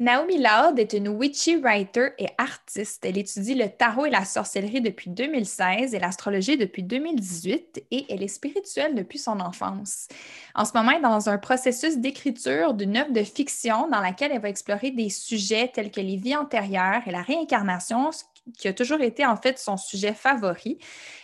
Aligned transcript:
Naomi 0.00 0.38
Loud 0.38 0.80
est 0.80 0.92
une 0.92 1.08
witchy 1.08 1.54
writer 1.56 2.08
et 2.18 2.26
artiste. 2.36 3.04
Elle 3.04 3.16
étudie 3.16 3.54
le 3.54 3.68
tarot 3.68 4.06
et 4.06 4.10
la 4.10 4.24
sorcellerie 4.24 4.80
depuis 4.80 5.08
2016 5.08 5.94
et 5.94 6.00
l'astrologie 6.00 6.56
depuis 6.56 6.82
2018 6.82 7.84
et 7.92 8.06
elle 8.08 8.24
est 8.24 8.28
spirituelle 8.28 8.96
depuis 8.96 9.18
son 9.18 9.38
enfance. 9.38 10.08
En 10.56 10.64
ce 10.64 10.72
moment, 10.74 10.90
elle 10.90 10.98
est 10.98 11.02
dans 11.02 11.28
un 11.28 11.38
processus 11.38 11.98
d'écriture 11.98 12.74
d'une 12.74 12.96
œuvre 12.96 13.12
de 13.12 13.22
fiction 13.22 13.88
dans 13.88 14.00
laquelle 14.00 14.32
elle 14.32 14.40
va 14.40 14.48
explorer 14.48 14.90
des 14.90 15.10
sujets 15.10 15.70
tels 15.72 15.92
que 15.92 16.00
les 16.00 16.16
vies 16.16 16.36
antérieures 16.36 17.02
et 17.06 17.12
la 17.12 17.22
réincarnation, 17.22 18.10
qui 18.58 18.68
a 18.68 18.72
toujours 18.72 19.00
été 19.00 19.24
en 19.24 19.36
fait 19.36 19.58
son 19.58 19.76
sujet 19.76 20.12
favori. 20.12 20.78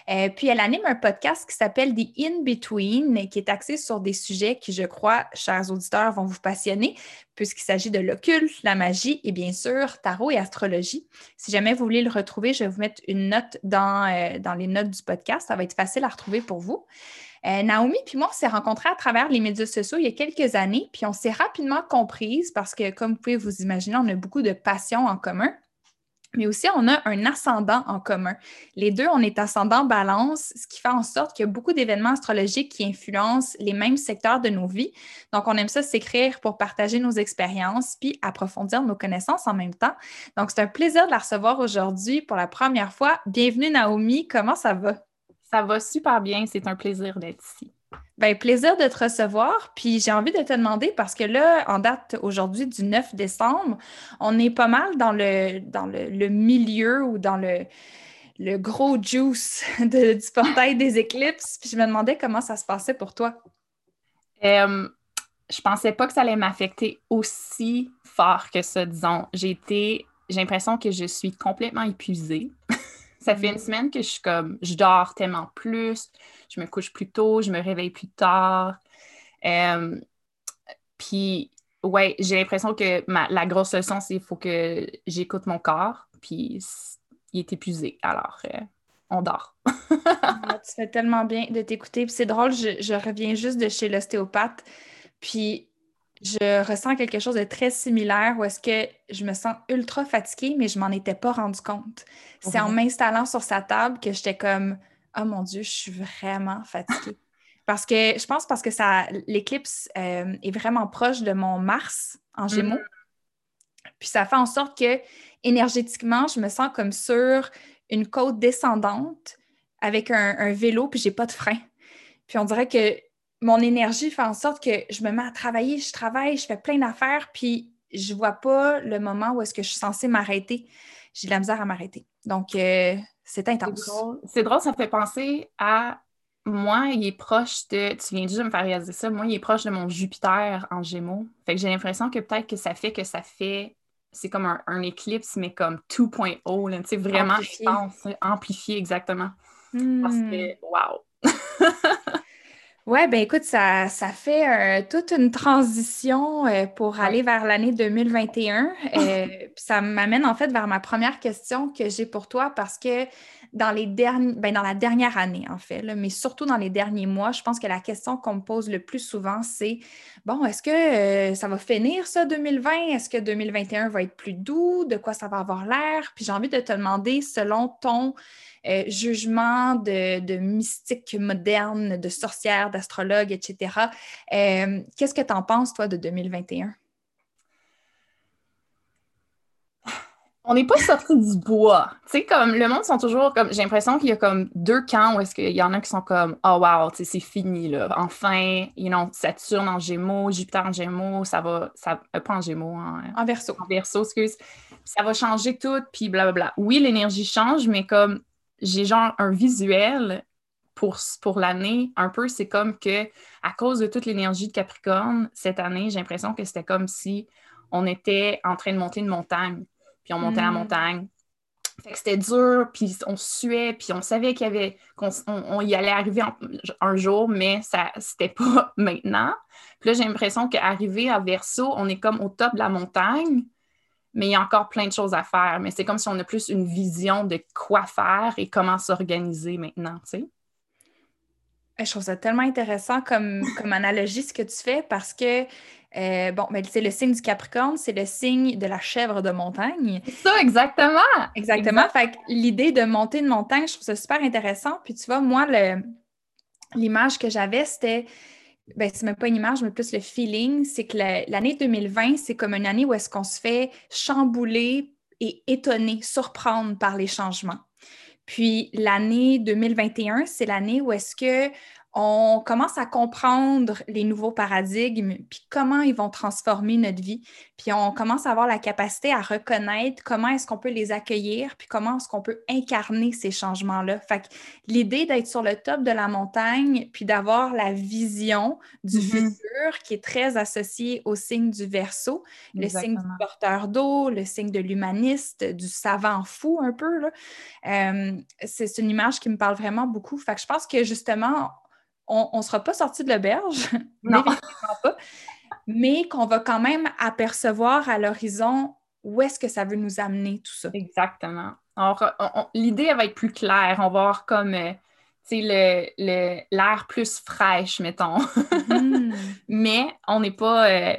Euh, 0.09 0.29
puis 0.35 0.49
elle 0.49 0.61
anime 0.61 0.83
un 0.85 0.95
podcast 0.95 1.49
qui 1.49 1.55
s'appelle 1.55 1.95
The 1.95 2.09
In-Between, 2.19 3.29
qui 3.29 3.39
est 3.39 3.49
axé 3.49 3.77
sur 3.77 4.01
des 4.01 4.13
sujets 4.13 4.59
qui, 4.59 4.73
je 4.73 4.85
crois, 4.85 5.27
chers 5.35 5.71
auditeurs, 5.71 6.13
vont 6.13 6.25
vous 6.25 6.41
passionner, 6.41 6.97
puisqu'il 7.35 7.63
s'agit 7.63 7.91
de 7.91 7.99
l'occulte, 7.99 8.63
la 8.63 8.75
magie 8.75 9.21
et 9.23 9.33
bien 9.33 9.53
sûr 9.53 10.01
tarot 10.01 10.31
et 10.31 10.39
astrologie. 10.39 11.07
Si 11.37 11.51
jamais 11.51 11.75
vous 11.75 11.85
voulez 11.85 12.03
le 12.03 12.11
retrouver, 12.11 12.55
je 12.55 12.65
vais 12.65 12.71
vous 12.71 12.81
mettre 12.81 13.03
une 13.07 13.29
note 13.29 13.59
dans, 13.63 14.11
euh, 14.11 14.39
dans 14.39 14.55
les 14.55 14.67
notes 14.67 14.91
du 14.91 15.03
podcast. 15.03 15.49
Ça 15.49 15.57
va 15.57 15.63
être 15.63 15.75
facile 15.75 16.05
à 16.05 16.09
retrouver 16.09 16.41
pour 16.41 16.59
vous. 16.59 16.87
Euh, 17.47 17.63
Naomi 17.63 17.97
puis 18.05 18.19
moi, 18.19 18.29
on 18.31 18.35
s'est 18.35 18.49
rencontrés 18.49 18.91
à 18.91 18.95
travers 18.95 19.29
les 19.31 19.41
médias 19.41 19.65
sociaux 19.65 19.97
il 19.99 20.05
y 20.05 20.09
a 20.09 20.13
quelques 20.13 20.55
années, 20.55 20.91
puis 20.93 21.07
on 21.07 21.13
s'est 21.13 21.31
rapidement 21.31 21.83
comprises 21.89 22.51
parce 22.51 22.75
que, 22.75 22.91
comme 22.91 23.13
vous 23.13 23.19
pouvez 23.19 23.37
vous 23.37 23.63
imaginer, 23.63 23.97
on 23.97 24.09
a 24.09 24.15
beaucoup 24.15 24.43
de 24.43 24.53
passions 24.53 25.07
en 25.07 25.17
commun 25.17 25.55
mais 26.37 26.47
aussi 26.47 26.69
on 26.75 26.89
a 26.89 27.01
un 27.09 27.27
ascendant 27.27 27.85
en 27.87 28.01
commun. 28.01 28.37
Les 28.77 28.91
deux, 28.91 29.07
on 29.13 29.21
est 29.21 29.39
ascendant 29.39 29.85
balance, 29.85 30.53
ce 30.57 30.67
qui 30.67 30.81
fait 30.81 30.89
en 30.89 31.03
sorte 31.03 31.35
qu'il 31.35 31.45
y 31.45 31.49
a 31.49 31.53
beaucoup 31.53 31.73
d'événements 31.73 32.13
astrologiques 32.13 32.73
qui 32.73 32.85
influencent 32.85 33.57
les 33.61 33.73
mêmes 33.73 33.97
secteurs 33.97 34.41
de 34.41 34.49
nos 34.49 34.67
vies. 34.67 34.93
Donc, 35.33 35.49
on 35.49 35.57
aime 35.57 35.69
ça 35.69 35.83
s'écrire 35.83 36.41
pour 36.41 36.59
partager 36.59 36.99
nos 36.99 37.13
expériences 37.13 37.97
puis 38.01 38.19
approfondir 38.23 38.83
nos 38.83 38.97
connaissances 38.97 39.47
en 39.47 39.55
même 39.55 39.75
temps. 39.75 39.95
Donc, 40.37 40.51
c'est 40.51 40.63
un 40.63 40.67
plaisir 40.67 41.07
de 41.07 41.11
la 41.11 41.19
recevoir 41.19 41.59
aujourd'hui 41.59 42.23
pour 42.23 42.37
la 42.37 42.47
première 42.47 42.93
fois. 42.93 43.21
Bienvenue 43.27 43.71
Naomi, 43.71 44.29
comment 44.29 44.57
ça 44.57 44.75
va? 44.75 44.95
Ça 45.51 45.63
va 45.63 45.81
super 45.81 46.21
bien, 46.21 46.45
c'est 46.47 46.69
un 46.69 46.77
plaisir 46.77 47.19
d'être 47.19 47.45
ici. 47.45 47.73
Bien, 48.19 48.35
plaisir 48.35 48.77
de 48.77 48.87
te 48.87 49.05
recevoir. 49.05 49.73
Puis 49.75 49.99
j'ai 49.99 50.13
envie 50.13 50.33
de 50.33 50.43
te 50.43 50.53
demander, 50.53 50.93
parce 50.95 51.15
que 51.15 51.25
là, 51.25 51.65
en 51.69 51.79
date 51.79 52.17
aujourd'hui 52.23 52.67
du 52.67 52.85
9 52.85 53.15
décembre, 53.15 53.79
on 54.21 54.39
est 54.39 54.51
pas 54.51 54.69
mal 54.69 54.97
dans 54.99 55.13
le, 55.13 55.61
dans 55.61 55.87
le, 55.87 56.29
milieu 56.29 57.03
ou 57.03 57.17
dans 57.17 57.39
le, 57.39 57.65
le 58.39 58.59
gros 58.59 59.03
juice 59.03 59.65
du 59.81 60.19
portail 60.35 60.77
des 60.77 60.99
éclipses. 60.99 61.59
Puis 61.59 61.71
je 61.71 61.77
me 61.77 61.87
demandais 61.87 62.19
comment 62.19 62.43
ça 62.43 62.57
se 62.57 62.65
passait 62.67 62.95
pour 62.95 63.15
toi. 63.15 63.35
Euh, 64.45 64.87
je 65.51 65.61
pensais 65.63 65.93
pas 65.93 66.07
que 66.07 66.13
ça 66.13 66.21
allait 66.21 66.37
m'affecter 66.37 67.01
aussi 67.09 67.91
fort 68.05 68.51
que 68.51 68.61
ça, 68.61 68.85
disons. 68.85 69.27
J'ai 69.33 69.51
été, 69.51 70.07
j'ai 70.29 70.41
l'impression 70.41 70.77
que 70.77 70.91
je 70.91 71.07
suis 71.07 71.33
complètement 71.33 71.83
épuisée. 71.83 72.51
Ça 73.21 73.37
fait 73.37 73.49
une 73.49 73.57
mm. 73.57 73.59
semaine 73.59 73.91
que 73.91 74.01
je 74.01 74.09
suis 74.09 74.23
comme, 74.23 74.59
je 74.63 74.75
dors 74.75 75.15
tellement 75.15 75.51
plus, 75.55 76.11
je 76.49 76.61
me 76.61 76.67
couche 76.67 76.93
plus 76.93 77.11
tôt, 77.11 77.43
je 77.43 77.51
me 77.51 77.61
réveille 77.61 77.91
plus 77.91 78.09
tard. 78.09 78.77
Euh, 79.45 80.01
puis, 80.97 81.51
ouais, 81.83 82.15
j'ai 82.19 82.37
l'impression 82.37 82.75
que 82.75 83.05
la 83.09 83.47
grosse 83.47 83.75
leçon, 83.75 84.01
c'est 84.01 84.15
qu'il 84.15 84.23
faut 84.23 84.37
que 84.37 84.87
j'écoute 85.07 85.47
mon 85.47 85.59
corps, 85.59 86.09
puis 86.21 86.63
il 87.33 87.41
est 87.41 87.53
épuisé. 87.53 87.99
Alors, 88.03 88.39
euh, 88.47 88.61
on 89.11 89.23
dort. 89.23 89.57
Tu 90.63 90.75
fais 90.75 90.91
tellement 90.91 91.25
bien 91.25 91.47
de 91.51 91.63
t'écouter. 91.63 92.07
c'est 92.09 92.27
drôle, 92.27 92.53
je, 92.53 92.81
je, 92.81 92.95
reviens 92.95 93.35
juste 93.35 93.59
de 93.59 93.69
chez 93.69 93.89
l'ostéopathe, 93.89 94.63
puis 95.21 95.70
je 96.21 96.63
ressens 96.65 96.97
quelque 96.97 97.19
chose 97.19 97.35
de 97.35 97.45
très 97.45 97.71
similaire 97.71 98.37
où 98.39 98.45
est-ce 98.45 98.61
que 98.61 98.91
je 99.09 99.25
me 99.25 99.33
sens 99.33 99.57
ultra 99.71 100.05
fatiguée, 100.05 100.55
mais 100.59 100.69
je 100.69 100.79
m'en 100.79 100.91
étais 100.91 101.15
pas 101.15 101.33
rendu 101.33 101.61
compte. 101.61 102.05
C'est 102.41 102.61
en 102.61 102.69
m'installant 102.69 103.25
sur 103.25 103.43
sa 103.43 103.63
table 103.63 103.99
que 104.01 104.13
j'étais 104.13 104.37
comme 104.37 104.79
Oh 105.19 105.25
mon 105.25 105.43
Dieu, 105.43 105.63
je 105.63 105.71
suis 105.71 105.93
vraiment 105.93 106.63
fatiguée. 106.65 107.19
parce 107.67 107.87
que 107.87 108.19
je 108.19 108.27
pense 108.27 108.47
parce 108.47 108.61
que 108.61 108.71
ça 108.71 109.07
l'éclipse 109.27 109.89
euh, 109.97 110.37
est 110.43 110.51
vraiment 110.51 110.87
proche 110.87 111.23
de 111.23 111.33
mon 111.33 111.59
Mars 111.59 112.19
en 112.37 112.49
Gémeaux. 112.49 112.77
Mhm. 112.77 113.93
Puis 113.99 114.09
ça 114.09 114.27
fait 114.27 114.37
en 114.37 114.47
sorte 114.47 114.79
que 114.79 115.01
énergétiquement, 115.43 116.27
je 116.27 116.39
me 116.39 116.51
sens 116.51 116.69
comme 116.75 116.93
sur 116.93 117.51
une 117.89 118.07
côte 118.07 118.39
descendante 118.39 119.39
avec 119.81 120.11
un, 120.11 120.37
un 120.39 120.53
vélo, 120.53 120.89
puis 120.89 121.01
j'ai 121.01 121.11
pas 121.11 121.25
de 121.25 121.33
frein. 121.33 121.57
Puis 122.27 122.37
on 122.39 122.45
dirait 122.45 122.69
que 122.69 123.01
mon 123.41 123.59
énergie 123.59 124.11
fait 124.11 124.23
en 124.23 124.35
sorte 124.35 124.63
que 124.63 124.85
je 124.91 125.03
me 125.03 125.11
mets 125.11 125.23
à 125.23 125.31
travailler, 125.31 125.79
je 125.79 125.93
travaille, 125.93 126.37
je 126.37 126.47
fais 126.47 126.57
plein 126.57 126.79
d'affaires, 126.79 127.31
puis 127.33 127.71
je 127.93 128.15
vois 128.15 128.33
pas 128.33 128.81
le 128.81 128.99
moment 129.01 129.33
où 129.33 129.43
est-ce 129.43 129.55
que 129.55 129.63
je 129.63 129.69
suis 129.69 129.79
censée 129.79 130.09
m'arrêter. 130.09 130.69
J'ai 131.15 131.27
de 131.27 131.33
la 131.33 131.39
misère 131.39 131.61
à 131.61 131.65
m'arrêter. 131.65 132.07
Donc, 132.25 132.55
euh, 132.55 132.97
c'est 133.25 133.49
intense. 133.49 133.91
C'est 134.25 134.43
drôle. 134.43 134.61
ça 134.61 134.71
me 134.71 134.77
fait 134.77 134.89
penser 134.89 135.51
à 135.59 136.01
moi, 136.47 136.87
il 136.93 137.07
est 137.07 137.13
proche 137.13 137.69
de. 137.69 137.95
Tu 137.95 138.15
viens 138.15 138.27
de 138.27 138.43
me 138.43 138.51
faire 138.51 138.65
réaliser 138.65 138.93
ça. 138.93 139.11
Moi, 139.11 139.27
il 139.27 139.35
est 139.35 139.41
proche 139.41 139.65
de 139.65 139.71
mon 139.71 139.89
Jupiter 139.89 140.67
en 140.71 140.83
Gémeaux. 140.83 141.27
Fait 141.45 141.55
que 141.55 141.61
j'ai 141.61 141.69
l'impression 141.69 142.11
que 142.11 142.19
peut-être 142.19 142.47
que 142.47 142.57
ça 142.57 142.75
fait 142.75 142.93
que 142.93 143.05
ça 143.05 143.23
fait. 143.23 143.77
C'est 144.13 144.29
comme 144.29 144.47
un, 144.67 144.83
éclipse, 144.83 145.37
mais 145.37 145.55
comme 145.55 145.79
2.0, 145.89 146.83
tu 146.83 146.89
sais, 146.89 146.97
vraiment 146.97 147.35
amplifié. 147.35 147.67
amplifié, 148.21 148.77
exactement. 148.77 149.31
Parce 149.73 150.15
hmm. 150.15 150.31
que, 150.31 150.57
wow! 150.63 151.05
Oui, 152.91 153.07
ben 153.07 153.21
écoute, 153.21 153.45
ça, 153.45 153.87
ça 153.87 154.09
fait 154.09 154.81
euh, 154.81 154.83
toute 154.91 155.13
une 155.13 155.31
transition 155.31 156.45
euh, 156.49 156.67
pour 156.67 156.99
aller 156.99 157.23
vers 157.23 157.45
l'année 157.45 157.71
2021. 157.71 158.73
Euh, 158.97 159.27
ça 159.55 159.81
m'amène 159.81 160.27
en 160.27 160.35
fait 160.35 160.51
vers 160.53 160.67
ma 160.67 160.81
première 160.81 161.21
question 161.21 161.69
que 161.69 161.89
j'ai 161.89 162.05
pour 162.05 162.27
toi 162.29 162.53
parce 162.55 162.77
que 162.77 163.07
dans 163.53 163.71
les 163.71 163.87
derniers, 163.87 164.35
ben, 164.37 164.53
dans 164.53 164.63
la 164.63 164.75
dernière 164.75 165.17
année, 165.17 165.45
en 165.49 165.59
fait, 165.59 165.83
mais 165.83 166.11
surtout 166.11 166.45
dans 166.45 166.57
les 166.57 166.71
derniers 166.71 167.07
mois, 167.07 167.31
je 167.31 167.43
pense 167.43 167.61
que 167.61 167.69
la 167.69 167.79
question 167.79 168.17
qu'on 168.17 168.35
me 168.35 168.41
pose 168.41 168.69
le 168.69 168.81
plus 168.81 168.99
souvent, 168.99 169.43
c'est 169.43 169.79
bon, 170.27 170.45
est-ce 170.45 170.63
que 170.63 171.35
ça 171.37 171.49
va 171.49 171.59
finir 171.59 172.07
ça 172.07 172.25
2020? 172.25 172.71
Est-ce 172.91 173.09
que 173.09 173.19
2021 173.19 173.89
va 173.89 174.03
être 174.03 174.17
plus 174.17 174.35
doux? 174.35 174.85
De 174.85 174.97
quoi 174.97 175.15
ça 175.15 175.29
va 175.29 175.39
avoir 175.39 175.65
l'air? 175.67 176.13
Puis 176.17 176.25
j'ai 176.25 176.33
envie 176.33 176.49
de 176.49 176.61
te 176.61 176.73
demander, 176.73 177.23
selon 177.23 177.69
ton 177.81 178.15
euh, 178.67 178.85
jugement 178.89 179.75
de, 179.75 180.37
mystique 180.37 181.17
moderne, 181.19 181.97
de 181.97 182.09
sorcière, 182.09 182.71
d'astrologue, 182.71 183.33
etc. 183.33 183.57
Euh, 184.33 184.81
qu'est-ce 184.97 185.15
que 185.15 185.23
tu 185.23 185.33
en 185.33 185.43
penses, 185.43 185.73
toi, 185.73 185.89
de 185.89 185.97
2021? 185.97 186.75
on 190.51 190.55
n'est 190.55 190.67
pas 190.67 190.79
sorti 190.79 191.17
du 191.17 191.39
bois. 191.39 191.91
Tu 192.07 192.19
sais, 192.19 192.25
comme 192.25 192.55
le 192.55 192.67
monde 192.67 192.85
sont 192.85 192.99
toujours 192.99 193.33
comme. 193.35 193.53
J'ai 193.53 193.63
l'impression 193.63 193.99
qu'il 193.99 194.09
y 194.09 194.13
a 194.13 194.17
comme 194.17 194.51
deux 194.55 194.85
camps 194.85 195.15
où 195.15 195.21
est-ce 195.21 195.35
qu'il 195.35 195.53
y 195.53 195.63
en 195.63 195.73
a 195.73 195.81
qui 195.81 195.89
sont 195.89 196.01
comme 196.01 196.39
Oh 196.45 196.59
wow, 196.61 196.91
c'est 196.93 197.21
fini, 197.21 197.69
là. 197.69 197.89
Enfin, 197.97 198.67
you 198.77 198.89
know, 198.89 199.09
Saturne 199.13 199.69
en 199.69 199.79
Gémeaux, 199.79 200.31
Jupiter 200.33 200.67
en 200.67 200.73
Gémeaux, 200.73 201.25
ça 201.25 201.41
va. 201.41 201.71
Ça, 201.75 202.01
euh, 202.17 202.21
pas 202.21 202.35
en 202.35 202.41
Gémeaux, 202.41 202.75
en, 202.75 203.01
en 203.17 203.25
verso. 203.25 203.55
En 203.61 203.67
verso, 203.67 204.03
excuse. 204.03 204.37
Ça 204.85 205.05
va 205.05 205.13
changer 205.13 205.57
tout, 205.57 205.79
puis 205.93 206.09
blablabla. 206.09 206.53
Oui, 206.57 206.81
l'énergie 206.81 207.25
change, 207.25 207.69
mais 207.69 207.87
comme 207.87 208.21
j'ai 208.61 208.85
genre 208.85 209.13
un 209.19 209.31
visuel 209.31 210.25
pour, 210.75 210.97
pour 211.21 211.39
l'année, 211.39 211.93
un 211.97 212.09
peu, 212.09 212.29
c'est 212.29 212.49
comme 212.49 212.79
que 212.79 213.05
à 213.43 213.53
cause 213.57 213.81
de 213.81 213.87
toute 213.87 214.07
l'énergie 214.07 214.49
de 214.49 214.53
Capricorne, 214.53 215.29
cette 215.35 215.61
année, 215.61 215.91
j'ai 215.91 215.99
l'impression 215.99 216.33
que 216.35 216.45
c'était 216.45 216.65
comme 216.65 216.89
si 216.89 217.29
on 217.71 217.87
était 217.87 218.41
en 218.45 218.57
train 218.57 218.73
de 218.73 218.79
monter 218.79 219.01
une 219.01 219.09
montagne, 219.09 219.65
puis 220.05 220.15
on 220.15 220.19
montait 220.19 220.41
la 220.41 220.51
hmm. 220.51 220.55
montagne. 220.55 221.09
Fait 221.83 221.93
que 221.93 221.99
c'était 221.99 222.17
dur, 222.17 222.69
puis 222.73 222.97
on 223.07 223.17
suait, 223.17 223.73
puis 223.73 223.93
on 223.93 224.03
savait 224.03 224.35
qu'il 224.35 224.47
y 224.47 224.51
avait 224.51 224.77
qu'on 224.97 225.61
y 225.61 225.75
allait 225.75 225.91
arriver 225.91 226.23
un 226.81 226.97
jour, 226.97 227.29
mais 227.29 227.61
ça 227.63 227.91
c'était 227.97 228.29
pas 228.29 228.73
maintenant. 228.77 229.35
Puis 229.81 229.91
là, 229.91 229.95
j'ai 229.95 230.05
l'impression 230.05 230.49
qu'arriver 230.49 231.09
à 231.09 231.21
Verseau, 231.21 231.73
on 231.77 231.89
est 231.89 231.99
comme 231.99 232.21
au 232.21 232.29
top 232.29 232.53
de 232.53 232.59
la 232.59 232.69
montagne, 232.69 233.45
mais 234.15 234.27
il 234.27 234.31
y 234.31 234.35
a 234.35 234.41
encore 234.41 234.69
plein 234.69 234.87
de 234.87 234.93
choses 234.93 235.15
à 235.15 235.23
faire. 235.23 235.59
Mais 235.61 235.71
c'est 235.71 235.85
comme 235.85 235.99
si 235.99 236.09
on 236.09 236.19
a 236.19 236.25
plus 236.25 236.49
une 236.49 236.67
vision 236.67 237.25
de 237.25 237.43
quoi 237.55 237.85
faire 237.85 238.35
et 238.37 238.49
comment 238.49 238.79
s'organiser 238.79 239.57
maintenant, 239.57 239.99
tu 240.01 240.19
sais. 240.19 240.25
Je 241.79 241.91
trouve 241.91 242.03
ça 242.03 242.17
tellement 242.17 242.43
intéressant 242.43 243.01
comme, 243.01 243.43
comme 243.57 243.73
analogie 243.73 244.23
ce 244.23 244.35
que 244.35 244.43
tu 244.43 244.57
fais 244.57 244.83
parce 244.83 245.15
que, 245.15 245.45
euh, 245.97 246.33
bon, 246.33 246.47
mais 246.51 246.63
c'est 246.65 246.81
le 246.81 246.91
signe 246.91 247.13
du 247.13 247.23
Capricorne, 247.23 247.77
c'est 247.77 247.93
le 247.93 248.05
signe 248.05 248.59
de 248.59 248.67
la 248.67 248.79
chèvre 248.81 249.23
de 249.23 249.31
montagne. 249.31 250.03
Ça, 250.23 250.39
exactement! 250.41 251.01
Exactement. 251.35 251.89
Fait 251.89 252.13
l'idée 252.29 252.73
de 252.73 252.83
monter 252.83 253.21
une 253.21 253.29
montagne, 253.29 253.67
je 253.67 253.75
trouve 253.75 253.85
ça 253.85 253.97
super 253.97 254.23
intéressant. 254.23 254.79
Puis 254.85 254.95
tu 254.95 255.07
vois, 255.07 255.21
moi, 255.21 255.47
l'image 256.75 257.19
que 257.19 257.31
j'avais, 257.31 257.65
c'était 257.65 258.07
ben, 258.77 258.91
c'est 258.93 259.05
même 259.05 259.17
pas 259.17 259.29
une 259.29 259.37
image, 259.37 259.63
mais 259.63 259.71
plus 259.71 259.93
le 259.93 260.01
feeling, 260.01 260.65
c'est 260.65 260.87
que 260.87 260.97
l'année 260.97 261.55
2020, 261.55 262.17
c'est 262.17 262.37
comme 262.37 262.55
une 262.55 262.67
année 262.67 262.85
où 262.85 262.95
est-ce 262.95 263.09
qu'on 263.09 263.25
se 263.25 263.41
fait 263.41 263.71
chambouler 263.91 264.95
et 265.21 265.43
étonner, 265.47 266.01
surprendre 266.03 266.79
par 266.79 266.97
les 266.97 267.07
changements. 267.07 267.59
Puis 268.27 268.71
l'année 268.75 269.39
2021, 269.39 270.25
c'est 270.27 270.47
l'année 270.47 270.81
où 270.81 270.93
est-ce 270.93 271.17
que 271.17 271.53
on 271.93 272.41
commence 272.45 272.79
à 272.79 272.87
comprendre 272.87 273.83
les 273.89 274.05
nouveaux 274.05 274.31
paradigmes, 274.31 275.17
puis 275.29 275.45
comment 275.51 275.81
ils 275.81 275.95
vont 275.95 276.09
transformer 276.09 276.77
notre 276.77 277.03
vie. 277.03 277.21
Puis 277.57 277.73
on 277.73 277.91
commence 277.93 278.27
à 278.27 278.31
avoir 278.31 278.47
la 278.47 278.59
capacité 278.59 279.13
à 279.13 279.21
reconnaître 279.21 280.03
comment 280.05 280.29
est-ce 280.29 280.47
qu'on 280.47 280.57
peut 280.57 280.71
les 280.71 280.93
accueillir, 280.93 281.57
puis 281.57 281.67
comment 281.67 281.97
est-ce 281.97 282.09
qu'on 282.09 282.23
peut 282.23 282.41
incarner 282.49 283.13
ces 283.13 283.33
changements-là. 283.33 283.99
Fait 283.99 284.21
que 284.21 284.27
l'idée 284.69 285.05
d'être 285.05 285.27
sur 285.27 285.43
le 285.43 285.57
top 285.57 285.83
de 285.83 285.91
la 285.91 286.07
montagne, 286.07 286.89
puis 286.93 287.05
d'avoir 287.05 287.53
la 287.53 287.73
vision 287.73 288.61
du 288.85 288.99
mm-hmm. 288.99 289.11
futur 289.11 289.79
qui 289.85 289.95
est 289.95 290.05
très 290.05 290.37
associée 290.37 291.03
au 291.05 291.17
signe 291.17 291.51
du 291.51 291.67
verso, 291.67 292.23
le 292.55 292.69
signe 292.69 292.97
du 292.97 293.09
porteur 293.19 293.67
d'eau, 293.67 294.11
le 294.11 294.25
signe 294.25 294.53
de 294.53 294.61
l'humaniste, 294.61 295.43
du 295.45 295.67
savant 295.67 296.23
fou 296.23 296.61
un 296.63 296.73
peu. 296.73 297.11
Euh, 297.67 298.13
c'est 298.45 298.79
une 298.79 298.91
image 298.91 299.19
qui 299.19 299.29
me 299.29 299.37
parle 299.37 299.57
vraiment 299.57 299.89
beaucoup. 299.89 300.19
Fait 300.19 300.37
que 300.37 300.41
je 300.41 300.47
pense 300.47 300.67
que 300.69 300.85
justement, 300.85 301.51
on 302.11 302.37
ne 302.39 302.43
sera 302.43 302.63
pas 302.63 302.75
sorti 302.75 303.05
de 303.05 303.13
l'auberge, 303.13 303.71
pas, 304.83 304.97
mais 305.67 306.09
qu'on 306.09 306.27
va 306.27 306.41
quand 306.41 306.61
même 306.61 306.89
apercevoir 306.99 307.89
à 307.89 307.99
l'horizon 307.99 308.75
où 309.03 309.23
est-ce 309.23 309.39
que 309.39 309.49
ça 309.49 309.65
veut 309.65 309.77
nous 309.77 310.01
amener 310.01 310.41
tout 310.41 310.53
ça. 310.53 310.71
Exactement. 310.75 311.53
Alors, 311.77 312.03
l'idée 312.55 312.93
va 312.93 313.05
être 313.05 313.15
plus 313.15 313.33
claire. 313.33 313.77
On 313.79 313.89
va 313.89 314.01
avoir 314.01 314.27
comme 314.27 314.55
euh, 314.55 314.73
l'air 315.31 316.37
le, 316.51 316.87
plus 316.87 317.21
fraîche, 317.21 317.81
mettons. 317.81 318.19
Mm. 318.69 319.15
mais 319.49 319.87
on 320.07 320.21
n'est 320.21 320.31
pas, 320.31 320.69
euh, 320.71 320.97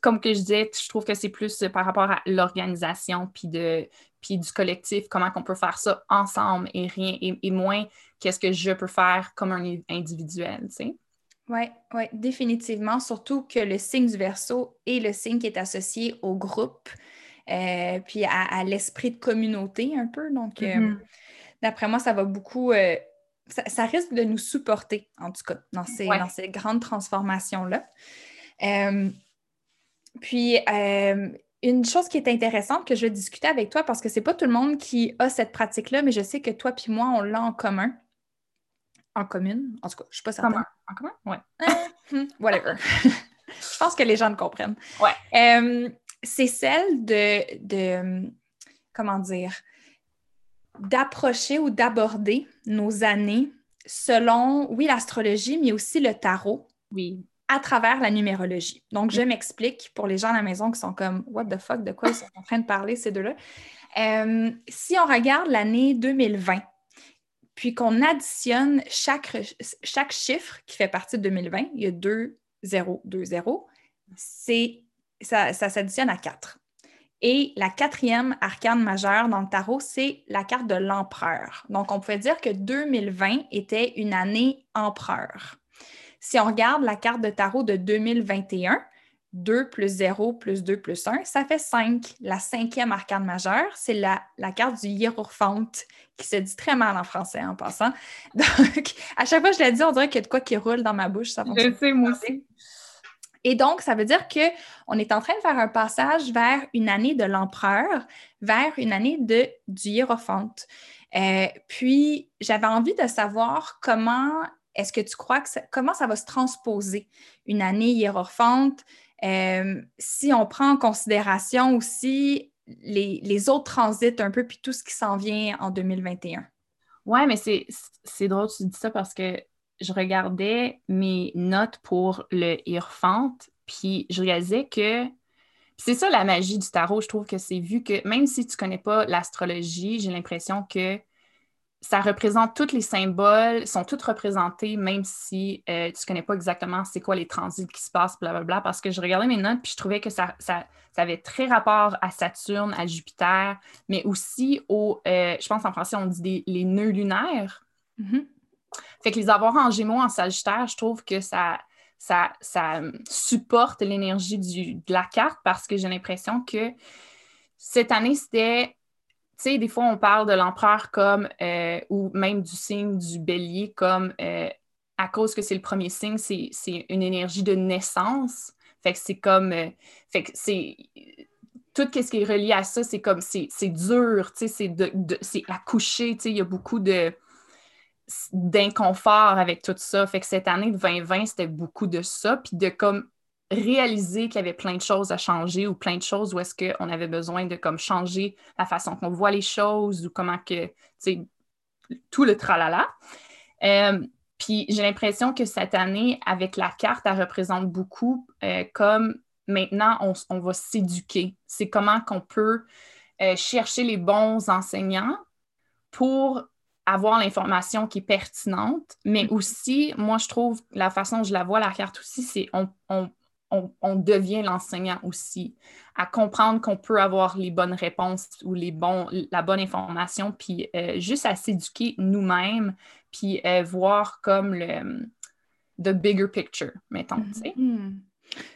comme 0.00 0.20
que 0.20 0.30
je 0.30 0.40
disais, 0.40 0.70
je 0.74 0.88
trouve 0.88 1.04
que 1.04 1.14
c'est 1.14 1.28
plus 1.28 1.64
par 1.72 1.84
rapport 1.84 2.10
à 2.10 2.20
l'organisation 2.26 3.28
puis 3.32 3.48
de 3.48 3.88
puis 4.20 4.38
du 4.38 4.50
collectif, 4.52 5.04
comment 5.10 5.30
on 5.36 5.42
peut 5.42 5.54
faire 5.54 5.76
ça 5.76 6.02
ensemble 6.08 6.70
et 6.72 6.86
rien 6.86 7.18
et 7.20 7.50
moins 7.50 7.84
qu'est-ce 8.24 8.40
que 8.40 8.52
je 8.52 8.72
peux 8.72 8.86
faire 8.86 9.32
comme 9.34 9.52
un 9.52 9.76
individuel, 9.90 10.60
tu 10.62 10.70
sais. 10.70 10.96
Oui, 11.50 11.68
ouais, 11.92 12.08
définitivement. 12.14 13.00
Surtout 13.00 13.42
que 13.42 13.58
le 13.58 13.76
signe 13.76 14.06
du 14.06 14.16
verso 14.16 14.78
est 14.86 14.98
le 14.98 15.12
signe 15.12 15.38
qui 15.38 15.46
est 15.46 15.58
associé 15.58 16.14
au 16.22 16.34
groupe, 16.36 16.88
euh, 17.50 18.00
puis 18.00 18.24
à, 18.24 18.64
l'esprit 18.64 19.10
de 19.10 19.18
communauté 19.18 19.92
un 19.94 20.06
peu. 20.06 20.32
Donc, 20.32 20.62
euh, 20.62 20.74
mm-hmm. 20.74 20.98
d'après 21.62 21.86
moi, 21.86 21.98
ça 21.98 22.14
va 22.14 22.24
beaucoup. 22.24 22.72
Euh, 22.72 22.96
ça, 23.66 23.84
risque 23.84 24.14
de 24.14 24.24
nous 24.24 24.38
supporter, 24.38 25.10
en 25.18 25.30
tout 25.30 25.42
cas, 25.46 25.58
dans 25.74 25.84
ces, 25.84 26.06
dans 26.06 26.30
ces 26.30 26.48
grandes 26.48 26.80
transformations-là. 26.80 27.84
puis, 30.22 30.58
une 31.62 31.84
chose 31.84 32.08
qui 32.08 32.16
est 32.16 32.28
intéressante 32.28 32.86
que 32.86 32.94
je 32.94 33.02
vais 33.02 33.10
discuter 33.10 33.48
avec 33.48 33.68
toi, 33.68 33.82
parce 33.82 34.00
que 34.00 34.08
c'est 34.08 34.22
pas 34.22 34.32
tout 34.32 34.46
le 34.46 34.52
monde 34.52 34.78
qui 34.78 35.14
a 35.18 35.28
cette 35.28 35.52
pratique-là, 35.52 36.00
mais 36.00 36.12
je 36.12 36.22
sais 36.22 36.40
que 36.40 36.50
toi 36.50 36.72
puis 36.72 36.90
moi, 36.90 37.12
on 37.18 37.20
l'a 37.20 37.42
en 37.42 37.52
commun 37.52 37.94
en 39.14 39.24
commune. 39.24 39.76
En 39.82 39.88
tout 39.88 39.96
cas, 39.96 40.04
je 40.04 40.10
ne 40.10 40.14
suis 40.14 40.22
pas 40.22 40.32
certaine. 40.32 40.64
En 40.88 40.94
commun? 40.94 41.12
Oui. 41.26 41.36
Euh, 42.12 42.24
hmm, 42.24 42.26
whatever. 42.38 42.74
je 43.04 43.78
pense 43.78 43.94
que 43.94 44.02
les 44.02 44.16
gens 44.16 44.28
le 44.28 44.36
comprennent. 44.36 44.76
Ouais. 45.00 45.14
Euh, 45.32 45.88
c'est 46.22 46.46
celle 46.46 47.04
de, 47.04 47.56
de, 47.66 48.30
comment 48.92 49.18
dire, 49.18 49.54
d'approcher 50.78 51.58
ou 51.58 51.70
d'aborder 51.70 52.46
nos 52.66 53.04
années 53.04 53.50
selon, 53.86 54.70
oui, 54.72 54.86
l'astrologie, 54.86 55.58
mais 55.58 55.72
aussi 55.72 56.00
le 56.00 56.14
tarot. 56.14 56.68
Oui. 56.90 57.24
À 57.48 57.58
travers 57.58 58.00
la 58.00 58.10
numérologie. 58.10 58.82
Donc, 58.92 59.10
je 59.10 59.22
m'explique 59.22 59.92
pour 59.94 60.06
les 60.06 60.18
gens 60.18 60.28
à 60.28 60.36
la 60.36 60.42
maison 60.42 60.70
qui 60.70 60.80
sont 60.80 60.94
comme 60.94 61.24
What 61.26 61.46
the 61.46 61.58
fuck, 61.58 61.84
de 61.84 61.92
quoi 61.92 62.08
ils 62.08 62.14
sont 62.14 62.26
en 62.36 62.42
train 62.42 62.58
de 62.58 62.66
parler, 62.66 62.96
ces 62.96 63.12
deux-là. 63.12 63.34
Euh, 63.98 64.50
si 64.68 64.96
on 64.98 65.06
regarde 65.06 65.48
l'année 65.48 65.94
2020, 65.94 66.62
puis 67.54 67.74
qu'on 67.74 68.02
additionne 68.02 68.82
chaque, 68.88 69.36
chiffre 70.10 70.60
qui 70.66 70.76
fait 70.76 70.88
partie 70.88 71.18
de 71.18 71.22
2020, 71.22 71.68
il 71.74 71.82
y 71.82 71.86
a 71.86 71.90
2, 71.90 72.38
0, 72.62 73.02
2, 73.04 73.24
0, 73.24 73.66
ça, 74.16 75.52
ça 75.52 75.68
s'additionne 75.68 76.10
à 76.10 76.16
4. 76.16 76.58
Et 77.22 77.52
la 77.56 77.70
quatrième 77.70 78.36
arcane 78.40 78.82
majeure 78.82 79.28
dans 79.28 79.40
le 79.40 79.48
tarot, 79.48 79.80
c'est 79.80 80.24
la 80.28 80.44
carte 80.44 80.66
de 80.66 80.74
l'empereur. 80.74 81.64
Donc, 81.70 81.90
on 81.90 82.00
pouvait 82.00 82.18
dire 82.18 82.38
que 82.38 82.50
2020 82.50 83.44
était 83.50 83.94
une 83.96 84.12
année 84.12 84.66
empereur. 84.74 85.56
Si 86.20 86.38
on 86.38 86.44
regarde 86.44 86.82
la 86.82 86.96
carte 86.96 87.22
de 87.22 87.30
tarot 87.30 87.62
de 87.62 87.76
2021, 87.76 88.78
2 89.34 89.68
plus 89.68 89.88
0 89.88 90.32
plus 90.34 90.62
2 90.62 90.80
plus 90.80 91.06
1, 91.06 91.24
ça 91.24 91.44
fait 91.44 91.58
5. 91.58 92.14
La 92.20 92.38
cinquième 92.38 92.92
arcane 92.92 93.24
majeure, 93.24 93.70
c'est 93.74 93.92
la, 93.92 94.22
la, 94.38 94.52
carte 94.52 94.80
du 94.80 94.86
hiérophante, 94.86 95.84
qui 96.16 96.26
se 96.26 96.36
dit 96.36 96.54
très 96.54 96.76
mal 96.76 96.96
en 96.96 97.02
français 97.02 97.42
en 97.42 97.56
passant. 97.56 97.92
Donc, 98.34 98.94
à 99.16 99.24
chaque 99.24 99.40
fois 99.40 99.50
que 99.50 99.56
je 99.56 99.62
la 99.62 99.72
dis, 99.72 99.82
on 99.82 99.90
dirait 99.90 100.08
qu'il 100.08 100.16
y 100.16 100.18
a 100.18 100.22
de 100.22 100.28
quoi 100.28 100.40
qui 100.40 100.56
roule 100.56 100.84
dans 100.84 100.94
ma 100.94 101.08
bouche. 101.08 101.30
Ça 101.30 101.44
je 101.56 101.74
sais, 101.74 101.92
moi 101.92 102.12
aussi. 102.12 102.44
Et 103.46 103.56
donc, 103.56 103.82
ça 103.82 103.94
veut 103.94 104.06
dire 104.06 104.26
qu'on 104.28 104.98
est 104.98 105.12
en 105.12 105.20
train 105.20 105.34
de 105.34 105.40
faire 105.40 105.58
un 105.58 105.68
passage 105.68 106.30
vers 106.32 106.62
une 106.72 106.88
année 106.88 107.14
de 107.14 107.24
l'empereur, 107.24 108.06
vers 108.40 108.72
une 108.78 108.92
année 108.92 109.18
de, 109.20 109.48
du 109.68 109.90
hiérophante. 109.90 110.66
Euh, 111.14 111.48
puis, 111.68 112.30
j'avais 112.40 112.66
envie 112.66 112.94
de 112.94 113.06
savoir 113.06 113.80
comment 113.82 114.30
est-ce 114.74 114.92
que 114.92 115.00
tu 115.00 115.16
crois 115.16 115.40
que 115.40 115.48
comment 115.70 115.94
ça 115.94 116.06
va 116.06 116.16
se 116.16 116.24
transposer 116.24 117.08
une 117.46 117.62
année 117.62 117.90
hiérophante 117.90 118.84
euh, 119.24 119.82
si 119.98 120.32
on 120.32 120.46
prend 120.46 120.72
en 120.72 120.76
considération 120.76 121.76
aussi 121.76 122.52
les, 122.66 123.48
autres 123.48 123.72
transits 123.72 124.16
un 124.18 124.30
peu, 124.30 124.46
puis 124.46 124.60
tout 124.62 124.72
ce 124.72 124.84
qui 124.84 124.94
s'en 124.94 125.16
vient 125.16 125.56
en 125.60 125.70
2021. 125.70 126.46
Oui, 127.06 127.20
mais 127.26 127.36
c'est 127.36 128.28
drôle 128.28 128.48
que 128.48 128.56
tu 128.56 128.66
dis 128.66 128.78
ça 128.78 128.90
parce 128.90 129.12
que 129.12 129.40
je 129.80 129.92
regardais 129.92 130.80
mes 130.88 131.32
notes 131.34 131.78
pour 131.82 132.24
le 132.30 132.56
Hirfant, 132.68 133.36
puis 133.66 134.06
je 134.08 134.22
réalisais 134.22 134.66
que 134.66 135.04
c'est 135.76 135.94
ça 135.94 136.08
la 136.08 136.24
magie 136.24 136.58
du 136.58 136.70
tarot. 136.70 137.00
Je 137.00 137.08
trouve 137.08 137.26
que 137.26 137.38
c'est 137.38 137.60
vu 137.60 137.82
que 137.82 138.06
même 138.06 138.26
si 138.26 138.46
tu 138.46 138.56
connais 138.56 138.78
pas 138.78 139.04
l'astrologie, 139.06 139.98
j'ai 139.98 140.10
l'impression 140.10 140.62
que 140.62 140.98
ça 141.84 142.00
représente 142.00 142.56
tous 142.56 142.72
les 142.72 142.80
symboles, 142.80 143.66
sont 143.66 143.84
tous 143.84 144.02
représentés, 144.02 144.78
même 144.78 145.04
si 145.04 145.62
euh, 145.68 145.90
tu 145.92 146.00
ne 146.00 146.06
connais 146.06 146.22
pas 146.22 146.32
exactement 146.32 146.82
c'est 146.82 147.02
quoi 147.02 147.14
les 147.14 147.26
transits 147.26 147.66
qui 147.66 147.82
se 147.82 147.90
passent, 147.90 148.18
blablabla, 148.18 148.62
parce 148.62 148.80
que 148.80 148.90
je 148.90 149.02
regardais 149.02 149.26
mes 149.26 149.36
notes, 149.36 149.60
puis 149.62 149.72
je 149.72 149.76
trouvais 149.76 150.00
que 150.00 150.08
ça, 150.08 150.34
ça, 150.38 150.64
avait 150.96 151.18
très 151.18 151.46
rapport 151.46 151.98
à 152.00 152.10
Saturne, 152.10 152.72
à 152.78 152.86
Jupiter, 152.86 153.58
mais 153.90 154.02
aussi 154.04 154.62
au, 154.66 155.02
euh, 155.06 155.36
je 155.38 155.46
pense 155.46 155.62
en 155.66 155.72
français, 155.72 155.96
on 155.96 156.06
dit 156.06 156.42
les 156.46 156.64
nœuds 156.64 156.88
lunaires. 156.88 157.66
Mm-hmm. 158.00 158.28
Fait 159.02 159.10
que 159.10 159.18
les 159.18 159.28
avoir 159.28 159.54
en 159.54 159.70
Gémeaux, 159.70 160.00
en 160.00 160.08
Sagittaire, 160.08 160.66
je 160.66 160.78
trouve 160.78 161.04
que 161.04 161.20
ça, 161.20 161.60
ça, 161.98 162.32
ça 162.40 162.80
supporte 163.10 163.82
l'énergie 163.82 164.38
de 164.38 164.92
la 164.92 165.04
carte 165.04 165.38
parce 165.44 165.66
que 165.66 165.76
j'ai 165.76 165.88
l'impression 165.88 166.42
que 166.44 166.72
cette 167.58 167.92
année, 167.92 168.14
c'était 168.14 168.74
tu 169.36 169.50
sais, 169.50 169.58
des 169.58 169.68
fois, 169.68 169.84
on 169.84 169.98
parle 169.98 170.28
de 170.28 170.32
l'empereur 170.34 170.90
comme, 170.90 171.28
euh, 171.42 171.80
ou 171.90 172.10
même 172.14 172.42
du 172.42 172.54
signe 172.54 172.98
du 172.98 173.18
bélier 173.18 173.72
comme, 173.74 174.14
euh, 174.20 174.48
à 174.96 175.08
cause 175.08 175.34
que 175.34 175.42
c'est 175.42 175.54
le 175.54 175.60
premier 175.60 175.88
signe, 175.88 176.18
c'est 176.18 176.50
une 176.88 177.02
énergie 177.02 177.42
de 177.42 177.54
naissance. 177.54 178.52
Fait 178.82 178.92
que 178.92 178.98
c'est 178.98 179.18
comme, 179.18 179.52
euh, 179.52 179.70
fait 180.10 180.22
que 180.24 180.30
c'est, 180.34 180.76
tout 181.74 181.88
ce 181.92 182.10
qui 182.10 182.22
est 182.22 182.24
relié 182.24 182.52
à 182.52 182.62
ça, 182.62 182.84
c'est 182.84 183.00
comme, 183.00 183.20
c'est 183.20 183.48
dur, 183.68 184.32
tu 184.32 184.46
sais, 184.46 184.48
c'est 184.48 184.68
de, 184.68 184.90
de 184.94 185.18
accoucher, 185.48 186.16
tu 186.16 186.22
sais, 186.22 186.30
il 186.30 186.36
y 186.36 186.40
a 186.40 186.44
beaucoup 186.44 186.78
de 186.80 187.12
d'inconfort 188.32 189.38
avec 189.38 189.62
tout 189.62 189.74
ça. 189.76 190.06
Fait 190.06 190.20
que 190.20 190.26
cette 190.26 190.46
année 190.48 190.70
de 190.70 190.76
2020, 190.76 191.26
c'était 191.26 191.46
beaucoup 191.46 191.86
de 191.86 192.02
ça, 192.02 192.36
puis 192.36 192.56
de 192.56 192.68
comme 192.68 193.08
réaliser 193.50 194.28
qu'il 194.28 194.36
y 194.36 194.38
avait 194.38 194.54
plein 194.54 194.76
de 194.76 194.82
choses 194.82 195.12
à 195.12 195.16
changer 195.16 195.66
ou 195.66 195.74
plein 195.74 195.96
de 195.96 196.02
choses 196.02 196.34
où 196.34 196.40
est-ce 196.40 196.54
qu'on 196.54 196.88
avait 196.88 197.08
besoin 197.08 197.46
de 197.46 197.56
comme 197.56 197.78
changer 197.78 198.36
la 198.58 198.66
façon 198.66 198.96
qu'on 198.96 199.10
voit 199.10 199.30
les 199.30 199.42
choses 199.42 200.06
ou 200.06 200.10
comment 200.10 200.38
que, 200.38 200.66
tu 200.66 200.72
sais, 200.98 201.26
tout 202.10 202.24
le 202.24 202.36
tralala. 202.36 202.88
Euh, 203.62 204.04
puis 204.38 204.66
j'ai 204.68 204.82
l'impression 204.82 205.32
que 205.32 205.44
cette 205.44 205.74
année, 205.74 206.20
avec 206.26 206.56
la 206.56 206.70
carte, 206.70 207.02
elle 207.04 207.20
représente 207.20 207.70
beaucoup 207.70 208.26
euh, 208.42 208.64
comme 208.72 209.14
maintenant, 209.46 209.98
on, 210.30 210.38
va 210.40 210.52
s'éduquer. 210.52 211.36
C'est 211.46 211.68
comment 211.68 212.00
qu'on 212.00 212.20
peut 212.20 212.64
euh, 213.20 213.36
chercher 213.36 213.84
les 213.84 213.96
bons 213.96 214.48
enseignants 214.48 215.18
pour 215.90 216.42
avoir 216.86 217.18
l'information 217.18 217.86
qui 217.86 217.98
est 217.98 218.02
pertinente, 218.02 218.96
mais 219.04 219.24
mm-hmm. 219.24 219.34
aussi, 219.34 219.94
moi, 219.96 220.18
je 220.18 220.28
trouve, 220.28 220.62
la 220.72 220.90
façon 220.90 221.18
dont 221.18 221.24
je 221.24 221.32
la 221.32 221.44
vois, 221.44 221.60
la 221.60 221.70
carte 221.70 221.98
aussi, 222.00 222.22
c'est 222.22 222.48
on, 222.52 222.68
on, 222.88 223.10
devient 223.82 224.42
l'enseignant 224.42 224.98
aussi, 225.02 225.54
à 225.94 226.06
comprendre 226.06 226.60
qu'on 226.60 226.76
peut 226.76 227.00
avoir 227.00 227.36
les 227.36 227.50
bonnes 227.50 227.74
réponses 227.74 228.28
ou 228.44 228.54
les 228.54 228.72
bons, 228.72 229.08
la 229.30 229.42
bonne 229.42 229.60
information, 229.60 230.32
puis 230.32 230.68
euh, 230.74 230.98
juste 230.98 231.26
à 231.26 231.36
s'éduquer 231.36 231.94
nous-mêmes, 231.98 232.74
puis 233.10 233.40
euh, 233.44 233.62
voir 233.62 234.20
comme 234.20 234.54
le 234.54 235.08
the 235.82 235.92
bigger 235.92 236.28
picture, 236.28 236.72
mettons. 236.90 237.18
Mm-hmm. 237.18 237.98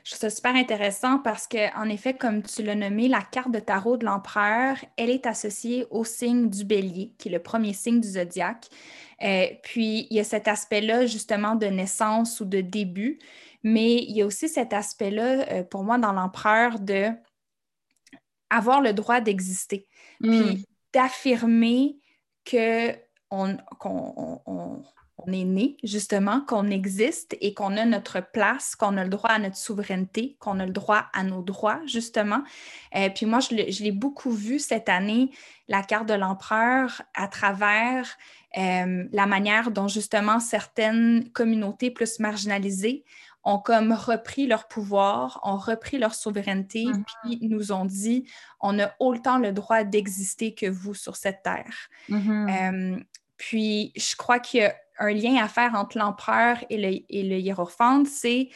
Je 0.05 0.11
trouve 0.11 0.21
ça 0.21 0.31
super 0.31 0.55
intéressant 0.55 1.19
parce 1.19 1.47
que, 1.47 1.75
en 1.79 1.89
effet, 1.89 2.15
comme 2.15 2.43
tu 2.43 2.63
l'as 2.63 2.75
nommé, 2.75 3.09
la 3.09 3.23
carte 3.23 3.51
de 3.51 3.59
tarot 3.59 3.97
de 3.97 4.05
l'empereur, 4.05 4.77
elle 4.97 5.11
est 5.11 5.27
associée 5.27 5.87
au 5.91 6.05
signe 6.05 6.49
du 6.49 6.65
bélier, 6.65 7.13
qui 7.19 7.29
est 7.29 7.33
le 7.33 7.43
premier 7.43 7.73
signe 7.73 8.01
du 8.01 8.09
zodiaque. 8.09 8.67
Euh, 9.23 9.47
puis, 9.63 10.07
il 10.11 10.17
y 10.17 10.21
a 10.21 10.25
cet 10.25 10.49
aspect-là, 10.49 11.07
justement, 11.07 11.55
de 11.55 11.67
naissance 11.67 12.41
ou 12.41 12.45
de 12.45 12.61
début, 12.61 13.19
mais 13.63 13.97
il 13.97 14.17
y 14.17 14.23
a 14.23 14.27
aussi 14.27 14.49
cet 14.49 14.73
aspect-là, 14.73 15.51
euh, 15.51 15.63
pour 15.65 15.85
moi, 15.85 15.99
dans 15.99 16.13
l'empereur, 16.13 16.79
de 16.79 17.09
avoir 18.51 18.81
le 18.81 18.93
droit 18.93 19.21
d'exister, 19.21 19.87
puis 20.23 20.41
hmm. 20.41 20.63
d'affirmer 20.95 21.99
que 22.45 22.93
qu'on 23.29 23.59
on 23.79 24.83
est 25.27 25.45
né, 25.45 25.77
justement, 25.83 26.41
qu'on 26.43 26.71
existe 26.71 27.37
et 27.41 27.53
qu'on 27.55 27.77
a 27.77 27.85
notre 27.85 28.21
place, 28.21 28.77
qu'on 28.77 28.97
a 28.97 29.05
le 29.05 29.11
droit 29.11 29.31
à 29.31 29.39
notre 29.39 29.57
souveraineté, 29.57 30.37
qu'on 30.39 30.61
a 30.61 30.67
le 30.67 30.73
droit 30.73 31.07
à 31.13 31.25
nos 31.25 31.43
droits, 31.43 31.81
justement. 31.87 32.43
Euh, 32.95 33.09
puis 33.15 33.27
moi, 33.27 33.41
je 33.41 33.83
l'ai 33.83 33.93
beaucoup 33.93 34.31
vu 34.31 34.59
cette 34.59 34.89
année, 34.89 35.31
la 35.69 35.83
carte 35.83 36.09
de 36.09 36.15
l'empereur, 36.15 37.03
à 37.15 37.29
travers 37.29 38.17
euh, 38.57 39.05
la 39.13 39.27
manière 39.27 39.71
dont, 39.71 39.89
justement, 39.89 40.41
certaines 40.41 41.31
communautés 41.33 41.91
plus 41.91 42.19
marginalisées 42.21 43.05
ont 43.45 43.59
comme 43.59 43.93
repris 43.93 44.47
leur 44.47 44.69
pouvoir, 44.69 45.41
ont 45.43 45.57
repris 45.57 45.99
leur 45.99 46.15
souveraineté, 46.15 46.85
mm-hmm. 46.85 47.05
puis 47.23 47.39
nous 47.49 47.73
ont 47.73 47.85
dit, 47.85 48.25
on 48.61 48.79
a 48.79 48.91
autant 48.99 49.39
le 49.39 49.53
droit 49.53 49.85
d'exister 49.85 50.55
que 50.55 50.67
vous 50.67 50.95
sur 50.95 51.17
cette 51.17 51.43
terre. 51.43 51.89
Mm-hmm. 52.11 52.97
Euh, 52.97 53.01
puis, 53.39 53.93
je 53.97 54.17
crois 54.17 54.41
qu'il 54.41 54.61
y 54.61 54.65
a 54.65 54.77
un 54.99 55.13
lien 55.13 55.37
à 55.37 55.49
faire 55.49 55.75
entre 55.75 55.97
l'empereur 55.97 56.59
et 56.69 56.77
le, 56.77 57.01
et 57.09 57.23
le 57.23 57.39
hiérophante, 57.39 58.07
c'est 58.07 58.49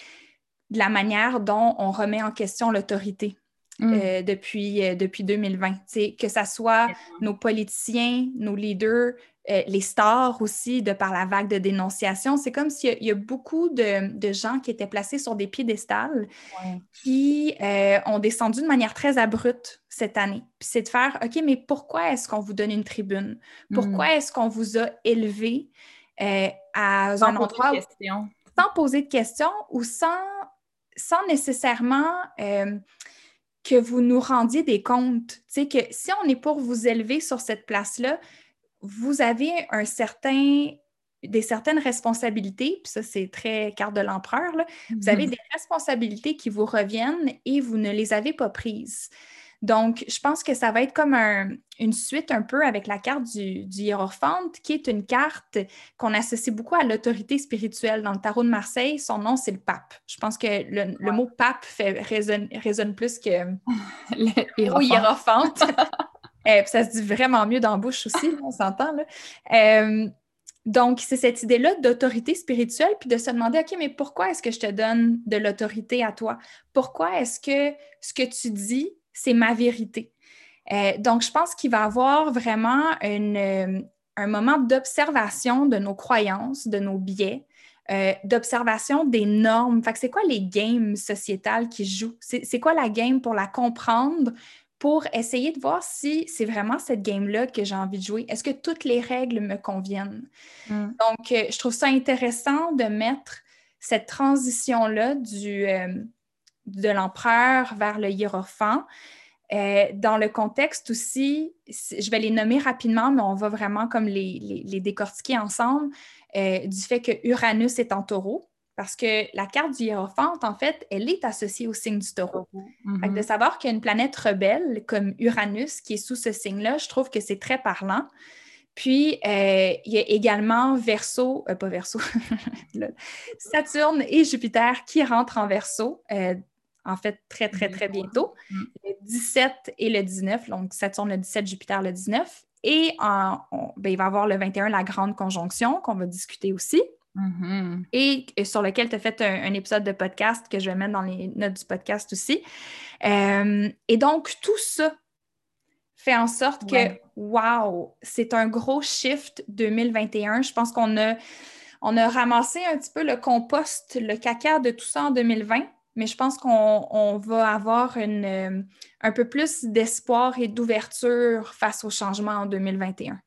la 0.70 0.88
manière 0.88 1.40
dont 1.40 1.74
on 1.78 1.90
remet 1.90 2.22
en 2.22 2.32
question 2.32 2.70
l'autorité. 2.70 3.36
Mm. 3.78 3.92
Euh, 3.94 4.22
depuis, 4.22 4.84
euh, 4.84 4.94
depuis 4.94 5.24
2020. 5.24 5.72
que 6.18 6.28
ce 6.28 6.44
soit 6.44 6.88
nos 7.20 7.34
politiciens, 7.34 8.28
nos 8.36 8.54
leaders, 8.54 9.14
euh, 9.50 9.62
les 9.66 9.80
stars 9.80 10.40
aussi, 10.40 10.82
de 10.82 10.92
par 10.92 11.12
la 11.12 11.26
vague 11.26 11.48
de 11.48 11.58
dénonciation. 11.58 12.36
C'est 12.36 12.52
comme 12.52 12.70
s'il 12.70 13.02
y, 13.02 13.10
a 13.10 13.14
beaucoup 13.14 13.68
de, 13.68 14.32
gens 14.32 14.60
qui 14.60 14.70
étaient 14.70 14.86
placés 14.86 15.18
sur 15.18 15.34
des 15.34 15.46
piédestals 15.46 16.28
qui 17.02 17.54
ont 18.06 18.18
descendu 18.18 18.62
de 18.62 18.66
manière 18.66 18.94
très 18.94 19.18
abrupte 19.18 19.82
cette 19.88 20.16
année. 20.16 20.42
Puis 20.58 20.68
c'est 20.70 20.82
de 20.82 20.88
faire, 20.88 21.18
OK, 21.22 21.40
mais 21.44 21.56
pourquoi 21.56 22.12
est-ce 22.12 22.28
qu'on 22.28 22.40
vous 22.40 22.52
donne 22.52 22.70
une 22.70 22.84
tribune? 22.84 23.38
Pourquoi 23.74 24.06
mm. 24.06 24.10
est-ce 24.10 24.32
qu'on 24.32 24.48
vous 24.48 24.78
a 24.78 24.90
élevé? 25.04 25.70
Euh, 26.20 26.48
à 26.74 27.12
un 27.12 27.36
endroit 27.36 27.72
sans 28.58 28.68
poser 28.74 29.02
de 29.02 29.08
questions 29.08 29.50
ou 29.70 29.82
sans, 29.82 30.20
sans 30.94 31.26
nécessairement 31.26 32.14
euh, 32.38 32.78
que 33.64 33.74
vous 33.74 34.00
nous 34.02 34.20
rendiez 34.20 34.62
des 34.62 34.82
comptes? 34.82 35.28
Tu 35.28 35.42
sais, 35.48 35.68
que 35.68 35.78
si 35.90 36.10
on 36.22 36.28
est 36.28 36.36
pour 36.36 36.60
vous 36.60 36.86
élever 36.86 37.20
sur 37.20 37.40
cette 37.40 37.66
place-là, 37.66 38.20
vous 38.82 39.22
avez 39.22 39.52
un 39.70 39.84
certain 39.84 40.70
des 41.22 41.42
certaines 41.42 41.78
responsabilités, 41.78 42.80
puis 42.82 42.90
ça, 42.90 43.02
c'est 43.02 43.28
très 43.28 43.72
carte 43.76 43.94
de 43.94 44.00
l'empereur, 44.00 44.52
vous 44.90 45.08
avez 45.08 45.26
mhm. 45.26 45.30
des 45.30 45.38
responsabilités 45.52 46.36
qui 46.36 46.50
vous 46.50 46.66
reviennent 46.66 47.32
et 47.44 47.60
vous 47.60 47.76
ne 47.76 47.90
les 47.90 48.12
avez 48.12 48.32
pas 48.32 48.48
prises. 48.48 49.08
Donc, 49.62 50.04
je 50.08 50.18
pense 50.18 50.42
que 50.42 50.54
ça 50.54 50.72
va 50.72 50.82
être 50.82 50.92
comme 50.92 51.16
une 51.78 51.92
suite 51.92 52.32
un 52.32 52.42
peu 52.42 52.66
avec 52.66 52.88
la 52.88 52.98
carte 52.98 53.22
du, 53.22 53.64
du 53.66 53.82
hiérophante, 53.82 54.58
qui 54.64 54.72
est 54.72 54.88
une 54.88 55.06
carte 55.06 55.58
qu'on 55.96 56.12
associe 56.14 56.54
beaucoup 56.54 56.74
à 56.74 56.82
l'autorité 56.82 57.38
spirituelle. 57.38 58.02
Dans 58.02 58.10
le 58.10 58.18
tarot 58.18 58.42
de 58.42 58.48
Marseille, 58.48 58.98
son 58.98 59.18
nom, 59.18 59.36
c'est 59.36 59.52
le 59.52 59.60
pape. 59.60 59.94
Je 60.08 60.16
pense 60.16 60.36
que 60.36 60.48
le, 60.48 61.12
mot 61.12 61.28
pape 61.38 61.64
fait, 61.64 62.00
résonne, 62.02 62.94
plus 62.96 63.20
que 63.20 63.30
le 64.16 64.82
hiérophante. 64.82 65.62
Euh, 66.48 66.62
ça 66.66 66.84
se 66.84 66.90
dit 66.90 67.02
vraiment 67.02 67.46
mieux 67.46 67.60
dans 67.60 67.72
la 67.72 67.76
bouche 67.76 68.06
aussi, 68.06 68.30
on 68.42 68.50
s'entend. 68.50 68.96
Euh, 69.52 70.08
donc, 70.64 71.00
c'est 71.00 71.16
cette 71.16 71.42
idée-là 71.42 71.74
d'autorité 71.76 72.34
spirituelle, 72.34 72.94
puis 73.00 73.08
de 73.08 73.16
se 73.16 73.30
demander, 73.30 73.58
OK, 73.58 73.74
mais 73.78 73.88
pourquoi 73.88 74.30
est-ce 74.30 74.42
que 74.42 74.50
je 74.50 74.60
te 74.60 74.70
donne 74.70 75.20
de 75.26 75.36
l'autorité 75.36 76.04
à 76.04 76.12
toi? 76.12 76.38
Pourquoi 76.72 77.20
est-ce 77.20 77.40
que 77.40 77.76
ce 78.00 78.14
que 78.14 78.22
tu 78.22 78.50
dis 78.50 78.90
c'est 79.12 79.34
ma 79.34 79.54
vérité? 79.54 80.12
Euh, 80.72 80.92
donc, 80.98 81.22
je 81.22 81.30
pense 81.30 81.54
qu'il 81.54 81.70
va 81.70 81.80
y 81.80 81.82
avoir 81.82 82.32
vraiment 82.32 82.84
euh, 83.02 83.80
un 84.16 84.26
moment 84.26 84.58
d'observation 84.58 85.66
de 85.66 85.78
nos 85.78 85.94
croyances, 85.94 86.68
de 86.68 86.78
nos 86.78 86.98
biais, 86.98 87.44
d'observation 88.24 89.04
des 89.04 89.26
normes. 89.26 89.82
Fait 89.82 89.94
c'est 89.96 90.08
quoi 90.08 90.22
les 90.26 90.40
games 90.40 90.96
sociétales 90.96 91.68
qui 91.68 91.84
jouent? 91.84 92.16
C'est 92.20 92.60
quoi 92.60 92.72
la 92.72 92.88
game 92.88 93.20
pour 93.20 93.34
la 93.34 93.46
comprendre, 93.46 94.32
pour 94.82 95.06
essayer 95.12 95.52
de 95.52 95.60
voir 95.60 95.80
si 95.84 96.26
c'est 96.26 96.44
vraiment 96.44 96.80
cette 96.80 97.02
game-là 97.02 97.46
que 97.46 97.62
j'ai 97.62 97.76
envie 97.76 97.98
de 97.98 98.02
jouer? 98.02 98.24
Est-ce 98.28 98.42
que 98.42 98.50
toutes 98.50 98.82
les 98.82 99.00
règles 99.00 99.38
me 99.38 99.54
conviennent? 99.54 100.28
Mm. 100.68 100.86
Donc, 100.88 101.28
je 101.28 101.56
trouve 101.56 101.72
ça 101.72 101.86
intéressant 101.86 102.72
de 102.72 102.84
mettre 102.84 103.42
cette 103.78 104.06
transition-là 104.06 105.14
du 105.14 105.66
de 106.66 106.88
l'empereur 106.88 107.74
vers 107.76 108.00
le 108.00 108.10
hiérophant. 108.10 108.84
Euh, 109.52 109.86
dans 109.94 110.16
le 110.16 110.28
contexte 110.28 110.90
aussi, 110.90 111.54
je 111.68 112.10
vais 112.10 112.18
les 112.18 112.30
nommer 112.30 112.58
rapidement, 112.58 113.10
mais 113.12 113.22
on 113.22 113.34
va 113.34 113.50
vraiment 113.50 113.86
comme 113.86 114.06
les, 114.06 114.80
décortiquer 114.80 115.38
ensemble, 115.38 115.94
euh, 116.36 116.66
du 116.66 116.80
fait 116.80 117.00
que 117.00 117.12
Uranus 117.24 117.78
est 117.78 117.92
en 117.92 118.02
taureau, 118.02 118.48
parce 118.76 118.96
que 118.96 119.26
la 119.36 119.46
carte 119.46 119.76
du 119.76 119.84
hiérophant, 119.84 120.32
en 120.42 120.54
fait, 120.54 120.86
elle 120.90 121.08
est 121.08 121.24
associée 121.24 121.66
au 121.66 121.74
signe 121.74 121.98
du 121.98 122.14
taureau. 122.14 122.48
Mm-hmm. 122.84 123.14
de 123.14 123.22
savoir 123.22 123.58
qu'il 123.58 123.68
y 123.68 123.72
a 123.72 123.74
une 123.74 123.80
planète 123.80 124.16
rebelle 124.16 124.84
comme 124.86 125.14
Uranus 125.18 125.80
qui 125.80 125.94
est 125.94 125.98
sous 125.98 126.16
ce 126.16 126.32
signe-là, 126.32 126.78
je 126.78 126.88
trouve 126.88 127.10
que 127.10 127.20
c'est 127.20 127.38
très 127.38 127.58
parlant. 127.58 128.06
Puis, 128.74 129.18
euh, 129.26 129.74
il 129.84 129.92
y 129.92 129.98
a 129.98 130.08
également 130.08 130.76
Verseau, 130.76 131.44
pas 131.60 131.68
Verseau, 131.68 132.00
Saturne 133.38 134.02
et 134.08 134.24
Jupiter 134.24 134.84
qui 134.86 135.04
rentrent 135.04 135.36
en 135.36 135.46
Verseau 135.46 136.02
en 136.84 136.96
fait, 136.96 137.20
très, 137.28 137.48
très, 137.48 137.68
très 137.68 137.88
bientôt. 137.88 138.34
Mm. 138.50 138.62
Le 138.84 138.90
17 139.02 139.74
et 139.78 139.90
le 139.90 140.02
19, 140.02 140.48
donc 140.48 140.74
Saturne 140.74 141.10
le 141.10 141.16
17, 141.16 141.46
Jupiter 141.46 141.82
le 141.82 141.92
19. 141.92 142.44
Et 142.64 142.94
en, 143.00 143.40
ben, 143.76 143.90
il 143.90 143.96
va 143.96 144.04
y 144.04 144.06
avoir 144.06 144.26
le 144.26 144.36
21, 144.36 144.68
la 144.68 144.84
grande 144.84 145.16
conjonction, 145.16 145.80
qu'on 145.80 145.94
va 145.94 146.06
discuter 146.06 146.52
aussi. 146.52 146.82
Mm-hmm. 147.16 147.84
Et, 147.92 148.44
sur 148.44 148.62
lequel 148.62 148.88
tu 148.88 148.96
as 148.96 148.98
fait 148.98 149.20
un, 149.20 149.52
épisode 149.54 149.84
de 149.84 149.92
podcast 149.92 150.46
que 150.50 150.58
je 150.58 150.70
vais 150.70 150.76
mettre 150.76 150.92
dans 150.92 151.02
les 151.02 151.28
notes 151.36 151.54
du 151.54 151.64
podcast 151.64 152.12
aussi. 152.12 152.42
Euh, 153.04 153.68
et 153.88 153.96
donc, 153.96 154.34
tout 154.40 154.58
ça 154.58 154.94
fait 155.94 156.16
en 156.16 156.26
sorte 156.26 156.68
que, 156.68 156.98
wow, 157.16 157.96
c'est 158.02 158.34
un 158.34 158.48
gros 158.48 158.82
shift 158.82 159.44
2021. 159.48 160.42
Je 160.42 160.52
pense 160.52 160.72
qu'on 160.72 160.96
a, 160.96 161.16
on 161.80 161.96
a 161.96 162.08
ramassé 162.08 162.60
un 162.64 162.78
petit 162.78 162.90
peu 162.94 163.04
le 163.04 163.16
compost, 163.16 163.98
le 164.00 164.16
caca 164.16 164.58
de 164.58 164.70
tout 164.70 164.86
ça 164.86 165.04
en 165.04 165.10
2020 165.10 165.66
mais 165.94 166.06
je 166.06 166.16
pense 166.16 166.38
qu'on 166.38 167.18
va 167.18 167.52
avoir 167.52 167.96
une, 167.96 168.24
euh, 168.24 168.62
un 169.00 169.12
peu 169.12 169.28
plus 169.28 169.64
d'espoir 169.64 170.38
et 170.38 170.48
d'ouverture 170.48 171.54
face 171.54 171.84
au 171.84 171.90
changement 171.90 172.32
en 172.32 172.46
2021. 172.46 173.20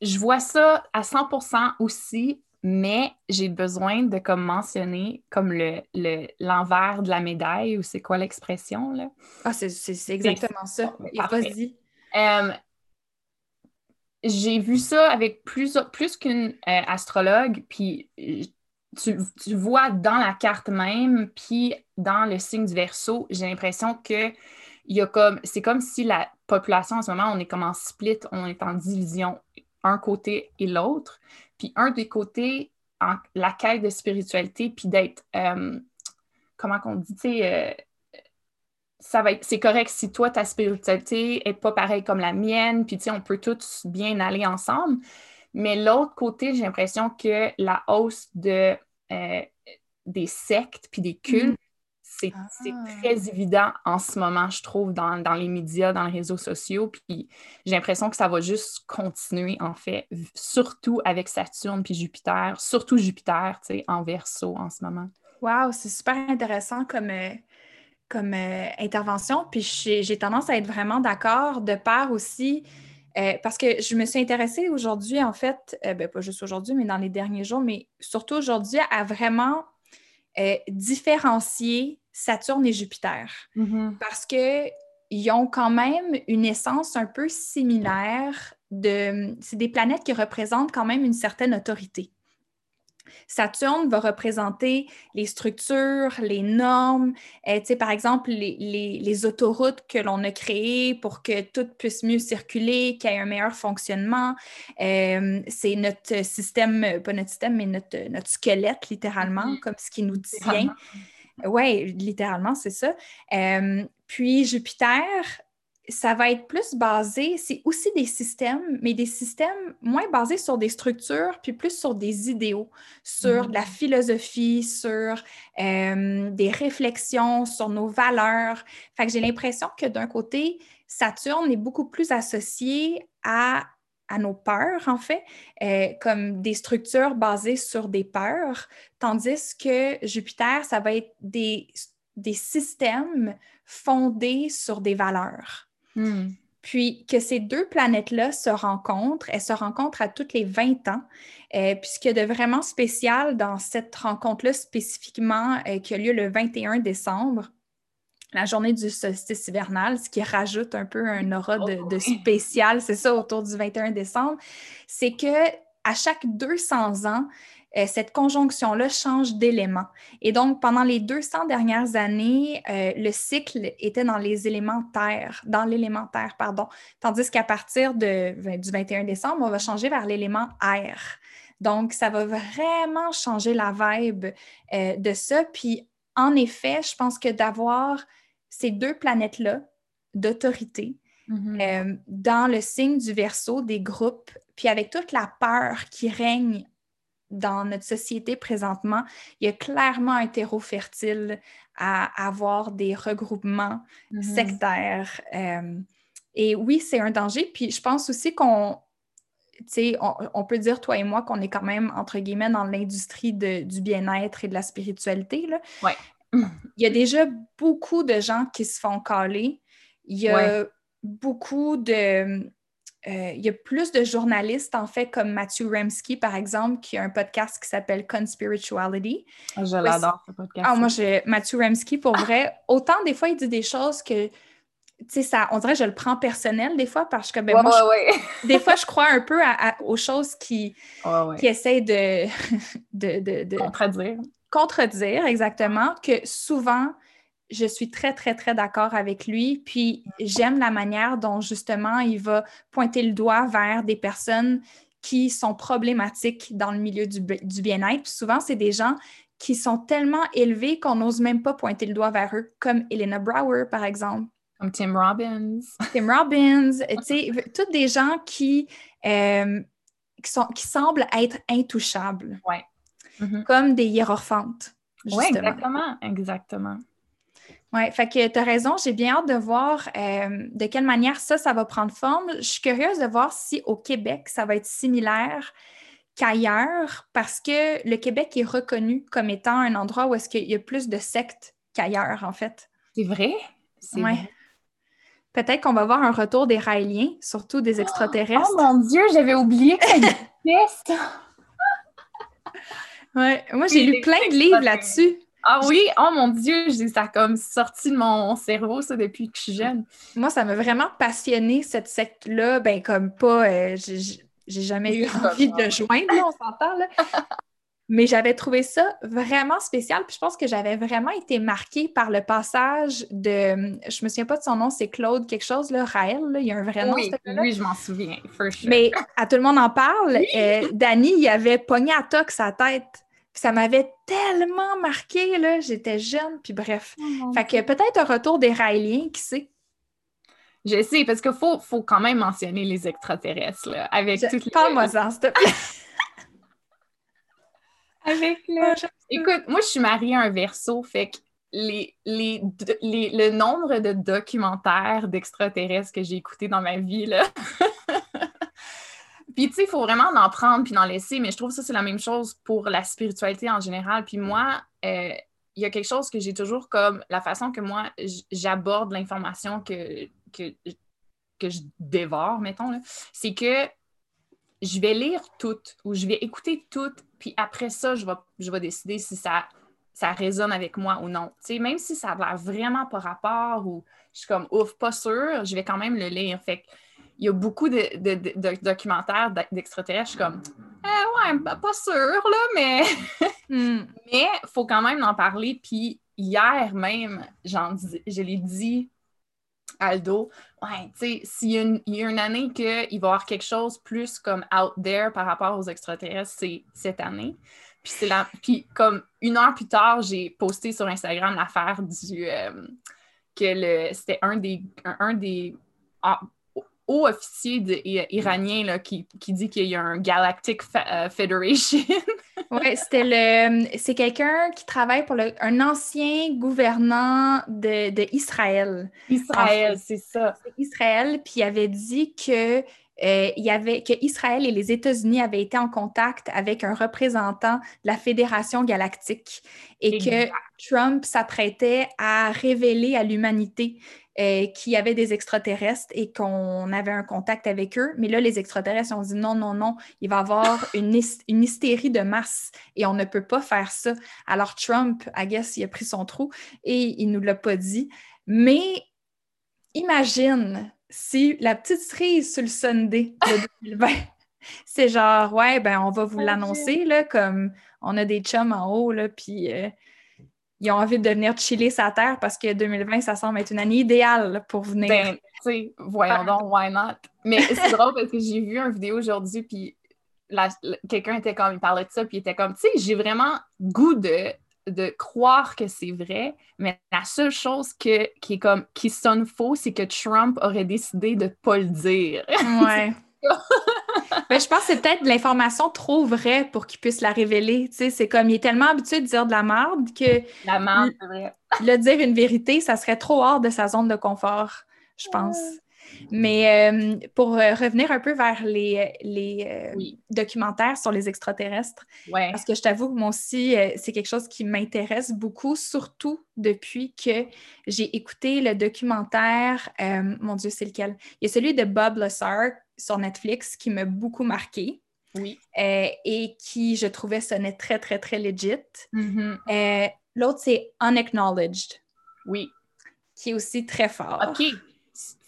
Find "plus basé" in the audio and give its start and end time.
116.46-117.36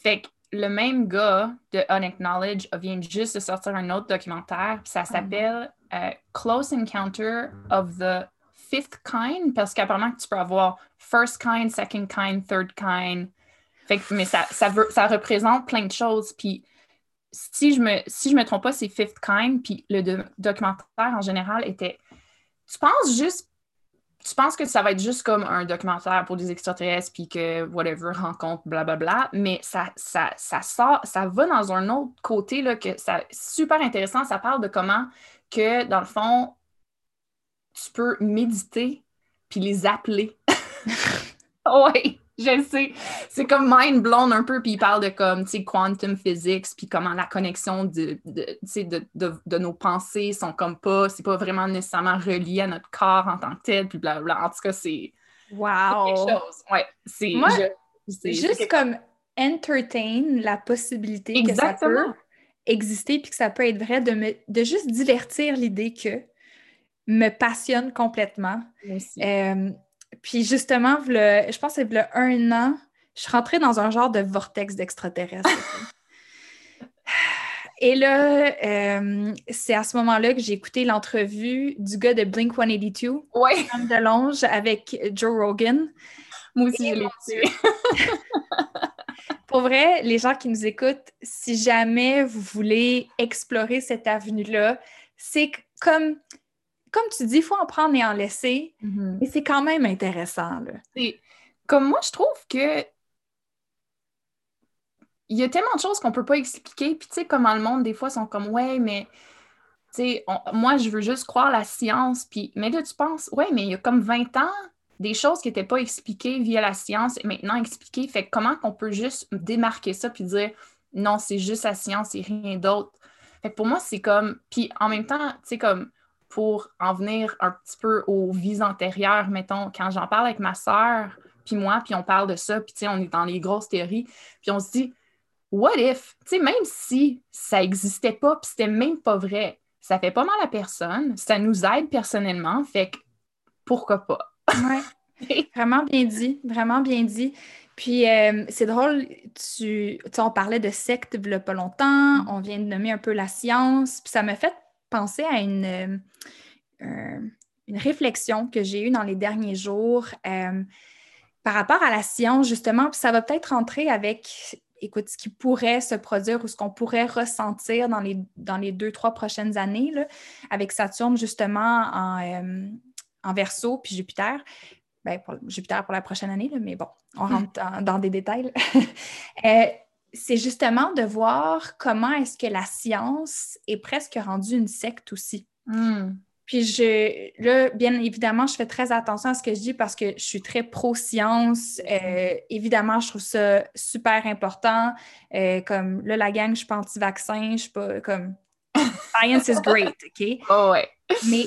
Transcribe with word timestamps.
Fait 0.02 0.22
que 0.22 0.28
le 0.52 0.68
même 0.68 1.08
gars 1.08 1.52
de 1.72 1.84
Unacknowledged 1.88 2.68
vient 2.78 3.00
juste 3.00 3.34
de 3.34 3.40
sortir 3.40 3.74
un 3.74 3.90
autre 3.90 4.06
documentaire, 4.06 4.80
ça 4.84 5.00
ah. 5.00 5.04
s'appelle 5.04 5.72
euh, 5.92 6.10
Close 6.32 6.72
Encounter 6.72 7.48
of 7.70 7.98
the 7.98 8.26
Fifth 8.54 9.00
Kind, 9.04 9.54
parce 9.54 9.74
qu'apparemment 9.74 10.12
tu 10.12 10.26
peux 10.28 10.38
avoir 10.38 10.78
First 10.98 11.40
Kind, 11.40 11.70
Second 11.70 12.06
Kind, 12.06 12.46
Third 12.46 12.72
Kind. 12.74 13.28
Fait 13.86 14.00
mais 14.10 14.24
ça, 14.24 14.44
ça, 14.50 14.68
veut, 14.68 14.88
ça 14.90 15.06
représente 15.06 15.68
plein 15.68 15.86
de 15.86 15.92
choses. 15.92 16.32
Puis 16.32 16.64
si 17.30 17.74
je 17.74 17.80
me, 17.80 17.98
si 18.06 18.30
je 18.30 18.36
me 18.36 18.44
trompe 18.44 18.64
pas, 18.64 18.72
c'est 18.72 18.88
Fifth 18.88 19.20
Kind, 19.20 19.62
puis 19.62 19.84
le 19.88 20.24
documentaire 20.38 20.86
en 20.98 21.20
général 21.20 21.66
était. 21.66 21.98
Tu 22.70 22.78
penses 22.80 23.16
juste 23.16 23.48
tu 24.26 24.34
penses 24.34 24.56
que 24.56 24.64
ça 24.64 24.82
va 24.82 24.90
être 24.90 25.00
juste 25.00 25.22
comme 25.22 25.44
un 25.44 25.64
documentaire 25.64 26.24
pour 26.26 26.36
des 26.36 26.50
extraterrestres, 26.50 27.12
puis 27.12 27.28
que 27.28 27.64
whatever, 27.66 28.10
rencontre, 28.12 28.62
blablabla, 28.66 29.30
mais 29.32 29.60
ça, 29.62 29.92
ça, 29.94 30.32
ça 30.36 30.62
sort, 30.62 31.00
ça 31.04 31.26
va 31.28 31.46
dans 31.46 31.72
un 31.72 31.88
autre 31.88 32.20
côté, 32.22 32.60
là, 32.60 32.74
que 32.74 32.88
c'est 32.96 33.26
super 33.30 33.80
intéressant. 33.80 34.24
Ça 34.24 34.38
parle 34.38 34.60
de 34.62 34.68
comment 34.68 35.06
que, 35.50 35.84
dans 35.84 36.00
le 36.00 36.06
fond, 36.06 36.54
tu 37.72 37.92
peux 37.92 38.16
méditer 38.20 39.04
puis 39.48 39.60
les 39.60 39.86
appeler. 39.86 40.36
oui. 41.66 42.20
Je 42.38 42.62
sais. 42.62 42.92
C'est 43.30 43.46
comme 43.46 43.74
mind 43.74 44.02
blown 44.02 44.32
un 44.32 44.42
peu, 44.42 44.60
puis 44.60 44.72
il 44.72 44.78
parle 44.78 45.02
de 45.02 45.08
comme, 45.08 45.44
tu 45.44 45.52
sais, 45.52 45.64
quantum 45.64 46.16
physics, 46.16 46.66
puis 46.76 46.86
comment 46.86 47.14
la 47.14 47.24
connexion 47.24 47.84
de, 47.84 48.18
de, 48.26 48.58
de, 49.14 49.32
de, 49.46 49.58
nos 49.58 49.72
pensées 49.72 50.34
sont 50.34 50.52
comme 50.52 50.78
pas, 50.78 51.08
c'est 51.08 51.22
pas 51.22 51.36
vraiment 51.36 51.66
nécessairement 51.66 52.18
relié 52.18 52.62
à 52.62 52.66
notre 52.66 52.90
corps 52.90 53.26
en 53.28 53.38
tant 53.38 53.54
que 53.56 53.62
tel, 53.62 53.88
puis 53.88 53.98
blablabla. 53.98 54.44
En 54.44 54.50
tout 54.50 54.60
cas, 54.62 54.72
c'est. 54.72 55.12
Wow! 55.50 56.06
quelque 56.06 56.30
chose. 56.30 56.62
Ouais, 56.70 56.86
c'est. 57.06 58.32
juste 58.32 58.68
comme 58.68 58.98
entertain 59.38 60.24
la 60.40 60.58
possibilité 60.58 61.42
que 61.42 61.54
ça 61.54 61.74
peut 61.74 62.12
exister, 62.66 63.18
puis 63.18 63.30
que 63.30 63.36
ça 63.36 63.48
peut 63.48 63.66
être 63.66 63.82
vrai, 63.82 64.00
de, 64.00 64.12
me, 64.12 64.32
de 64.48 64.64
juste 64.64 64.90
divertir 64.90 65.56
l'idée 65.56 65.94
que 65.94 66.22
me 67.06 67.28
passionne 67.28 67.92
complètement. 67.92 68.60
Euh, 69.22 69.70
puis 70.26 70.42
justement, 70.42 70.98
je 71.06 71.58
pense 71.60 71.76
que 71.76 71.82
c'est 71.82 71.92
le 71.92 72.02
un 72.12 72.50
an, 72.50 72.76
je 73.14 73.22
suis 73.22 73.30
rentrée 73.30 73.60
dans 73.60 73.78
un 73.78 73.92
genre 73.92 74.10
de 74.10 74.18
vortex 74.18 74.74
d'extraterrestres. 74.74 75.48
Et 77.78 77.94
là, 77.94 78.52
euh, 78.64 79.32
c'est 79.48 79.74
à 79.74 79.84
ce 79.84 79.96
moment-là 79.98 80.34
que 80.34 80.40
j'ai 80.40 80.54
écouté 80.54 80.84
l'entrevue 80.84 81.76
du 81.78 81.96
gars 81.96 82.12
de 82.12 82.24
Blink 82.24 82.56
182, 82.56 83.22
ouais. 83.36 83.54
de 83.88 84.02
Longe, 84.02 84.42
avec 84.42 84.98
Joe 85.12 85.30
Rogan. 85.30 85.92
Moi 86.56 86.70
aussi, 86.70 86.88
je 86.88 86.94
l'ai 86.96 87.06
Pour 89.46 89.60
vrai, 89.60 90.02
les 90.02 90.18
gens 90.18 90.34
qui 90.34 90.48
nous 90.48 90.66
écoutent, 90.66 91.12
si 91.22 91.56
jamais 91.56 92.24
vous 92.24 92.40
voulez 92.40 93.06
explorer 93.18 93.80
cette 93.80 94.08
avenue-là, 94.08 94.80
c'est 95.16 95.52
comme 95.80 96.16
comme 96.96 97.10
tu 97.14 97.26
dis, 97.26 97.36
il 97.36 97.42
faut 97.42 97.56
en 97.56 97.66
prendre 97.66 97.94
et 97.94 98.02
en 98.02 98.14
laisser, 98.14 98.74
mm-hmm. 98.82 99.18
mais 99.20 99.26
c'est 99.26 99.42
quand 99.42 99.62
même 99.62 99.84
intéressant. 99.84 100.60
Là. 100.60 100.72
Comme 101.66 101.88
moi, 101.88 102.00
je 102.02 102.10
trouve 102.10 102.46
que 102.48 102.84
il 105.28 105.36
y 105.36 105.42
a 105.42 105.48
tellement 105.48 105.74
de 105.74 105.80
choses 105.80 105.98
qu'on 105.98 106.12
peut 106.12 106.24
pas 106.24 106.36
expliquer. 106.36 106.94
Puis, 106.94 107.08
tu 107.08 107.14
sais, 107.14 107.24
comment 107.26 107.54
le 107.54 107.60
monde, 107.60 107.82
des 107.82 107.94
fois, 107.94 108.10
sont 108.10 108.26
comme, 108.26 108.46
ouais, 108.48 108.78
mais, 108.78 109.08
tu 109.92 110.02
sais, 110.02 110.24
moi, 110.52 110.76
je 110.76 110.88
veux 110.88 111.00
juste 111.00 111.24
croire 111.24 111.50
la 111.50 111.64
science. 111.64 112.24
Puis, 112.24 112.52
mais 112.54 112.70
là, 112.70 112.82
tu 112.82 112.94
penses, 112.94 113.28
ouais, 113.32 113.48
mais 113.52 113.64
il 113.64 113.70
y 113.70 113.74
a 113.74 113.78
comme 113.78 114.00
20 114.00 114.36
ans, 114.36 114.52
des 115.00 115.14
choses 115.14 115.40
qui 115.40 115.48
n'étaient 115.48 115.64
pas 115.64 115.78
expliquées 115.78 116.38
via 116.38 116.60
la 116.60 116.74
science 116.74 117.18
et 117.18 117.26
maintenant 117.26 117.56
expliquées. 117.56 118.06
Fait 118.08 118.28
comment 118.28 118.56
qu'on 118.56 118.72
peut 118.72 118.92
juste 118.92 119.26
démarquer 119.32 119.92
ça 119.92 120.08
puis 120.08 120.24
dire, 120.24 120.52
non, 120.92 121.18
c'est 121.18 121.38
juste 121.38 121.64
la 121.64 121.74
science 121.74 122.14
et 122.14 122.22
rien 122.22 122.56
d'autre? 122.56 122.92
Fait 123.42 123.50
pour 123.50 123.66
moi, 123.66 123.80
c'est 123.80 124.00
comme, 124.00 124.38
puis 124.48 124.70
en 124.80 124.88
même 124.88 125.04
temps, 125.04 125.32
tu 125.32 125.48
sais, 125.48 125.58
comme, 125.58 125.90
pour 126.36 126.68
en 126.78 126.92
venir 126.92 127.34
un 127.40 127.50
petit 127.50 127.78
peu 127.80 128.04
aux 128.06 128.30
vies 128.30 128.60
antérieures, 128.60 129.28
mettons, 129.28 129.72
quand 129.74 129.90
j'en 129.90 130.06
parle 130.06 130.26
avec 130.26 130.38
ma 130.38 130.52
sœur, 130.52 131.18
puis 131.46 131.56
moi, 131.56 131.80
puis 131.82 131.94
on 131.94 132.02
parle 132.02 132.28
de 132.28 132.36
ça, 132.36 132.60
puis 132.60 132.74
tu 132.74 132.80
sais, 132.80 132.88
on 132.88 132.98
est 132.98 133.10
dans 133.10 133.24
les 133.24 133.40
grosses 133.40 133.70
théories, 133.70 134.04
puis 134.42 134.50
on 134.50 134.60
se 134.60 134.70
dit, 134.70 134.92
what 135.50 135.78
if, 135.78 136.14
tu 136.26 136.36
sais, 136.36 136.38
même 136.38 136.52
si 136.64 137.22
ça 137.32 137.60
n'existait 137.60 138.12
pas, 138.12 138.36
puis 138.36 138.50
c'était 138.50 138.70
même 138.70 138.98
pas 138.98 139.16
vrai, 139.16 139.58
ça 139.80 139.98
fait 139.98 140.10
pas 140.10 140.24
mal 140.24 140.34
à 140.42 140.46
personne, 140.46 141.16
ça 141.16 141.38
nous 141.38 141.64
aide 141.64 141.88
personnellement, 141.88 142.64
fait 142.64 142.90
que 142.90 142.98
pourquoi 143.64 144.06
pas? 144.06 144.18
Ouais. 144.50 145.48
vraiment 145.56 145.84
bien 145.84 146.04
dit, 146.04 146.38
vraiment 146.44 146.82
bien 146.82 147.02
dit. 147.04 147.32
Puis 147.76 148.06
euh, 148.06 148.44
c'est 148.50 148.66
drôle, 148.66 149.06
tu, 149.56 149.98
on 150.18 150.30
parlait 150.30 150.60
de 150.60 150.68
secte 150.68 151.14
il 151.14 151.30
n'y 151.30 151.32
a 151.32 151.40
pas 151.40 151.54
longtemps, 151.54 152.24
mm. 152.24 152.28
on 152.28 152.40
vient 152.40 152.58
de 152.58 152.64
nommer 152.64 152.92
un 152.92 152.98
peu 152.98 153.14
la 153.14 153.26
science, 153.26 154.02
puis 154.02 154.10
ça 154.10 154.22
m'a 154.22 154.34
fait 154.34 154.52
penser 154.90 155.24
à 155.24 155.40
une, 155.40 156.00
euh, 156.82 157.20
une 157.68 157.78
réflexion 157.78 158.46
que 158.46 158.62
j'ai 158.62 158.82
eue 158.82 158.90
dans 158.90 159.02
les 159.02 159.16
derniers 159.16 159.54
jours 159.54 160.06
euh, 160.26 160.62
par 161.42 161.54
rapport 161.54 161.82
à 161.82 161.90
la 161.90 162.02
science, 162.02 162.48
justement, 162.48 162.90
puis 162.90 162.98
ça 162.98 163.12
va 163.12 163.22
peut-être 163.22 163.46
rentrer 163.46 163.88
avec 163.88 164.60
écoute, 164.80 165.08
ce 165.08 165.16
qui 165.16 165.30
pourrait 165.30 165.80
se 165.80 165.94
produire 165.94 166.44
ou 166.44 166.48
ce 166.48 166.56
qu'on 166.56 166.70
pourrait 166.70 167.06
ressentir 167.06 167.88
dans 167.88 168.00
les, 168.00 168.18
dans 168.36 168.58
les 168.58 168.72
deux, 168.72 168.92
trois 168.92 169.14
prochaines 169.14 169.56
années, 169.56 169.90
là, 169.90 170.06
avec 170.50 170.72
Saturne 170.72 171.16
justement 171.16 171.88
en, 171.92 172.20
euh, 172.20 172.68
en 173.24 173.32
verso, 173.32 173.78
puis 173.78 173.96
Jupiter. 173.96 174.44
Ben, 175.04 175.20
pour 175.20 175.36
Jupiter 175.46 175.84
pour 175.84 175.92
la 175.92 176.02
prochaine 176.02 176.30
année, 176.30 176.50
mais 176.60 176.74
bon, 176.74 176.88
on 177.16 177.26
hmm. 177.26 177.32
rentre 177.32 177.82
dans, 177.82 177.98
des 177.98 178.10
détails. 178.10 178.52
C'est 180.12 180.36
justement 180.36 180.92
de 180.94 181.02
voir 181.02 181.76
comment 181.78 182.12
est-ce 182.12 182.38
que 182.38 182.46
la 182.46 182.64
science 182.64 183.58
est 183.66 183.76
presque 183.76 184.18
rendue 184.22 184.56
une 184.56 184.68
secte 184.68 185.12
aussi. 185.12 185.46
Hmm. 185.66 186.14
Puis 186.46 186.62
je, 186.62 187.42
là, 187.42 187.70
bien 187.70 188.00
évidemment, 188.00 188.46
je 188.46 188.54
fais 188.54 188.66
très 188.66 188.92
attention 188.92 189.30
à 189.30 189.34
ce 189.34 189.42
que 189.42 189.52
je 189.52 189.60
dis 189.60 189.74
parce 189.74 189.96
que 189.96 190.12
je 190.16 190.22
suis 190.22 190.40
très 190.40 190.62
pro-science. 190.62 191.80
Euh, 191.90 192.34
évidemment, 192.50 193.00
je 193.00 193.08
trouve 193.08 193.20
ça 193.20 193.64
super 193.74 194.24
important. 194.26 194.92
Euh, 195.34 195.60
comme 195.60 196.06
là, 196.06 196.16
la 196.16 196.30
gang, 196.30 196.50
je 196.50 196.58
suis 196.58 196.66
pas 196.66 196.78
anti-vaccin, 196.78 197.52
je 197.52 197.62
suis 197.62 197.70
pas 197.70 198.00
comme 198.00 198.36
science 199.18 199.48
is 199.48 199.60
great, 199.60 199.96
OK? 200.04 200.38
Oh 200.48 200.70
ouais. 200.70 200.88
Mais 201.28 201.46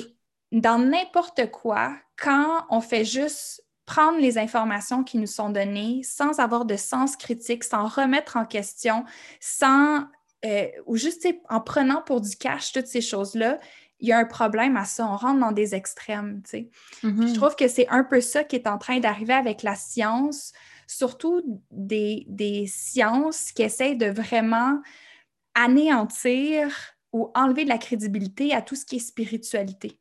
dans 0.52 0.78
n'importe 0.78 1.50
quoi, 1.50 1.96
quand 2.16 2.66
on 2.68 2.82
fait 2.82 3.06
juste 3.06 3.64
prendre 3.90 4.20
les 4.20 4.38
informations 4.38 5.02
qui 5.02 5.18
nous 5.18 5.26
sont 5.26 5.50
données 5.50 6.02
sans 6.04 6.38
avoir 6.38 6.64
de 6.64 6.76
sens 6.76 7.16
critique, 7.16 7.64
sans 7.64 7.88
remettre 7.88 8.36
en 8.36 8.44
question, 8.46 9.04
sans 9.40 10.04
euh, 10.44 10.68
ou 10.86 10.96
juste 10.96 11.26
en 11.48 11.60
prenant 11.60 12.00
pour 12.00 12.20
du 12.20 12.36
cash 12.36 12.72
toutes 12.72 12.86
ces 12.86 13.00
choses-là, 13.00 13.58
il 13.98 14.08
y 14.08 14.12
a 14.12 14.18
un 14.18 14.24
problème 14.24 14.76
à 14.76 14.84
ça. 14.84 15.06
On 15.06 15.16
rentre 15.16 15.40
dans 15.40 15.50
des 15.50 15.74
extrêmes, 15.74 16.40
sais. 16.46 16.70
Mm-hmm. 17.02 17.28
Je 17.28 17.34
trouve 17.34 17.56
que 17.56 17.66
c'est 17.66 17.88
un 17.88 18.04
peu 18.04 18.20
ça 18.20 18.44
qui 18.44 18.54
est 18.56 18.68
en 18.68 18.78
train 18.78 19.00
d'arriver 19.00 19.34
avec 19.34 19.64
la 19.64 19.74
science, 19.74 20.52
surtout 20.86 21.42
des, 21.72 22.66
sciences 22.68 23.50
qui 23.50 23.62
essayent 23.62 23.98
de 23.98 24.06
vraiment 24.06 24.80
anéantir 25.54 26.70
ou 27.12 27.32
enlever 27.34 27.64
de 27.64 27.68
la 27.68 27.78
crédibilité 27.78 28.54
à 28.54 28.62
tout 28.62 28.76
ce 28.76 28.86
qui 28.86 28.96
est 28.96 29.00
spiritualité. 29.00 29.99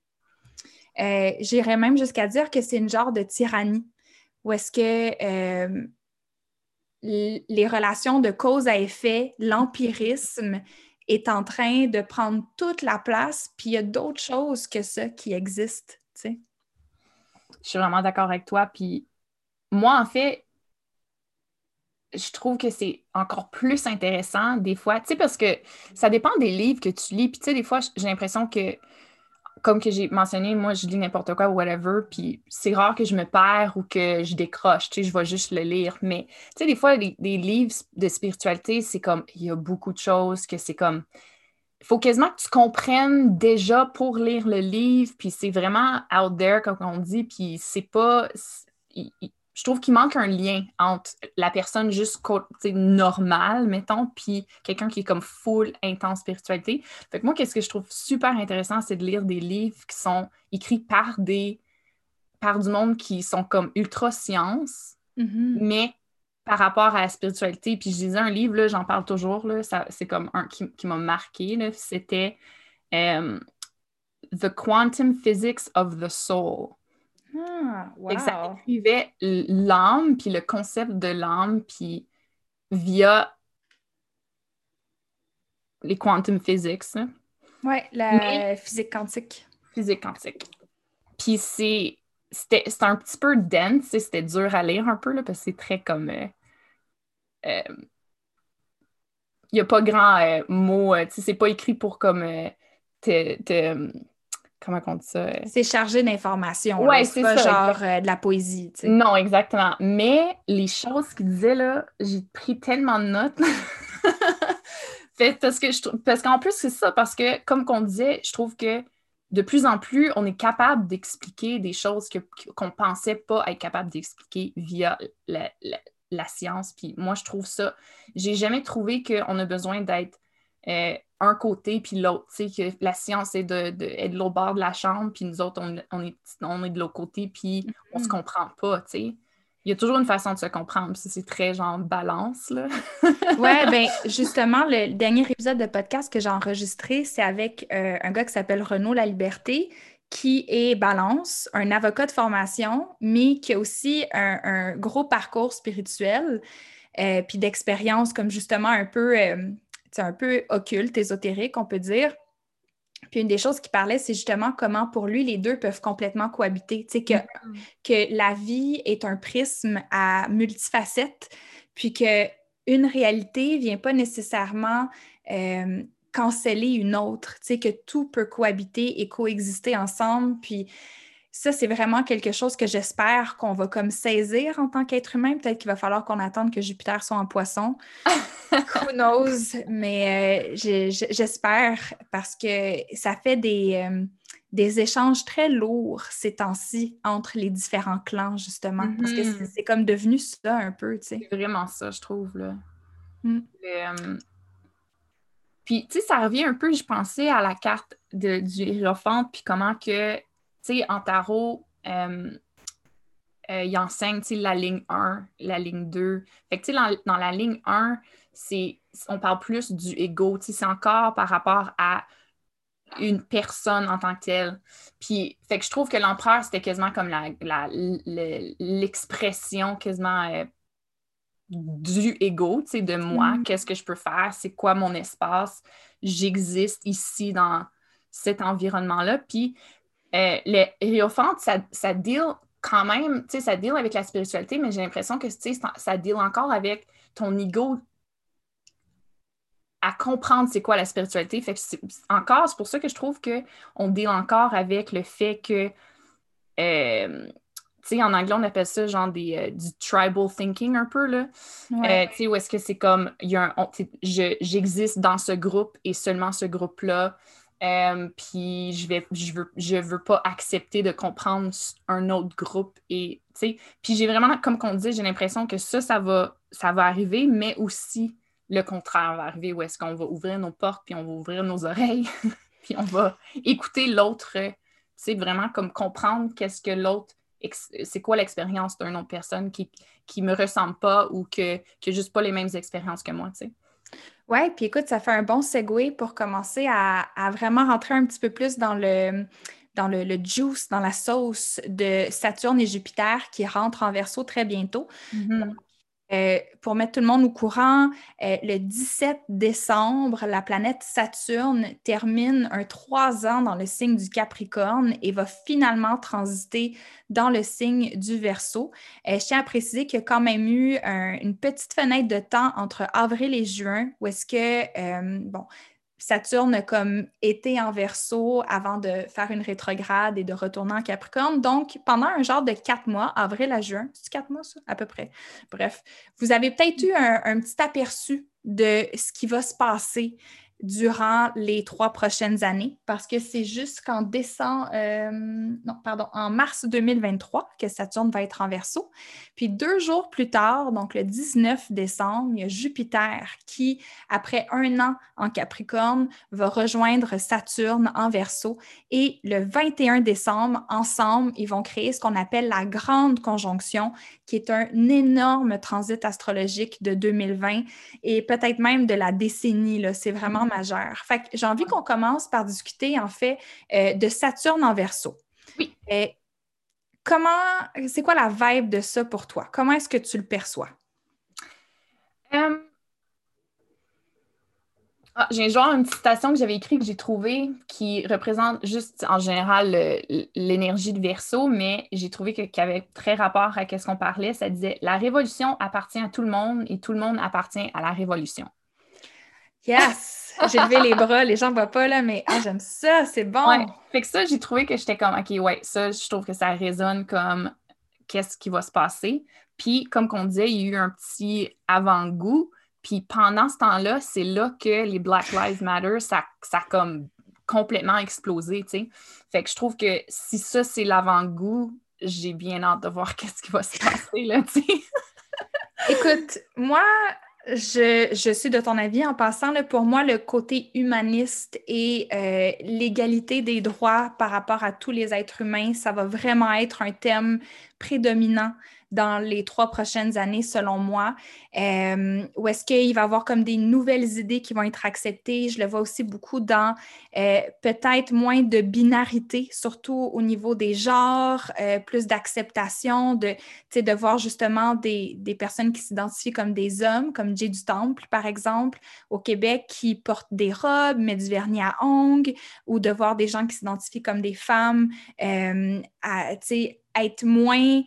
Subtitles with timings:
[1.00, 3.86] Euh, j'irais même jusqu'à dire que c'est une genre de tyrannie,
[4.44, 5.88] où est-ce que euh,
[7.02, 10.62] les relations de cause à effet, l'empirisme,
[11.10, 14.84] est en train de prendre toute la place, puis il y a d'autres choses que
[14.84, 16.40] ça qui existent, tu sais.
[17.64, 19.08] Je suis vraiment d'accord avec toi, puis
[19.72, 20.46] moi, en fait,
[22.14, 25.58] je trouve que c'est encore plus intéressant des fois, tu sais, parce que
[25.96, 28.78] ça dépend des livres que tu lis, puis tu sais, des fois, j'ai l'impression que
[29.62, 33.04] comme que j'ai mentionné, moi, je lis n'importe quoi ou whatever, puis c'est rare que
[33.04, 35.98] je me perds ou que je décroche, tu sais, je vais juste le lire.
[36.02, 39.93] Mais, tu sais, des fois, les, livres de spiritualité, c'est comme, il y a beaucoup
[39.93, 41.04] de choses que c'est comme,
[41.82, 46.38] il faut quasiment que tu comprennes déjà pour lire le livre, puis c'est vraiment out
[46.38, 48.28] there, comme on dit, puis c'est pas
[49.60, 52.22] je trouve qu'il manque un lien entre la personne juste
[52.63, 56.82] normale, mettons, puis quelqu'un qui est comme full intense spiritualité.
[57.12, 59.98] Fait que moi, qu'est-ce que je trouve super intéressant, c'est de lire des livres qui
[59.98, 61.60] sont écrits par des
[62.39, 65.58] par du monde qui sont comme ultra science, mm-hmm.
[65.60, 65.93] mais
[66.45, 67.76] par rapport à la spiritualité.
[67.76, 69.45] Puis je disais un livre, j'en parle toujours,
[69.89, 72.38] c'est comme un qui, m'a marqué, c'était
[72.93, 73.38] euh,
[74.32, 76.79] The Quantum Physics of the Soul.
[77.38, 82.08] Ah, ça décrivait l'âme, puis le concept de l'âme, puis
[82.72, 83.36] via
[85.84, 86.84] les quantum physics.
[87.63, 89.46] Oui, la physique quantique.
[89.74, 90.46] Physique quantique.
[91.18, 92.00] Puis c'est
[92.32, 95.58] c'était un petit peu dense, c'était dur à lire un peu, là, parce que c'est
[95.58, 96.10] très comme...
[96.10, 96.28] Euh,
[97.46, 97.76] euh,
[99.52, 102.24] il n'y a pas grand euh, mot, c'est pas écrit pour comme
[103.02, 103.92] te,
[104.60, 105.19] comment on dit ça?
[105.19, 105.39] Euh?
[105.45, 106.84] C'est chargé d'informations.
[106.84, 108.72] Ouais, c'est pas genre euh, de la poésie.
[108.84, 109.76] Non, exactement.
[109.80, 113.39] Mais les choses qu'il disait là, j'ai pris tellement de notes.
[115.41, 118.56] parce que je parce qu'en plus, c'est ça, parce que comme qu'on disait, je trouve
[118.56, 118.84] que
[119.32, 122.10] de plus en plus, on est capable d'expliquer des choses
[122.56, 125.52] qu'on ne pensait pas être capable d'expliquer via la,
[126.10, 126.74] la, science.
[126.74, 127.76] Puis moi, je trouve ça.
[128.15, 130.17] J'ai jamais trouvé qu'on a besoin d'être
[130.67, 132.26] euh, un côté puis l'autre.
[132.36, 135.42] Tu sais, que la science est de, de, l'autre bord de la chambre, puis nous
[135.42, 138.08] autres, on, est, on est de l'autre côté, puis on se mm-hmm.
[138.08, 139.16] comprend pas, tu sais.
[139.66, 142.68] Il y a toujours une façon de se comprendre, c'est très genre balance, là.
[143.38, 148.12] ouais, ben justement, le dernier épisode de podcast que j'ai enregistré, c'est avec euh, un
[148.12, 149.70] gars qui s'appelle Renaud La Liberté,
[150.10, 156.42] qui est balance, un avocat de formation, mais qui a aussi un, gros parcours spirituel,
[156.98, 159.20] euh, puis d'expérience comme justement un peu...
[159.20, 159.52] Euh,
[159.97, 162.13] un peu occulte, ésotérique, on peut dire.
[163.12, 166.30] Puis une des choses qu'il parlait, c'est justement comment pour lui, les deux peuvent complètement
[166.30, 166.86] cohabiter.
[166.86, 167.54] Tu sais, que, mm.
[167.84, 171.30] que la vie est un prisme à multifacettes,
[171.75, 174.89] puis qu'une réalité ne vient pas nécessairement
[175.32, 177.36] euh, canceller une autre.
[177.39, 180.39] Tu sais, que tout peut cohabiter et coexister ensemble.
[180.41, 180.69] Puis
[181.41, 185.38] ça, c'est vraiment quelque chose que j'espère qu'on va comme saisir en tant qu'être humain.
[185.38, 187.78] Peut-être qu'il va falloir qu'on attende que Jupiter soit en poisson.
[188.52, 189.56] Who knows?
[189.69, 191.80] Mais euh, j'espère
[192.12, 194.06] parce que ça fait des, euh,
[194.52, 198.93] des échanges très lourds ces temps-ci entre les différents clans, justement.
[198.99, 199.47] Parce que Mhm.
[199.56, 201.19] c'est comme devenu ça un peu, tu sais.
[201.32, 202.38] C'est vraiment ça, je trouve.
[202.38, 202.56] Là.
[203.23, 203.39] Mm.
[203.65, 204.17] Euh,
[205.63, 209.32] Puis, tu sais, ça revient un peu, je pensais à la carte de, du Hiérophante,
[209.32, 210.19] puis comment que,
[210.63, 212.32] tu sais, en tarot, euh,
[213.50, 216.24] euh, il enseigne, la ligne 1, la ligne 2.
[216.50, 217.98] Fait que, dans, dans la ligne 1,
[218.34, 222.06] c'est, on parle plus du ego, tu sais, c'est encore par rapport à
[223.00, 224.62] une personne en tant que telle.
[225.00, 230.30] Puis, fait que je trouve que l'empereur, c'était quasiment comme la, la- le- l'expression quasiment
[230.32, 230.45] euh,
[231.50, 233.43] du ego, tu sais, de moi, Mhm.
[233.43, 235.63] qu'est-ce que je peux faire, c'est quoi mon espace,
[236.04, 237.65] j'existe ici dans
[238.12, 239.17] cet environnement-là.
[239.19, 239.56] Puis,
[240.15, 242.24] euh, le Hierophante, ça, ça deal
[242.62, 245.60] quand même, tu sais, ça deal avec la spiritualité, mais j'ai l'impression que, tu sais,
[245.78, 247.78] ça- deal encore avec ton ego
[249.82, 251.39] à comprendre c'est quoi la spiritualité.
[251.41, 251.60] Fait que
[252.10, 255.72] encore, c'est pour ça que je trouve qu'on deal encore avec le fait que,
[256.60, 257.28] euh,
[257.84, 261.06] tu sais, en anglais, on appelle ça genre des, euh, du tribal thinking un peu,
[261.06, 261.30] là.
[261.72, 262.06] Ouais.
[262.06, 263.69] Euh, tu sais, où est-ce que c'est comme, il y a un,
[264.04, 267.17] je- j'existe dans ce groupe et seulement ce groupe-là.
[267.62, 271.52] Euh, puis je vais, je veux, je veux pas accepter de comprendre
[271.89, 275.58] un autre groupe et, tu sais, puis j'ai vraiment, comme qu'on dit, j'ai l'impression que
[275.58, 278.15] ça, ça va, ça va arriver, mais aussi
[278.50, 281.43] le contraire va arriver, où est-ce qu'on va ouvrir nos portes, puis on va ouvrir
[281.43, 282.08] nos oreilles,
[282.63, 284.56] puis on va écouter l'autre, euh, tu
[284.95, 287.13] sais, vraiment comme comprendre qu'est-ce que l'autre,
[287.84, 289.69] c'est quoi l'expérience d'une autre personne qui,
[290.06, 293.30] qui me ressemble pas ou que, qui a juste pas les mêmes expériences que moi,
[293.30, 293.52] tu sais.
[294.30, 298.20] Ouais, puis écoute, ça fait un bon segue pour commencer à, vraiment rentrer un petit
[298.20, 299.26] peu plus dans le,
[299.76, 304.24] dans le, le juice, dans la sauce de Saturne et Jupiter qui rentrent en verso
[304.24, 304.88] très bientôt.
[306.12, 307.91] Euh, pour mettre tout le monde au courant,
[308.24, 314.10] euh, le 17 décembre, la planète Saturne termine un trois ans dans le signe du
[314.10, 316.76] Capricorne et va finalement transiter
[317.12, 318.72] dans le signe du Verseau.
[319.08, 322.08] Euh, je tiens à préciser qu'il y a quand même eu un- une petite fenêtre
[322.08, 325.45] de temps entre avril et juin où est-ce que, bon,
[326.00, 331.42] Saturne comme été en verso avant de faire une rétrograde et de retourner en Capricorne.
[331.42, 334.76] Donc, pendant un genre de quatre mois, avril à juin, c'est quatre mois ça, à
[334.76, 335.12] peu près.
[335.52, 335.84] Bref,
[336.18, 340.18] vous avez peut-être eu un petit aperçu de ce qui va se passer
[340.62, 346.65] durant les trois prochaines années parce que c'est jusqu'en décembre, euh, non, pardon, en mars
[346.65, 348.91] 2023 que Saturne va être en verso.
[349.36, 354.48] Puis deux jours plus tard, donc le 19 décembre, il y a Jupiter qui, après
[354.52, 358.58] un an en Capricorne, va rejoindre Saturne en verso.
[358.91, 363.93] Et le 21 décembre, ensemble, ils vont créer ce qu'on appelle la grande conjonction,
[364.26, 367.63] qui est un énorme transit astrologique de 2020
[368.04, 369.86] et peut-être même de la décennie.
[369.93, 370.98] C'est vraiment majeur.
[371.06, 373.38] Fait j'ai envie qu'on commence par discuter, en fait,
[373.74, 375.18] euh, de Saturne en verso.
[375.58, 375.76] Oui.
[375.92, 376.08] Euh,
[377.04, 377.30] comment,
[377.88, 379.48] c'est quoi la vibe de ça pour toi?
[379.52, 380.70] Comment est-ce que tu le perçois?
[382.34, 382.60] Euh,
[385.16, 389.20] ah, j'ai genre une citation que j'avais écrite que j'ai trouvée qui représente juste en
[389.20, 389.76] général
[390.36, 393.98] l'énergie de Verseau, mais j'ai trouvé que, qu'il y avait très rapport à ce qu'on
[393.98, 394.34] parlait.
[394.34, 397.82] Ça disait La révolution appartient à tout le monde et tout le monde appartient à
[397.82, 398.48] la révolution.
[399.70, 400.34] Yes!
[400.52, 403.24] J'ai levé les bras, les gens ne voient pas là, mais ah, j'aime ça, c'est
[403.24, 403.48] bon.
[403.48, 403.66] Ouais.
[403.92, 406.50] Fait que ça, j'ai trouvé que j'étais comme OK, ouais, ça, je trouve que ça
[406.54, 407.52] résonne comme
[408.08, 409.24] qu'est-ce qui va se passer.
[409.58, 412.50] Puis, comme qu'on disait, il y a eu un petit avant-goût.
[412.82, 417.08] Puis pendant ce temps-là, c'est là que les Black Lives Matter, ça, ça a comme
[417.46, 418.90] complètement explosé, tu sais.
[419.32, 423.44] Fait que je trouve que si ça, c'est l'avant-goût, j'ai bien hâte de voir qu'est-ce
[423.44, 424.84] qui va se passer, là, tu sais.
[425.90, 426.84] Écoute, moi,
[427.56, 429.54] je, je suis de ton avis en passant.
[429.64, 435.14] Pour moi, le côté humaniste et euh, l'égalité des droits par rapport à tous les
[435.14, 437.40] êtres humains, ça va vraiment être un thème
[437.80, 438.52] prédominant
[438.91, 441.15] dans les trois prochaines années, selon moi.
[441.58, 445.49] Euh, ou est-ce qu'il va y avoir comme des nouvelles idées qui vont être acceptées?
[445.49, 446.75] Je le vois aussi beaucoup dans
[447.17, 453.36] euh, peut-être moins de binarité, surtout au niveau des genres, euh, plus d'acceptation, de,
[453.75, 458.06] de voir justement des, des personnes qui s'identifient comme des hommes, comme Jay du Temple,
[458.10, 462.34] par exemple, au Québec, qui portent des robes, mais du vernis à ongles,
[462.65, 464.89] ou de voir des gens qui s'identifient comme des femmes,
[465.21, 465.81] euh,
[466.96, 467.81] être moins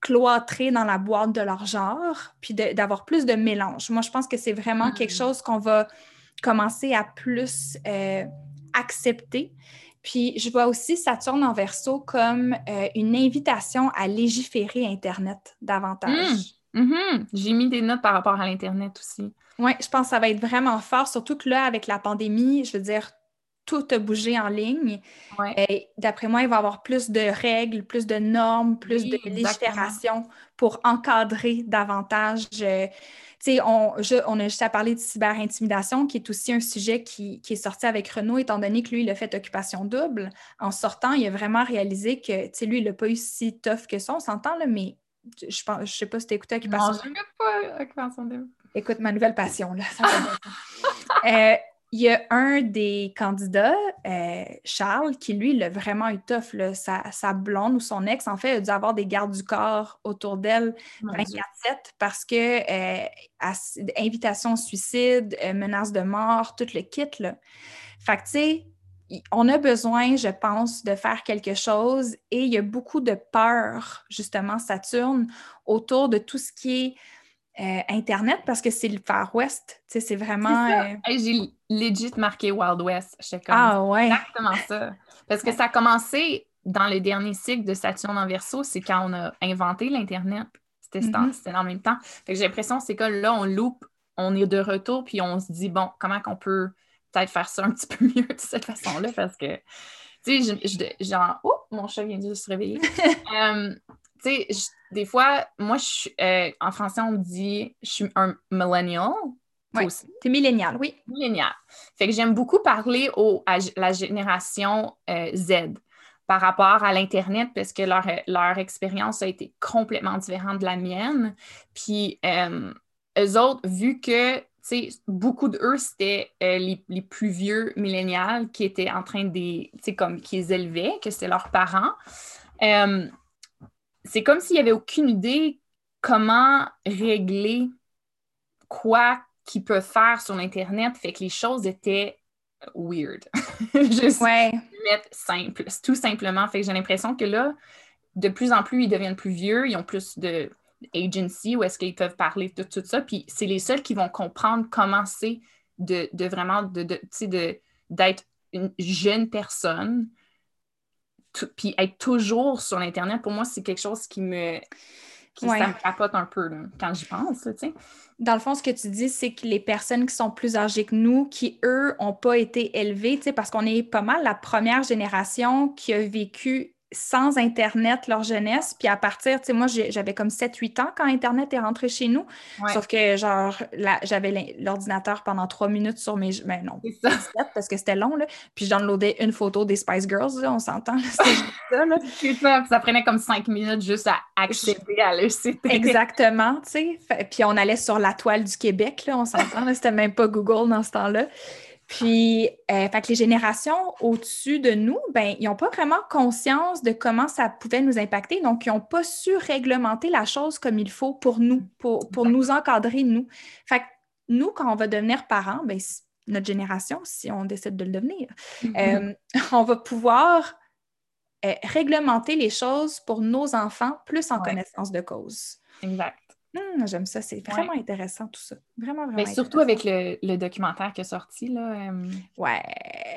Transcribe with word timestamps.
cloîtrés 0.00 0.70
dans 0.70 0.84
la 0.84 0.98
boîte 0.98 1.32
de 1.32 1.40
leur 1.40 1.66
genre, 1.66 2.16
puis 2.40 2.54
d'avoir 2.54 3.04
plus 3.04 3.26
de 3.26 3.34
mélange. 3.34 3.90
Moi, 3.90 4.02
je 4.02 4.10
pense 4.10 4.28
que 4.28 4.36
c'est 4.36 4.52
vraiment 4.52 4.88
Mm. 4.88 4.94
quelque 4.94 5.12
chose 5.14 5.42
qu'on 5.42 5.58
va 5.58 5.88
commencer 6.42 6.94
à 6.94 7.04
plus 7.04 7.76
euh, 7.86 8.24
accepter. 8.72 9.52
Puis 10.02 10.38
je 10.38 10.50
vois 10.50 10.66
aussi 10.66 10.96
Saturne 10.96 11.42
en 11.42 11.52
verso 11.52 12.00
comme 12.00 12.56
euh, 12.68 12.88
une 12.94 13.16
invitation 13.16 13.90
à 13.90 14.06
légiférer 14.06 14.86
Internet 14.86 15.56
davantage. 15.60 16.54
Mhm. 16.74 17.26
J'ai 17.32 17.52
mis 17.52 17.68
des 17.68 17.82
notes 17.82 18.02
par 18.02 18.12
rapport 18.12 18.40
à 18.40 18.46
l'Internet 18.46 18.98
aussi. 19.00 19.32
Oui, 19.58 19.72
je 19.80 19.88
pense 19.88 20.02
que 20.06 20.10
ça 20.10 20.20
va 20.20 20.28
être 20.28 20.40
vraiment 20.40 20.78
fort, 20.78 21.08
surtout 21.08 21.36
que 21.36 21.48
là, 21.48 21.64
avec 21.64 21.88
la 21.88 21.98
pandémie, 21.98 22.64
je 22.64 22.76
veux 22.76 22.82
dire, 22.82 23.10
tout 23.68 23.86
a 23.90 23.98
bougé 23.98 24.40
en 24.40 24.48
ligne. 24.48 25.00
Ouais. 25.38 25.90
D'après 25.98 26.26
moi, 26.26 26.40
il 26.42 26.48
va 26.48 26.56
y 26.56 26.58
avoir 26.58 26.82
plus 26.82 27.10
de 27.10 27.20
règles, 27.20 27.84
plus 27.84 28.06
de 28.06 28.14
normes, 28.16 28.78
plus 28.78 29.02
Oui, 29.04 29.10
de 29.10 29.18
légifération 29.28 30.26
pour 30.56 30.80
encadrer 30.84 31.62
davantage. 31.66 32.46
euh, 32.62 32.86
tu 33.40 33.52
sais, 33.52 33.60
on, 33.62 33.92
je- 34.02 34.22
on 34.26 34.40
a 34.40 34.44
juste 34.44 34.62
à 34.62 34.70
parler 34.70 34.94
de 34.94 35.00
cyberintimidation, 35.00 36.06
qui 36.08 36.16
est 36.16 36.30
aussi 36.30 36.52
un 36.52 36.60
sujet 36.60 37.02
qui, 37.04 37.40
qui 37.42 37.52
est 37.52 37.56
sorti 37.56 37.86
avec 37.86 38.08
Renaud, 38.08 38.38
étant 38.38 38.58
donné 38.58 38.82
que 38.82 38.88
lui, 38.90 39.02
il 39.02 39.10
a 39.10 39.14
fait 39.14 39.32
occupation 39.34 39.84
double. 39.84 40.30
En 40.58 40.70
sortant, 40.72 41.12
il 41.12 41.24
a 41.26 41.30
vraiment 41.30 41.62
réalisé 41.62 42.20
que, 42.20 42.46
tu 42.46 42.50
sais, 42.54 42.66
lui, 42.66 42.78
il 42.78 42.84
n'a 42.84 42.94
pas 42.94 43.08
eu 43.08 43.14
si 43.16 43.60
tough 43.60 43.86
que 43.88 43.98
ça, 44.00 44.14
on 44.14 44.20
s'entend, 44.20 44.56
là, 44.56 44.66
mais 44.66 44.96
je 45.46 45.62
pense, 45.62 45.80
je 45.84 45.92
sais 45.94 46.06
pas 46.06 46.18
si 46.18 46.26
tu 46.26 46.34
écouté 46.34 46.54
Non, 46.56 46.60
occupation 46.60 46.92
je 47.04 47.08
n'écoute 47.10 47.26
pas 47.38 47.82
Occupation 47.82 48.24
Double. 48.24 48.46
Écoute, 48.74 48.98
ma 49.00 49.12
nouvelle 49.12 49.34
passion, 49.34 49.74
là. 49.74 49.84
ça. 49.96 50.04
Euh, 51.24 51.56
Il 51.90 52.00
y 52.00 52.10
a 52.10 52.20
un 52.30 52.60
des 52.60 53.14
candidats, 53.16 53.74
euh, 54.06 54.44
Charles, 54.64 55.16
qui 55.16 55.32
lui 55.32 55.56
l'a 55.56 55.70
vraiment 55.70 56.08
eu 56.10 56.18
tough. 56.18 56.52
là. 56.52 56.74
Sa, 56.74 57.10
sa 57.12 57.32
blonde 57.32 57.74
ou 57.74 57.80
son 57.80 58.06
ex, 58.06 58.28
en 58.28 58.36
fait, 58.36 58.56
a 58.56 58.60
dû 58.60 58.70
avoir 58.70 58.92
des 58.92 59.06
gardes 59.06 59.32
du 59.32 59.42
corps 59.42 59.98
autour 60.04 60.36
d'elle 60.36 60.74
Mon 61.00 61.14
24-7 61.14 61.26
Dieu. 61.26 61.40
parce 61.98 62.24
que 62.26 63.04
euh, 63.04 63.06
invitation 63.96 64.52
au 64.52 64.56
suicide, 64.56 65.36
euh, 65.42 65.54
menace 65.54 65.92
de 65.92 66.00
mort, 66.00 66.56
tout 66.56 66.66
le 66.74 66.82
kit. 66.82 67.08
Là. 67.20 67.36
Fait 67.98 68.18
que, 68.18 68.22
tu 68.24 68.30
sais, 68.30 68.66
on 69.32 69.48
a 69.48 69.58
besoin, 69.58 70.16
je 70.16 70.28
pense, 70.28 70.84
de 70.84 70.94
faire 70.94 71.22
quelque 71.22 71.54
chose 71.54 72.16
et 72.30 72.44
il 72.44 72.52
y 72.52 72.58
a 72.58 72.62
beaucoup 72.62 73.00
de 73.00 73.16
peur, 73.32 74.04
justement, 74.10 74.58
Saturne, 74.58 75.26
autour 75.64 76.08
de 76.08 76.18
tout 76.18 76.38
ce 76.38 76.52
qui 76.52 76.84
est 76.84 76.94
euh, 77.60 77.80
Internet 77.88 78.40
parce 78.46 78.60
que 78.62 78.70
c'est 78.70 78.88
le 78.88 78.98
Far 79.04 79.34
West. 79.34 79.82
C'est 79.88 80.16
vraiment. 80.16 80.66
Euh, 80.70 80.94
Hey, 81.06 81.18
J'ai 81.18 81.52
legit 81.74 82.12
marqué 82.16 82.50
Wild 82.52 82.80
West. 82.82 83.16
Comme 83.30 83.40
Ah 83.48 83.82
ouais. 83.84 84.06
exactement 84.06 84.54
ça. 84.66 84.92
Parce 85.26 85.42
que 85.42 85.52
ça 85.52 85.64
a 85.64 85.68
commencé 85.68 86.46
dans 86.64 86.86
le 86.88 87.00
dernier 87.00 87.34
cycle 87.34 87.64
de 87.64 87.74
Saturne 87.74 88.18
en 88.18 88.26
verso, 88.26 88.62
c'est 88.62 88.80
quand 88.80 89.08
on 89.08 89.12
a 89.14 89.32
inventé 89.42 89.88
l'Internet. 89.88 90.46
C'était 90.80 91.06
Mhm. 91.06 91.32
c'était 91.32 91.54
en 91.54 91.64
même 91.64 91.80
temps. 91.82 91.96
J'ai 92.26 92.34
l'impression 92.34 92.78
que 92.78 92.84
c'est 92.84 92.96
que 92.96 93.04
là, 93.04 93.32
on 93.34 93.44
loupe, 93.44 93.84
on 94.16 94.34
est 94.36 94.46
de 94.46 94.58
retour, 94.58 95.04
puis 95.04 95.20
on 95.20 95.38
se 95.38 95.52
dit, 95.52 95.68
bon, 95.68 95.90
comment 95.98 96.20
qu'on 96.20 96.36
peut 96.36 96.68
peut-être 97.12 97.30
faire 97.30 97.48
ça 97.48 97.64
un 97.64 97.70
petit 97.72 97.86
peu 97.98 98.04
mieux 98.04 98.26
de 98.26 98.34
cette 98.38 98.64
façon-là? 98.64 99.10
Parce 99.14 99.36
que, 99.36 99.56
tu 100.24 100.42
sais, 100.42 100.58
genre, 101.00 101.38
oh, 101.44 101.54
mon 101.70 101.88
chat 101.88 102.04
vient 102.04 102.18
de 102.18 102.34
se 102.34 102.50
réveiller. 102.50 102.80
Euh, 103.34 103.74
tu 104.22 104.30
sais, 104.30 104.48
des 104.90 105.04
fois, 105.04 105.46
moi, 105.58 105.76
je 105.76 105.84
suis, 105.84 106.14
euh, 106.20 106.50
en 106.60 106.72
français, 106.72 107.00
on 107.00 107.12
dit, 107.12 107.76
je 107.82 107.90
suis 107.90 108.08
un 108.14 108.36
millennial. 108.50 109.10
Aussi 109.84 110.06
T'es 110.20 110.28
millénial, 110.28 110.76
oui. 110.80 110.96
millénial. 111.06 111.52
Fait 111.96 112.06
que 112.06 112.12
j'aime 112.12 112.34
beaucoup 112.34 112.58
parler 112.60 113.10
au, 113.16 113.42
à 113.46 113.58
la 113.76 113.92
génération 113.92 114.96
euh, 115.08 115.30
Z 115.34 115.74
par 116.26 116.40
rapport 116.40 116.82
à 116.82 116.92
l'Internet 116.92 117.50
parce 117.54 117.72
que 117.72 117.82
leur, 117.82 118.04
leur 118.26 118.58
expérience 118.58 119.22
a 119.22 119.26
été 119.26 119.54
complètement 119.60 120.18
différente 120.18 120.58
de 120.58 120.64
la 120.64 120.76
mienne. 120.76 121.36
Puis 121.74 122.18
euh, 122.24 122.72
eux 123.18 123.38
autres, 123.38 123.60
vu 123.68 124.00
que 124.00 124.42
beaucoup 125.06 125.48
d'eux, 125.48 125.76
c'était 125.76 126.30
euh, 126.42 126.58
les, 126.58 126.84
les 126.88 127.02
plus 127.02 127.28
vieux 127.28 127.72
millénials 127.76 128.50
qui 128.50 128.64
étaient 128.64 128.90
en 128.90 129.02
train 129.02 129.24
de, 129.24 129.34
les- 129.34 129.70
tu 129.74 129.84
sais, 129.84 129.94
comme 129.94 130.20
qui 130.20 130.36
les 130.36 130.52
élevaient, 130.52 130.98
que 131.02 131.10
c'était 131.10 131.28
leurs 131.28 131.50
parents. 131.50 131.92
euh, 132.62 133.06
c'est 134.08 134.22
comme 134.22 134.40
s'il 134.40 134.54
n'y 134.54 134.60
avait 134.60 134.72
aucune 134.72 135.08
idée 135.08 135.60
comment 136.00 136.66
régler 136.86 137.68
quoi 138.68 139.20
qu'ils 139.44 139.64
peuvent 139.64 139.84
faire 139.84 140.20
sur 140.20 140.34
l'Internet. 140.34 140.96
Fait 140.96 141.12
que 141.12 141.20
les 141.20 141.28
choses 141.30 141.66
étaient 141.66 142.18
weird. 142.74 143.24
Juste 143.74 144.20
Ouais. 144.20 144.52
mettre 144.84 145.08
simple, 145.12 145.64
tout 145.82 145.94
simplement. 145.94 146.46
Fait 146.48 146.60
que 146.60 146.66
j'ai 146.66 146.72
l'impression 146.72 147.16
que 147.16 147.24
là, 147.24 147.54
de 148.16 148.28
plus 148.28 148.52
en 148.52 148.62
plus, 148.62 148.84
ils 148.84 148.88
deviennent 148.88 149.16
plus 149.16 149.30
vieux, 149.30 149.68
ils 149.68 149.76
ont 149.76 149.82
plus 149.84 150.18
de 150.18 150.50
agency 150.94 151.56
où 151.56 151.62
est-ce 151.64 151.78
qu'ils 151.78 151.94
peuvent 151.94 152.16
parler 152.16 152.52
de 152.56 152.62
tout 152.62 152.82
ça. 152.84 153.00
Puis 153.00 153.24
c'est 153.28 153.46
les 153.46 153.58
seuls 153.58 153.82
qui 153.82 153.94
vont 153.94 154.08
comprendre 154.08 154.66
comment 154.70 155.04
c'est 155.06 155.40
de, 155.78 156.08
de 156.12 156.26
vraiment 156.26 156.62
de- 156.62 157.00
d'être 157.90 158.24
une 158.52 158.72
jeune 158.78 159.28
personne. 159.30 160.08
Puis 161.56 161.74
être 161.78 161.98
toujours 161.98 162.60
sur 162.60 162.78
l'Internet, 162.78 163.22
pour 163.22 163.32
moi, 163.32 163.44
c'est 163.44 163.62
quelque 163.62 163.80
chose 163.80 164.06
qui 164.06 164.20
me. 164.20 164.58
Qui, 165.34 165.46
Ouais. 165.46 165.58
Ça 165.58 165.68
me 165.68 165.74
capote 165.74 166.14
un 166.16 166.24
peu 166.24 166.48
là, 166.48 166.62
quand 166.80 166.92
j'y 166.94 167.04
pense, 167.04 167.44
là, 167.44 167.52
tu 167.52 167.68
sais. 167.68 167.74
Dans 168.18 168.34
le 168.34 168.40
fond, 168.40 168.56
ce 168.56 168.62
que 168.62 168.70
tu 168.70 168.88
dis, 168.90 169.08
c'est 169.08 169.32
que 169.32 169.46
les 169.46 169.60
personnes 169.60 170.04
qui 170.04 170.14
sont 170.14 170.32
plus 170.32 170.56
âgées 170.56 170.84
que 170.84 170.96
nous, 170.96 171.26
qui, 171.26 171.60
eux, 171.64 171.94
n'ont 172.00 172.12
pas 172.12 172.38
été 172.38 172.76
élevées, 172.76 173.18
tu 173.18 173.24
sais, 173.24 173.32
parce 173.32 173.48
qu'on 173.50 173.64
est 173.64 173.84
pas 173.84 174.02
mal 174.02 174.24
la 174.24 174.34
première 174.34 174.82
génération 174.82 175.68
qui 175.68 175.94
a 175.94 176.04
vécu 176.04 176.74
sans 176.90 177.36
Internet 177.36 178.06
leur 178.08 178.22
jeunesse. 178.22 178.74
Puis 178.78 178.88
à 178.88 178.96
partir, 178.96 179.40
tu 179.40 179.46
sais, 179.46 179.52
moi, 179.52 179.66
j'avais 179.66 180.14
comme 180.14 180.28
7-8 180.28 180.80
ans 180.80 180.90
quand 180.96 181.04
Internet 181.04 181.52
est 181.52 181.58
rentré 181.58 181.88
chez 181.88 182.08
nous. 182.08 182.26
Ouais. 182.62 182.72
Sauf 182.72 182.86
que, 182.86 183.16
genre, 183.16 183.56
j'avais 184.02 184.56
l'ordinateur 184.58 185.22
pendant 185.22 185.46
trois 185.46 185.68
minutes 185.68 185.98
sur 185.98 186.16
mes... 186.16 186.30
Ben 186.46 186.62
non, 186.64 186.80
ça. 187.02 187.10
17 187.10 187.32
parce 187.54 187.68
que 187.68 187.76
c'était 187.76 187.96
long, 187.96 188.16
là. 188.16 188.26
Puis 188.54 188.64
je 188.64 188.70
downloadais 188.70 189.16
une 189.20 189.32
photo 189.32 189.64
des 189.64 189.76
Spice 189.76 190.08
Girls, 190.08 190.40
là, 190.40 190.52
on 190.52 190.58
s'entend. 190.58 190.98
C'était 190.98 191.30
ça, 191.70 191.84
là. 191.84 191.98
Ça, 192.40 192.64
ça 192.68 192.80
prenait 192.80 193.02
comme 193.04 193.18
cinq 193.18 193.48
minutes 193.48 193.82
juste 193.82 194.06
à 194.06 194.16
accéder 194.36 195.00
à 195.00 195.14
l'ECT. 195.14 195.58
Exactement, 195.64 196.60
tu 196.64 196.70
sais. 196.70 196.98
Puis 197.30 197.44
on 197.44 197.56
allait 197.56 197.76
sur 197.76 197.98
la 197.98 198.12
toile 198.12 198.44
du 198.44 198.56
Québec, 198.56 199.04
là, 199.06 199.18
on 199.18 199.24
s'entend, 199.24 199.72
c'était 199.74 199.90
même 199.90 200.14
pas 200.14 200.28
Google 200.28 200.68
dans 200.68 200.82
ce 200.82 200.90
temps-là. 200.92 201.26
Puis, 201.88 202.50
euh, 202.70 202.88
fait 202.90 203.00
que 203.00 203.08
les 203.08 203.14
générations 203.14 203.94
au-dessus 204.00 204.60
de 204.60 204.72
nous, 204.72 204.98
ben, 205.14 205.34
ils 205.40 205.46
n'ont 205.48 205.56
pas 205.56 205.70
vraiment 205.70 205.96
conscience 206.10 206.82
de 206.82 206.92
comment 206.92 207.28
ça 207.28 207.48
pouvait 207.48 207.80
nous 207.80 207.98
impacter. 207.98 208.42
Donc, 208.42 208.66
ils 208.66 208.68
n'ont 208.68 208.80
pas 208.80 209.02
su 209.02 209.34
réglementer 209.36 210.10
la 210.10 210.26
chose 210.26 210.58
comme 210.58 210.78
il 210.78 210.90
faut 210.90 211.14
pour 211.14 211.40
nous, 211.40 211.62
pour, 211.78 212.10
pour 212.10 212.26
nous 212.26 212.50
encadrer, 212.50 213.04
nous. 213.04 213.26
Fait 213.64 213.80
que 213.80 213.84
nous, 214.28 214.50
quand 214.50 214.70
on 214.70 214.76
va 214.76 214.86
devenir 214.86 215.26
parents, 215.26 215.62
ben, 215.64 215.78
notre 216.26 216.46
génération, 216.46 217.00
si 217.04 217.32
on 217.32 217.46
décide 217.46 217.74
de 217.76 217.84
le 217.84 217.90
devenir, 217.90 218.28
euh, 218.76 219.14
on 219.52 219.62
va 219.64 219.76
pouvoir 219.76 220.54
euh, 221.46 221.54
réglementer 221.62 222.36
les 222.36 222.50
choses 222.50 223.00
pour 223.00 223.22
nos 223.22 223.54
enfants 223.54 223.96
plus 224.04 224.30
en 224.30 224.36
Ouais. 224.42 224.50
connaissance 224.50 224.92
de 224.92 225.00
cause. 225.00 225.56
Exact. 225.82 226.18
Hum, 226.76 226.86
J'aime 226.86 227.06
ça, 227.06 227.22
c'est 227.22 227.46
vraiment 227.48 227.72
intéressant 227.72 228.26
tout 228.28 228.40
ça. 228.40 228.56
Vraiment, 228.76 229.06
vraiment. 229.06 229.16
Mais 229.16 229.26
surtout 229.26 229.60
intéressant. 229.60 229.88
avec 229.88 230.20
le, 230.22 230.32
le 230.32 230.36
documentaire 230.36 230.92
qui 230.92 231.00
est 231.00 231.04
sorti, 231.04 231.48
là, 231.48 231.90
euh, 231.90 232.10
Ouais, 232.36 232.62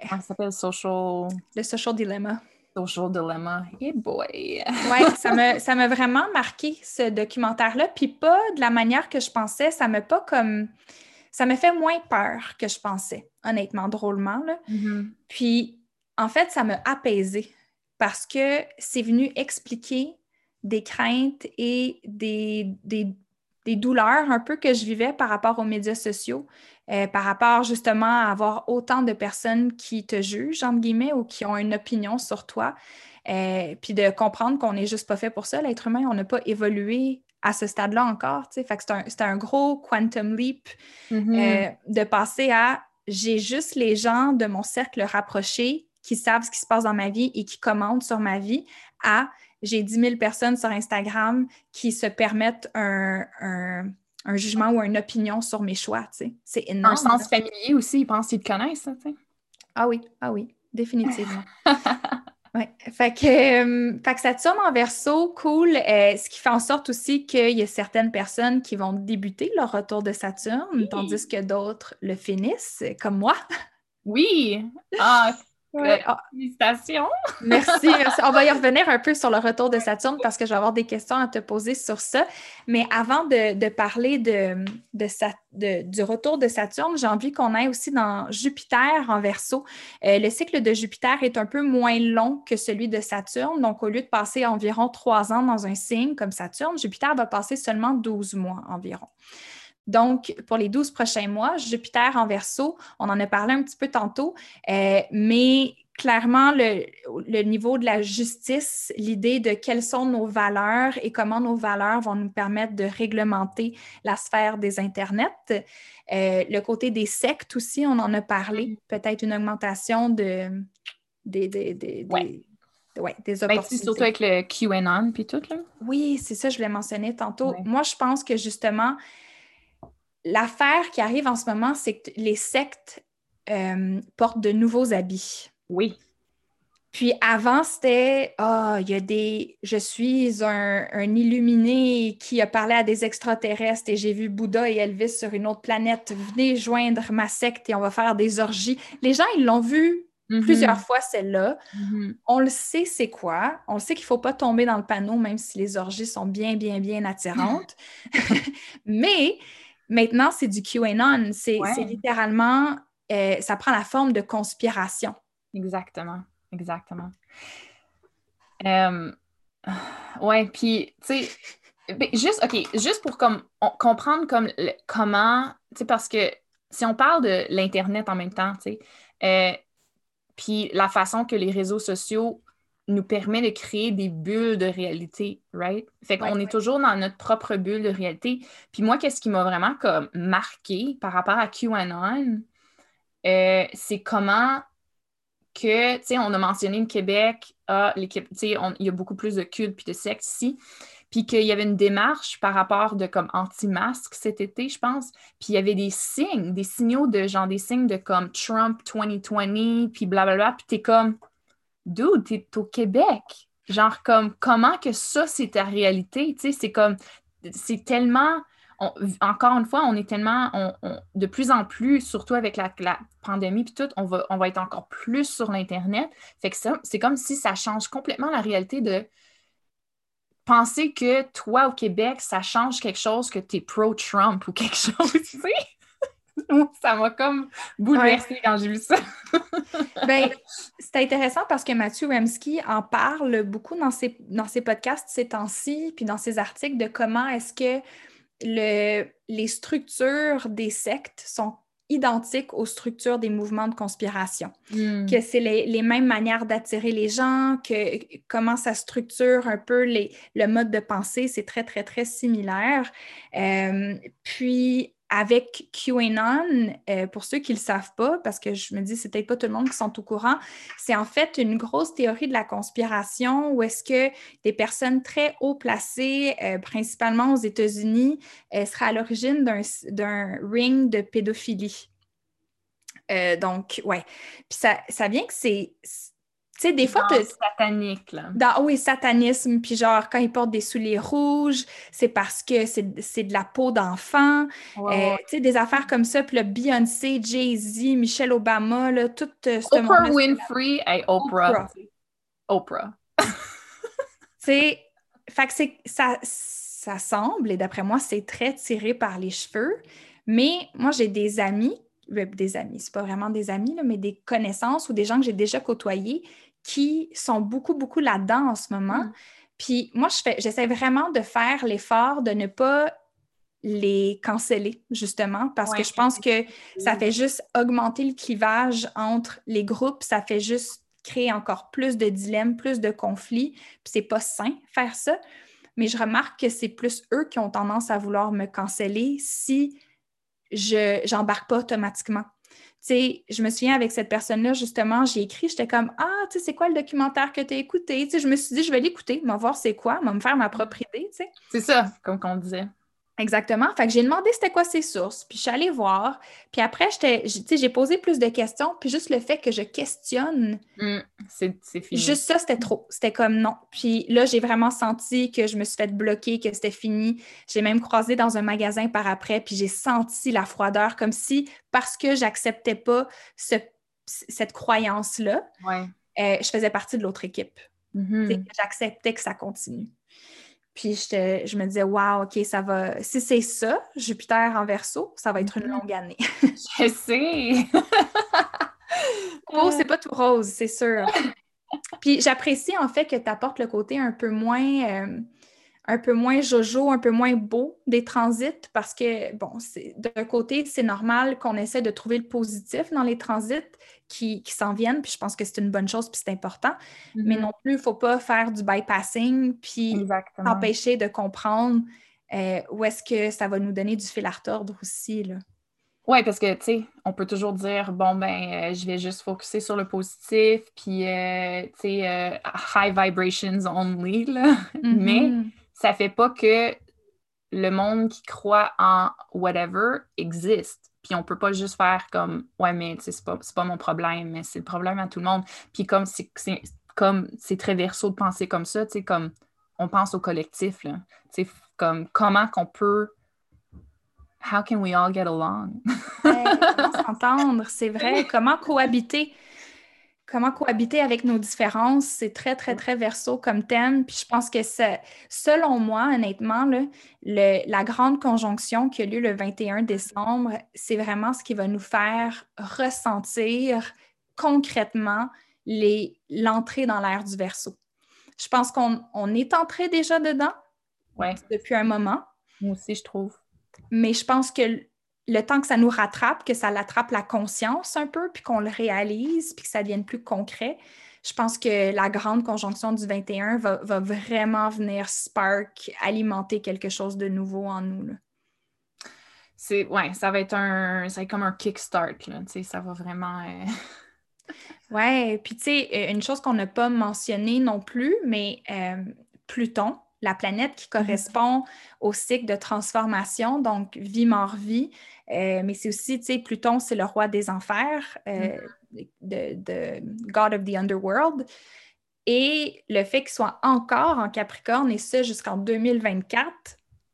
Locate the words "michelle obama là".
297.96-299.10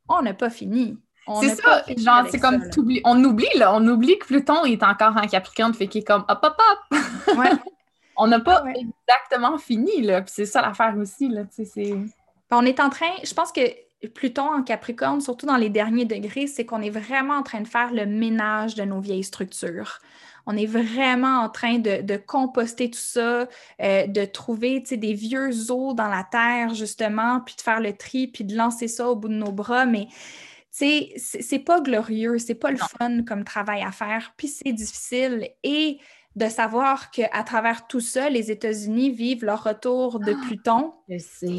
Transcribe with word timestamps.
on 0.09 0.21
n'a 0.21 0.33
pas 0.33 0.49
fini. 0.49 0.97
C'est 1.41 1.55
ça, 1.55 1.83
pas 1.85 1.93
genre, 1.97 2.27
c'est 2.29 2.39
comme, 2.39 2.61
ça, 2.61 2.81
on 3.03 3.23
oublie, 3.23 3.49
là, 3.55 3.75
on 3.75 3.85
oublie 3.87 4.17
que 4.17 4.25
Pluton 4.25 4.63
est 4.63 4.81
encore 4.83 5.15
en 5.17 5.27
Capricorne, 5.27 5.73
fait 5.73 5.87
qu'il 5.87 6.01
est 6.01 6.05
comme 6.05 6.23
hop, 6.27 6.39
hop, 6.41 6.55
hop. 6.57 6.99
Ouais. 7.37 7.49
On 8.19 8.25
n'a 8.25 8.39
pas 8.39 8.61
Ah 8.61 8.63
ouais. 8.63 8.73
exactement 9.07 9.59
fini, 9.59 10.01
là, 10.01 10.23
puis 10.23 10.33
c'est 10.35 10.47
ça 10.47 10.59
l'affaire 10.61 10.95
aussi, 10.97 11.29
là, 11.29 11.43
tu 11.43 11.63
sais, 11.63 11.65
c'est... 11.65 11.95
On 12.51 12.65
est 12.65 12.79
en 12.79 12.89
train, 12.89 13.11
je 13.23 13.33
pense 13.33 13.51
que 13.51 13.61
Pluton 14.13 14.43
en 14.53 14.63
Capricorne, 14.63 15.21
surtout 15.21 15.45
dans 15.45 15.57
les 15.57 15.69
derniers 15.69 16.05
degrés, 16.05 16.47
c'est 16.47 16.65
qu'on 16.65 16.81
est 16.81 16.89
vraiment 16.89 17.33
en 17.35 17.43
train 17.43 17.61
de 17.61 17.67
faire 17.67 17.91
le 17.91 18.05
ménage 18.05 18.75
de 18.75 18.83
nos 18.83 18.99
vieilles 18.99 19.23
structures. 19.23 19.99
On 20.45 20.55
est 20.55 20.67
vraiment 20.67 21.39
en 21.41 21.49
train 21.49 21.77
de, 21.79 22.01
de 22.01 22.15
composter 22.15 22.89
tout 22.89 22.99
ça, 22.99 23.47
euh, 23.81 24.07
de 24.07 24.23
trouver 24.23 24.79
des 24.79 25.13
vieux 25.13 25.49
os 25.71 25.93
dans 25.95 26.07
la 26.07 26.23
terre, 26.23 26.73
justement, 26.73 27.41
puis 27.41 27.55
de 27.55 27.61
faire 27.61 27.81
le 27.81 27.93
tri, 27.97 28.27
puis 28.27 28.45
de 28.45 28.55
lancer 28.55 28.87
ça 28.87 29.09
au 29.09 29.15
bout 29.15 29.27
de 29.27 29.33
nos 29.33 29.51
bras. 29.51 29.85
Mais 29.85 30.05
tu 30.05 30.15
sais, 30.71 31.13
c'est 31.17 31.59
pas 31.59 31.81
glorieux, 31.81 32.37
c'est 32.37 32.55
pas 32.55 32.71
le 32.71 32.77
Non. 32.77 32.85
fun 32.97 33.23
comme 33.23 33.43
travail 33.43 33.81
à 33.81 33.91
faire, 33.91 34.33
puis 34.37 34.47
c'est 34.47 34.71
difficile. 34.71 35.49
Et 35.63 35.99
de 36.37 36.47
savoir 36.47 37.09
qu'à 37.09 37.43
travers 37.43 37.87
tout 37.87 37.99
ça, 37.99 38.29
les 38.29 38.51
États-Unis 38.51 39.09
vivent 39.11 39.43
leur 39.43 39.63
retour 39.63 40.19
de 40.19 40.33
Pluton. 40.45 40.93
Je 41.09 41.17
sais. 41.17 41.57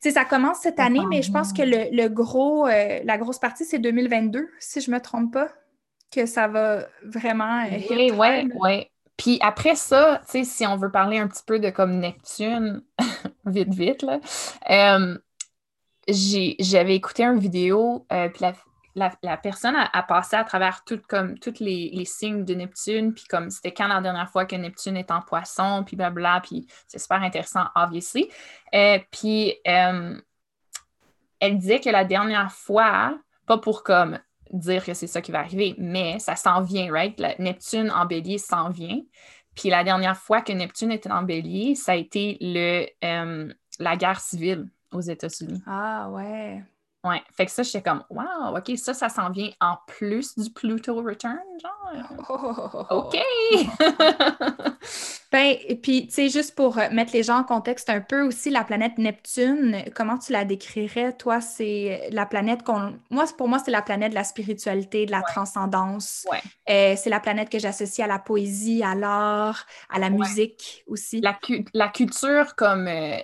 Sais, 0.00 0.10
ça 0.12 0.24
commence 0.24 0.58
cette 0.58 0.78
année, 0.78 1.04
mais 1.08 1.22
je 1.22 1.32
pense 1.32 1.52
que 1.52 1.62
le, 1.62 1.88
le 1.90 2.08
gros, 2.08 2.66
euh, 2.66 3.00
la 3.04 3.18
grosse 3.18 3.38
partie, 3.38 3.64
c'est 3.64 3.78
2022, 3.78 4.48
si 4.58 4.80
je 4.80 4.90
me 4.90 5.00
trompe 5.00 5.32
pas, 5.32 5.48
que 6.10 6.26
ça 6.26 6.48
va 6.48 6.86
vraiment 7.02 7.64
euh, 7.64 7.78
Oui, 7.90 8.10
hard. 8.10 8.48
ouais. 8.60 8.90
Puis 9.16 9.38
après 9.40 9.74
ça, 9.76 10.20
tu 10.26 10.32
sais, 10.32 10.44
si 10.44 10.66
on 10.66 10.76
veut 10.76 10.90
parler 10.90 11.18
un 11.18 11.26
petit 11.26 11.42
peu 11.46 11.58
de 11.58 11.70
comme 11.70 11.98
Neptune, 11.98 12.82
vite, 13.46 13.72
vite, 13.74 14.02
là, 14.02 14.20
euh, 14.70 15.16
j'avais 16.08 16.94
écouté 16.94 17.24
une 17.24 17.38
vidéo, 17.38 18.06
euh, 18.12 18.28
puis 18.28 18.42
la, 18.42 18.52
la, 18.96 19.36
personne 19.36 19.76
a, 19.76 20.02
passé 20.02 20.36
à 20.36 20.44
travers 20.44 20.82
tous 20.84 21.60
les, 21.60 21.90
les 21.92 22.04
signes 22.06 22.44
de 22.44 22.54
Neptune, 22.54 23.12
puis 23.12 23.24
comme 23.24 23.50
c'était 23.50 23.72
quand 23.72 23.88
la 23.88 24.00
dernière 24.00 24.30
fois 24.30 24.46
que 24.46 24.56
Neptune 24.56 24.96
est 24.96 25.10
en 25.10 25.20
poisson, 25.20 25.84
puis 25.86 25.96
blabla, 25.96 26.40
puis 26.42 26.66
c'est 26.88 26.98
super 26.98 27.22
intéressant, 27.22 27.64
obviously. 27.74 28.28
Euh, 28.74 28.98
puis 29.10 29.54
euh, 29.68 30.18
elle 31.40 31.58
disait 31.58 31.80
que 31.80 31.90
la 31.90 32.04
dernière 32.04 32.50
fois, 32.50 33.18
pas 33.46 33.58
pour 33.58 33.82
comme 33.82 34.18
dire 34.50 34.84
que 34.84 34.94
c'est 34.94 35.06
ça 35.06 35.20
qui 35.20 35.30
va 35.30 35.40
arriver, 35.40 35.74
mais 35.76 36.18
ça 36.18 36.34
s'en 36.34 36.62
vient, 36.62 36.90
right? 36.90 37.20
Neptune 37.38 37.90
en 37.90 38.06
bélier 38.06 38.38
s'en 38.38 38.70
vient. 38.70 39.00
Puis 39.54 39.68
la 39.68 39.84
dernière 39.84 40.16
fois 40.16 40.40
que 40.40 40.52
Neptune 40.52 40.92
était 40.92 41.10
en 41.10 41.22
bélier, 41.22 41.74
ça 41.74 41.92
a 41.92 41.96
été 41.96 42.38
le, 42.40 42.86
euh, 43.04 43.52
la 43.78 43.96
guerre 43.96 44.20
civile 44.20 44.70
aux 44.92 45.00
États-Unis. 45.00 45.62
Ah 45.66 46.08
ouais. 46.10 46.62
Ouais. 47.06 47.22
Fait 47.36 47.46
que 47.46 47.52
ça, 47.52 47.62
j'étais 47.62 47.82
comme, 47.82 48.02
wow, 48.10 48.56
OK, 48.56 48.72
ça, 48.76 48.94
ça 48.94 49.08
s'en 49.08 49.30
vient 49.30 49.50
en 49.60 49.76
plus 49.86 50.36
du 50.38 50.50
Pluto 50.50 50.96
Return, 51.02 51.38
genre. 51.62 52.86
Oh. 52.90 53.08
OK! 53.08 53.16
Ben, 55.32 55.56
et 55.66 55.74
puis, 55.74 56.06
tu 56.06 56.14
sais, 56.14 56.28
juste 56.28 56.54
pour 56.54 56.78
euh, 56.78 56.88
mettre 56.92 57.12
les 57.12 57.24
gens 57.24 57.38
en 57.38 57.44
contexte 57.44 57.90
un 57.90 58.00
peu 58.00 58.22
aussi, 58.22 58.48
la 58.48 58.62
planète 58.62 58.96
Neptune, 58.96 59.82
comment 59.94 60.16
tu 60.18 60.30
la 60.32 60.44
décrirais, 60.44 61.12
toi? 61.14 61.40
C'est 61.40 62.08
la 62.12 62.26
planète 62.26 62.62
qu'on... 62.62 62.94
Moi, 63.10 63.24
pour 63.36 63.48
moi, 63.48 63.58
c'est 63.58 63.72
la 63.72 63.82
planète 63.82 64.10
de 64.10 64.14
la 64.14 64.22
spiritualité, 64.24 65.04
de 65.04 65.10
la 65.10 65.22
transcendance. 65.22 66.24
Ouais. 66.30 66.40
Euh, 66.70 66.94
c'est 66.96 67.10
la 67.10 67.18
planète 67.20 67.50
que 67.50 67.58
j'associe 67.58 68.04
à 68.04 68.08
la 68.08 68.20
poésie, 68.20 68.82
à 68.84 68.94
l'art, 68.94 69.66
à 69.90 69.98
la 69.98 70.06
Ouais. 70.06 70.12
musique 70.18 70.84
aussi. 70.86 71.20
la, 71.20 71.34
cu- 71.34 71.64
la 71.74 71.88
culture 71.88 72.54
comme, 72.54 72.86
euh, 72.86 73.18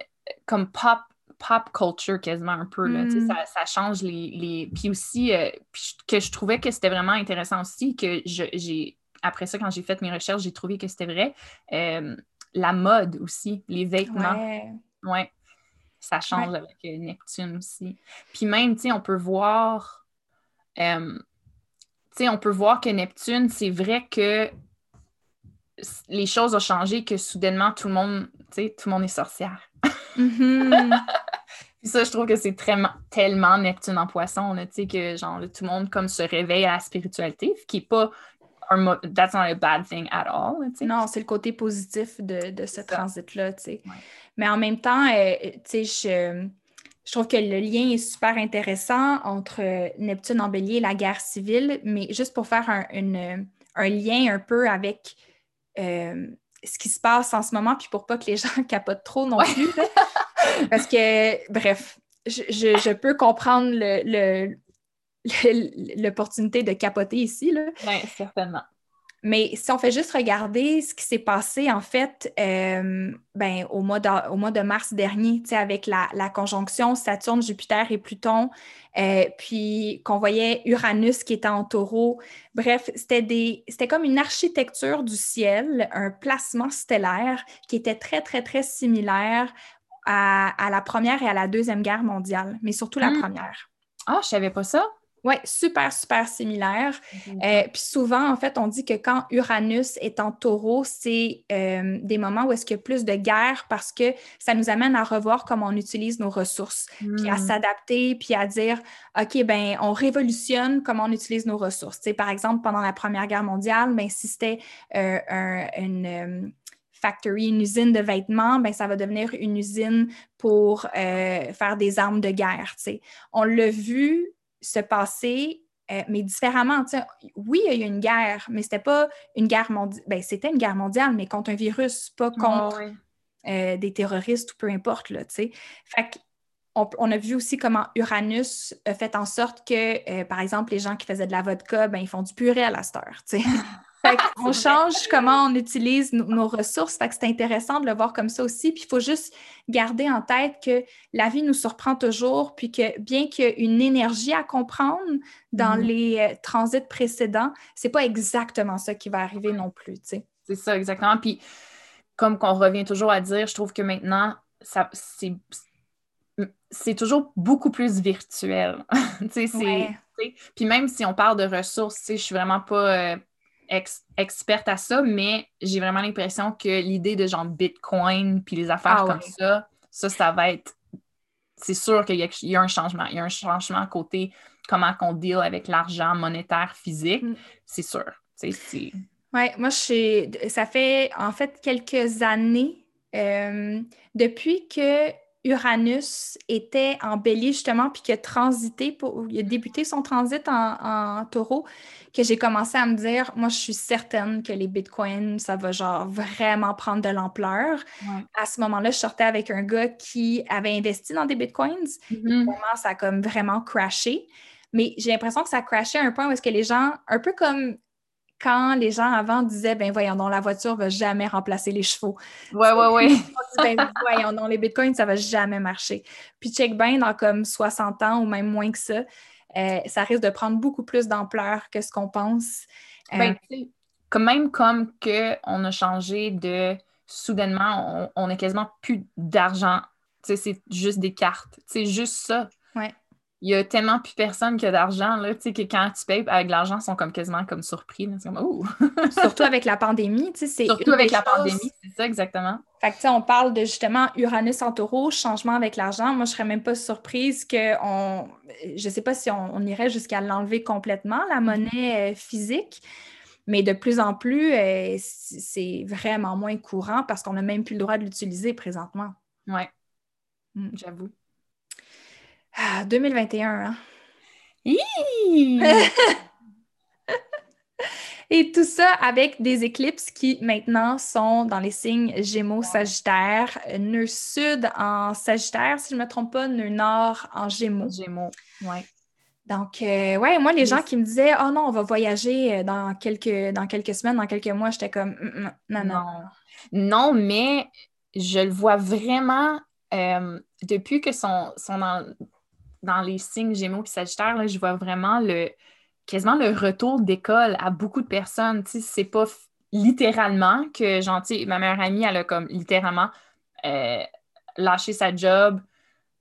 comme 0.45 0.67
pop, 0.71 0.99
pop 1.47 1.71
culture 1.73 2.21
quasiment 2.21 2.53
un 2.53 2.67
peu. 2.67 2.87
Là, 2.87 3.05
Tu 3.05 3.13
sais, 3.13 3.21
Mm. 3.21 3.27
ça, 3.29 3.35
ça 3.47 3.65
change 3.67 4.03
les. 4.03 4.31
les... 4.31 4.71
Puis 4.75 4.89
aussi, 4.91 5.33
euh, 5.35 5.51
puis 5.73 5.97
que 6.07 6.21
je 6.21 6.31
trouvais 6.31 6.61
que 6.61 6.71
c'était 6.71 6.89
vraiment 6.91 7.13
intéressant 7.13 7.61
aussi, 7.61 7.97
que 7.97 8.21
j'ai. 8.25 8.97
Après 9.23 9.47
ça, 9.47 9.59
quand 9.59 9.71
j'ai 9.71 9.83
fait 9.83 10.01
mes 10.03 10.13
recherches, 10.13 10.43
j'ai 10.43 10.53
trouvé 10.53 10.79
que 10.79 10.87
c'était 10.89 11.07
vrai. 11.07 11.35
Euh, 11.73 12.17
la 12.55 12.73
mode 12.73 13.17
aussi, 13.21 13.65
les 13.69 13.85
vêtements. 13.85 14.35
Ouais. 14.35 14.73
Ouais. 15.05 15.33
Ça 16.01 16.21
change 16.21 16.53
avec 16.55 16.77
euh, 16.85 16.97
Neptune 16.99 17.57
aussi. 17.57 17.97
Puis 18.35 18.47
même, 18.47 18.75
tu 18.75 18.83
sais, 18.83 18.93
on 18.93 19.01
peut 19.01 19.17
voir. 19.17 20.05
euh, 20.79 21.19
tu 22.17 22.25
sais, 22.25 22.29
on 22.29 22.37
peut 22.39 22.51
voir 22.51 22.81
que 22.81 22.89
Neptune, 22.91 23.49
c'est 23.49 23.71
vrai 23.71 24.07
que 24.11 24.51
les 26.09 26.27
choses 26.27 26.55
ont 26.55 26.59
changé, 26.61 27.05
que 27.05 27.17
soudainement, 27.17 27.73
tout 27.73 27.89
le 27.89 27.95
monde, 27.95 28.29
tu 28.37 28.45
sais, 28.51 28.75
tout 28.79 28.89
le 28.89 28.95
monde 28.95 29.05
est 29.05 29.09
sorcière. 29.09 29.61
Mhm. 30.17 30.91
Puis 31.83 31.91
ça, 31.91 32.05
je 32.05 32.11
trouve 32.13 32.27
que 32.27 32.37
c'est 32.37 32.55
tellement, 32.55 33.59
Neptune 33.59 33.99
en 33.99 34.07
poisson, 34.07 34.55
là, 34.55 34.67
tu 34.67 34.73
sais, 34.73 34.87
que 34.87 35.17
genre, 35.17 35.41
là, 35.41 35.49
tout 35.49 35.65
le 35.65 35.71
monde 35.71 35.91
comme 35.91 36.07
se 36.07 36.23
réveille 36.23 36.65
à 36.65 36.75
la 36.75 36.79
spiritualité, 36.79 37.53
ce 37.61 37.67
qui 37.67 37.79
est 37.79 37.89
pas, 37.89 38.11
that's 39.15 39.35
not 39.35 39.41
a 39.41 39.55
bad 39.55 39.87
thing 39.87 40.07
at 40.13 40.27
all. 40.29 40.55
Non, 40.83 41.07
c'est 41.09 41.21
le 41.21 41.27
côté 41.27 41.53
positif 41.53 42.21
de, 42.21 42.67
ce 42.67 42.81
transit-là. 42.81 43.51
Mais 44.37 44.49
en 44.49 44.57
même 44.57 44.81
temps, 44.81 45.07
euh, 45.13 45.35
je, 45.73 46.49
je 47.05 47.13
trouve 47.13 47.27
que 47.27 47.37
le 47.37 47.59
lien 47.59 47.91
est 47.91 47.99
super 47.99 48.37
intéressant 48.37 49.21
entre 49.25 49.91
Neptune 49.99 50.41
en 50.41 50.49
bélier 50.49 50.77
et 50.77 50.81
la 50.81 50.95
guerre 50.95 51.21
civile, 51.21 51.81
mais 51.83 52.13
juste 52.13 52.33
pour 52.33 52.47
faire 52.47 52.69
un, 52.71 53.89
lien 53.89 54.33
un 54.33 54.39
peu 54.39 54.69
avec 54.69 55.17
euh, 55.79 56.29
ce 56.63 56.79
qui 56.79 56.89
se 56.89 57.01
passe 57.01 57.35
en 57.35 57.43
ce 57.43 57.55
moment, 57.55 57.75
puis 57.75 57.89
pour 57.91 58.07
pas 58.07 58.19
que 58.19 58.27
les 58.27 58.37
gens 58.39 58.63
capotent 58.69 59.05
trop 59.05 59.27
non 59.27 59.39
plus. 59.39 59.67
parce 60.71 60.87
que, 60.87 61.53
bref, 61.53 61.99
je, 62.27 62.93
peux 62.93 63.15
comprendre 63.15 63.73
l'opportunité 66.03 66.63
de 66.63 66.73
capoter 66.73 67.17
ici. 67.17 67.57
Oui, 67.87 67.95
certainement. 68.17 68.63
Mais 69.25 69.53
si 69.55 69.71
on 69.71 69.79
fait 69.79 69.93
juste 69.93 70.11
regarder 70.11 70.83
ce 70.83 70.95
qui 70.95 71.05
s'est 71.05 71.19
passé, 71.21 71.71
en 71.71 71.81
fait, 71.81 72.33
euh, 72.41 73.13
ben, 73.37 73.67
au, 73.71 73.81
mois 73.81 74.01
de, 74.01 74.31
au 74.31 74.37
mois 74.37 74.51
de 74.51 74.61
mars 74.63 74.95
dernier, 74.95 75.41
avec 75.53 75.87
la, 75.87 76.29
conjonction 76.31 76.97
Saturne, 76.97 77.41
Jupiter 77.41 77.93
et 77.93 77.99
Pluton, 77.99 78.51
euh, 78.99 79.25
puis 79.39 80.03
qu'on 80.05 80.19
voyait 80.19 80.63
Uranus 80.65 81.23
qui 81.23 81.35
était 81.35 81.47
en 81.47 81.63
taureau. 81.63 82.21
Bref, 82.57 82.91
c'était 82.97 83.87
comme 83.89 84.03
une 84.03 84.19
architecture 84.19 85.05
du 85.05 85.17
ciel, 85.17 85.89
un 85.93 86.11
placement 86.11 86.71
stellaire 86.71 87.45
qui 87.69 87.77
était 87.77 87.95
très, 87.95 88.23
très, 88.23 88.43
très 88.43 88.65
similaire 88.65 89.55
à, 90.07 90.69
la 90.71 90.81
Première 90.81 91.23
et 91.23 91.29
à 91.29 91.35
la 91.35 91.49
Deuxième 91.49 91.83
Guerre 91.83 92.03
mondiale, 92.03 92.59
mais 92.63 92.73
surtout 92.73 92.99
la 92.99 93.11
hmm. 93.11 93.21
Première. 93.21 93.71
Ah, 94.07 94.21
je 94.23 94.29
savais 94.29 94.51
pas 94.51 94.65
ça. 94.65 94.85
Oui, 95.25 95.35
super, 95.45 95.93
super 95.93 96.27
similaire. 96.27 97.01
Euh, 97.45 97.63
puis 97.73 97.81
souvent, 97.81 98.29
en 98.29 98.37
fait, 98.37 98.59
on 98.59 98.67
dit 98.67 98.85
que 98.85 98.95
quand 98.95 99.25
Uranus 99.31 99.97
est 100.01 100.19
en 100.19 100.33
taureau, 100.33 100.83
c'est 100.83 101.45
euh, 101.53 102.01
des 102.03 102.19
moments 102.19 102.47
où 102.47 102.53
est-ce 102.53 102.67
qu'il 102.67 102.77
y 102.77 102.81
a 102.81 102.83
plus 102.83 103.05
de 103.05 103.15
guerre 103.15 103.67
parce 103.69 103.93
que 103.93 104.15
ça 104.41 104.55
nous 104.55 104.69
amène 104.69 104.97
à 104.97 105.05
revoir 105.05 105.45
comment 105.45 105.67
on 105.67 105.77
utilise 105.77 106.19
nos 106.19 106.31
ressources, 106.31 106.89
puis 106.99 107.31
à 107.31 107.35
hmm. 107.35 107.39
s'adapter, 107.39 108.15
puis 108.17 108.35
à 108.35 108.49
dire, 108.49 108.81
OK, 109.21 109.45
ben 109.45 109.77
on 109.81 109.93
révolutionne 109.93 110.83
comment 110.83 111.05
on 111.05 111.13
utilise 111.13 111.47
nos 111.47 111.57
ressources. 111.57 112.01
sais, 112.03 112.15
par 112.15 112.29
exemple, 112.29 112.63
pendant 112.63 112.81
la 112.81 112.93
Première 112.93 113.29
Guerre 113.29 113.45
mondiale, 113.45 113.95
ben, 113.95 114.09
si 114.09 114.27
c'était 114.27 114.59
euh, 114.97 115.19
une 115.79 116.53
factory, 117.03 117.49
une 117.49 117.61
usine 117.61 117.93
de 117.93 118.01
vêtements, 118.01 118.61
ben, 118.61 118.73
ça 118.73 118.87
va 118.87 118.97
devenir 118.97 119.35
une 119.35 119.57
usine 119.57 120.09
pour 120.39 120.87
faire 120.93 121.77
des 121.77 121.99
armes 121.99 122.21
de 122.21 122.31
guerre. 122.31 122.77
On 123.33 123.45
l'a 123.45 123.71
vu 123.71 124.33
se 124.63 124.79
passer, 124.79 125.63
euh, 125.91 126.03
mais 126.09 126.23
différemment. 126.23 126.85
Oui, 127.37 127.61
il 127.67 127.75
y 127.75 127.83
a 127.83 127.87
eu 127.87 127.89
une 127.89 128.01
guerre, 128.01 128.47
mais 128.49 128.63
c'était 128.63 128.79
pas 128.79 129.09
une 129.37 129.47
guerre 129.47 129.71
mondiale. 129.71 130.05
Ben, 130.07 130.23
c'était 130.23 130.49
une 130.49 130.59
guerre 130.59 130.77
mondiale, 130.77 131.15
mais 131.15 131.27
contre 131.27 131.51
un 131.51 131.55
virus, 131.55 132.11
pas 132.11 132.31
contre 132.31 132.81
euh, 133.47 133.77
des 133.77 133.93
terroristes 133.93 134.53
ou 134.53 134.57
peu 134.57 134.71
importe. 134.71 135.11
Là, 135.11 135.23
fait 135.29 136.19
on, 136.75 136.89
on, 136.97 137.11
a 137.11 137.19
vu 137.19 137.35
aussi 137.35 137.59
comment 137.59 137.87
Uranus 137.97 138.75
a 138.87 138.95
fait 138.95 139.15
en 139.15 139.27
sorte 139.27 139.69
que, 139.69 140.11
euh, 140.11 140.25
par 140.25 140.41
exemple, 140.41 140.73
les 140.73 140.79
gens 140.79 140.97
qui 140.97 141.07
faisaient 141.07 141.27
de 141.27 141.33
la 141.33 141.43
vodka, 141.43 141.89
ben, 141.89 141.99
ils 141.99 142.09
font 142.09 142.23
du 142.23 142.33
purée 142.33 142.65
à 142.65 142.71
la 142.71 142.83
star. 144.11 144.33
on 144.37 144.53
change 144.53 145.07
comment 145.11 145.45
on 145.45 145.55
utilise 145.55 146.13
nos, 146.13 146.49
ressources. 146.49 146.97
Fait 146.97 147.09
que 147.09 147.15
c'est 147.15 147.27
intéressant 147.27 147.81
de 147.81 147.87
le 147.87 147.95
voir 147.95 148.13
comme 148.13 148.29
ça 148.29 148.43
aussi. 148.43 148.73
Puis 148.73 148.85
il 148.85 148.89
faut 148.89 149.01
juste 149.01 149.35
garder 149.69 150.11
en 150.11 150.23
tête 150.23 150.57
que 150.65 150.85
la 151.13 151.29
vie 151.29 151.43
nous 151.43 151.55
surprend 151.55 151.97
toujours, 151.97 152.55
puis 152.55 152.71
que 152.71 152.99
bien 153.01 153.29
qu'il 153.29 153.45
y 153.45 153.49
ait 153.49 153.61
une 153.61 153.81
énergie 153.81 154.33
à 154.33 154.43
comprendre 154.43 155.01
dans 155.53 155.77
mm-hmm. 155.77 155.87
les 155.87 156.19
euh, 156.19 156.35
transits 156.43 156.81
précédents, 156.89 157.53
c'est 157.75 157.91
pas 157.91 158.05
exactement 158.05 158.79
ça 158.79 158.95
qui 158.95 159.09
va 159.09 159.21
arriver 159.21 159.53
non 159.53 159.71
plus. 159.71 159.95
C'est 160.03 160.55
ça, 160.55 160.77
exactement. 160.77 161.17
Puis 161.19 161.41
comme 162.17 162.39
qu'on 162.39 162.55
revient 162.55 162.85
toujours 162.85 163.11
à 163.11 163.21
dire, 163.21 163.47
je 163.47 163.55
trouve 163.55 163.73
que 163.73 163.83
maintenant, 163.83 164.37
ça, 164.61 164.91
c'est, 164.93 165.35
c'est 166.71 166.95
toujours 166.95 167.33
beaucoup 167.37 167.71
plus 167.71 168.01
virtuel. 168.01 168.85
Puis 170.55 170.65
même 170.65 170.89
si 170.89 171.05
on 171.05 171.15
parle 171.15 171.37
de 171.37 171.57
ressources, 171.57 172.01
je 172.09 172.17
suis 172.17 172.35
vraiment 172.35 172.61
pas. 172.61 173.15
Euh, 173.15 173.17
experte 173.69 174.69
à 174.69 174.77
ça, 174.77 175.03
mais 175.03 175.49
j'ai 175.61 175.81
vraiment 175.81 176.01
l'impression 176.01 176.53
que 176.53 176.81
l'idée 176.81 177.17
de 177.17 177.27
genre 177.27 177.45
Bitcoin 177.45 178.43
puis 178.43 178.57
les 178.57 178.71
affaires 178.71 179.05
ah 179.05 179.07
comme 179.07 179.23
ça, 179.23 179.69
ça, 179.91 180.09
ça 180.09 180.33
va 180.33 180.51
être. 180.51 180.75
C'est 181.57 181.75
sûr 181.75 182.05
qu'il 182.05 182.17
y, 182.17 182.57
a 182.57 182.61
un 182.61 182.67
changement. 182.67 183.05
Il 183.07 183.17
y 183.17 183.19
a 183.21 183.25
un 183.25 183.29
changement 183.29 183.87
côté 183.87 184.33
comment 184.69 184.93
qu'on 184.95 185.13
deal 185.13 185.37
avec 185.37 185.69
l'argent 185.69 186.15
monétaire 186.15 186.75
physique. 186.77 187.23
Mm. 187.23 187.35
C'est 187.65 187.83
sûr. 187.83 188.11
Oui, 188.43 189.49
moi, 189.57 189.71
je 189.71 190.49
ça 190.49 190.67
fait 190.67 191.11
en 191.17 191.33
fait 191.33 191.61
quelques 191.63 192.23
années 192.23 192.85
euh, 193.15 193.81
depuis 194.15 194.67
que 194.69 195.11
Uranus 195.45 196.39
était 196.49 196.99
en 197.03 197.17
bélier 197.17 197.49
justement, 197.49 197.91
puis 197.91 198.03
qu'il 198.03 198.15
a 198.15 198.19
transité, 198.19 198.93
pour, 198.93 199.27
il 199.29 199.41
a 199.41 199.43
débuté 199.43 199.85
son 199.85 200.01
transit 200.03 200.47
en, 200.47 201.25
taureau, 201.31 201.67
que 202.15 202.23
j'ai 202.23 202.37
commencé 202.37 202.79
à 202.79 202.87
me 202.87 202.95
dire, 202.95 203.33
moi, 203.35 203.49
je 203.49 203.57
suis 203.57 203.75
certaine 203.75 204.43
que 204.43 204.53
les 204.53 204.69
bitcoins, 204.69 205.41
ça 205.41 205.57
va 205.57 205.73
genre 205.73 206.07
vraiment 206.07 206.75
prendre 206.75 207.03
de 207.03 207.09
l'ampleur. 207.09 207.81
À 208.39 208.47
ce 208.47 208.61
moment-là, 208.61 208.93
je 208.93 208.99
sortais 208.99 209.25
avec 209.25 209.51
un 209.51 209.63
gars 209.63 209.89
qui 209.89 210.45
avait 210.49 210.77
investi 210.77 211.13
dans 211.13 211.27
des 211.27 211.35
bitcoins. 211.35 211.89
Mm-hmm. 212.11 212.45
Vraiment, 212.45 212.77
ça 212.77 212.91
a 212.91 212.95
comme 212.95 213.21
vraiment 213.21 213.61
crashé. 213.61 214.27
Mais 214.73 214.95
j'ai 214.97 215.11
l'impression 215.11 215.43
que 215.43 215.49
ça 215.49 215.59
a 215.59 215.63
crashé 215.63 215.99
à 215.99 216.05
un 216.05 216.13
point 216.13 216.29
où 216.29 216.31
est-ce 216.31 216.43
que 216.43 216.51
les 216.51 216.63
gens, 216.63 216.93
un 217.09 217.19
peu 217.19 217.33
comme 217.33 217.77
quand 218.43 218.75
les 218.75 218.91
gens 218.91 219.11
avant 219.11 219.43
disaient, 219.43 219.77
ben 219.77 219.93
voyons 219.93 220.17
non, 220.17 220.29
la 220.29 220.41
voiture 220.41 220.77
va 220.77 220.89
jamais 220.89 221.29
remplacer 221.29 221.71
les 221.71 221.83
chevaux. 221.83 222.17
Ouais, 222.53 222.73
ouais, 222.73 222.89
ouais. 222.89 223.09
ben, 223.59 223.91
voyons 224.01 224.33
non, 224.33 224.47
les 224.47 224.59
bitcoins, 224.59 224.95
ça 224.95 225.05
va 225.05 225.15
jamais 225.15 225.61
marcher. 225.61 226.03
Puis 226.41 226.51
check 226.51 226.77
bien, 226.77 226.99
dans 226.99 227.15
comme 227.15 227.45
60 227.45 228.03
ans 228.03 228.21
ou 228.21 228.27
même 228.27 228.51
moins 228.51 228.73
que 228.73 228.79
ça, 228.79 229.05
euh, 229.57 229.79
ça 229.87 230.03
risque 230.05 230.23
de 230.23 230.31
prendre 230.31 230.59
beaucoup 230.59 230.83
plus 230.83 231.07
d'ampleur 231.07 231.71
que 231.71 231.81
ce 231.81 231.91
qu'on 231.91 232.09
pense. 232.09 232.67
Euh, 233.13 233.19
ben, 233.19 233.37
quand 234.09 234.21
même 234.21 234.51
comme 234.51 234.93
qu'on 235.01 235.65
a 235.65 235.71
changé 235.71 236.31
de 236.31 236.77
soudainement, 237.07 238.11
on, 238.17 238.25
on 238.25 238.31
a 238.31 238.37
quasiment 238.37 238.71
plus 238.81 239.07
d'argent. 239.17 239.81
C'est 240.25 240.63
juste 240.71 240.99
des 240.99 241.15
cartes. 241.15 241.61
C'est 241.67 241.87
juste 241.87 242.15
ça. 242.15 242.49
Ouais 242.75 242.93
il 243.43 243.51
y 243.51 243.55
a 243.57 243.65
tellement 243.65 243.99
plus 243.99 244.15
personne 244.15 244.57
qui 244.57 244.65
a 244.67 244.71
d'argent, 244.71 245.17
là, 245.17 245.35
tu 245.35 245.41
sais, 245.41 245.53
que 245.53 245.63
quand 245.63 245.91
tu 245.99 246.07
payes 246.07 246.23
avec 246.29 246.49
l'argent, 246.49 246.79
ils 246.79 246.83
sont 246.83 246.95
comme 246.95 247.11
quasiment 247.11 247.45
comme 247.45 247.65
surpris. 247.65 248.09
Surtout 249.11 249.43
avec 249.43 249.65
la 249.65 249.77
pandémie, 249.77 250.33
tu 250.33 250.47
sais, 250.47 250.65
Surtout 250.65 250.93
avec 250.93 251.11
la 251.11 251.23
pandémie, 251.23 251.73
c'est 251.83 251.91
ça, 251.97 252.07
exactement. 252.07 252.61
Fait 252.81 252.91
que, 252.91 252.95
tu 252.95 253.01
sais, 253.01 253.09
on 253.09 253.21
parle 253.21 253.53
de 253.53 253.63
justement 253.63 254.07
Uranus 254.17 254.63
en 254.63 254.71
taureau, 254.71 255.11
changement 255.11 255.57
avec 255.57 255.75
l'argent. 255.75 256.15
Moi, 256.15 256.25
je 256.25 256.31
serais 256.31 256.45
même 256.45 256.63
pas 256.63 256.77
surprise 256.77 257.45
qu'on... 257.45 258.29
Je 258.77 258.89
sais 258.89 259.03
pas 259.03 259.13
si 259.13 259.29
on, 259.29 259.61
irait 259.67 259.91
jusqu'à 259.91 260.21
l'enlever 260.21 260.63
complètement, 260.63 261.21
la 261.29 261.41
mm-hmm. 261.41 261.45
monnaie 261.45 262.13
euh, 262.13 262.15
physique, 262.15 262.81
mais 263.49 263.65
de 263.65 263.73
plus 263.73 263.99
en 263.99 264.15
plus, 264.15 264.53
euh, 264.53 264.97
c'est 264.99 265.85
vraiment 265.89 266.37
moins 266.37 266.57
courant 266.59 267.03
parce 267.03 267.25
qu'on 267.25 267.33
n'a 267.33 267.43
même 267.43 267.65
plus 267.65 267.75
le 267.75 267.81
droit 267.81 267.99
de 267.99 268.05
l'utiliser 268.05 268.55
présentement. 268.55 269.15
Oui, 269.49 269.63
mm. 270.55 270.77
J'avoue. 272.57 272.89
2021, 272.89 273.49
ah, 273.51 273.67
hein? 273.69 273.77
Et 278.31 278.51
tout 278.51 278.65
ça 278.65 278.95
avec 279.03 279.43
des 279.43 279.63
éclipses 279.63 280.11
qui 280.11 280.39
maintenant 280.41 280.97
sont 280.97 281.45
dans 281.45 281.61
les 281.61 281.71
signes 281.71 282.15
Gémeaux, 282.23 282.63
Sagittaire, 282.63 283.59
nœud 283.79 284.07
sud 284.07 284.71
en 284.75 285.13
Sagittaire, 285.13 285.79
si 285.79 285.91
je 285.91 285.97
ne 285.97 286.05
me 286.05 286.09
trompe 286.09 286.33
pas, 286.33 286.49
nœud 286.49 286.71
nord 286.71 287.29
en 287.35 287.51
Gémeaux. 287.51 287.91
Gémeaux, 287.91 288.31
oui. 288.63 288.79
Donc, 289.45 289.83
euh, 289.83 290.17
ouais, 290.17 290.39
moi, 290.39 290.53
les 290.53 290.65
gens 290.65 290.81
qui 290.83 290.97
me 290.97 291.03
disaient 291.03 291.35
Oh 291.45 291.51
non, 291.51 291.67
on 291.67 291.71
va 291.73 291.83
voyager 291.83 292.61
euh, 292.61 292.63
dans 292.63 292.95
quelques, 292.95 293.53
dans 293.53 293.67
quelques 293.67 293.95
semaines, 293.95 294.17
dans 294.17 294.27
quelques 294.27 294.47
mois, 294.49 294.71
j'étais 294.71 294.89
comme 294.89 295.11
mm, 295.11 295.41
mm, 295.41 295.53
non, 295.69 295.85
non, 295.85 296.05
non. 296.73 297.13
mais 297.13 297.67
je 298.15 298.41
le 298.41 298.51
vois 298.51 298.77
vraiment 298.77 299.61
euh, 299.93 300.41
depuis 300.63 301.01
que 301.03 301.13
sont, 301.13 301.53
sont 301.57 301.79
dans, 302.83 303.01
les 303.03 303.19
signes 303.19 303.55
Gémeaux 303.55 303.85
et 303.85 303.89
Sagittaire, 303.89 304.37
là, 304.37 304.47
je 304.47 304.59
vois 304.59 304.75
vraiment 304.75 305.21
le 305.21 305.51
quasiment 306.07 306.35
le 306.35 306.51
retour 306.51 307.01
d'école 307.01 307.57
à 307.59 307.71
beaucoup 307.71 308.03
de 308.03 308.07
personnes. 308.07 308.65
C'est 308.67 309.05
pas 309.05 309.25
littéralement 309.73 310.65
que, 310.75 311.01
genre, 311.01 311.23
ma 311.47 311.59
meilleure 311.59 311.81
amie, 311.81 312.05
elle 312.05 312.17
a 312.19 312.25
comme 312.25 312.47
littéralement 312.49 313.09
euh, 313.65 314.03
lâché 314.57 314.93
sa 314.93 315.15
job, 315.15 315.61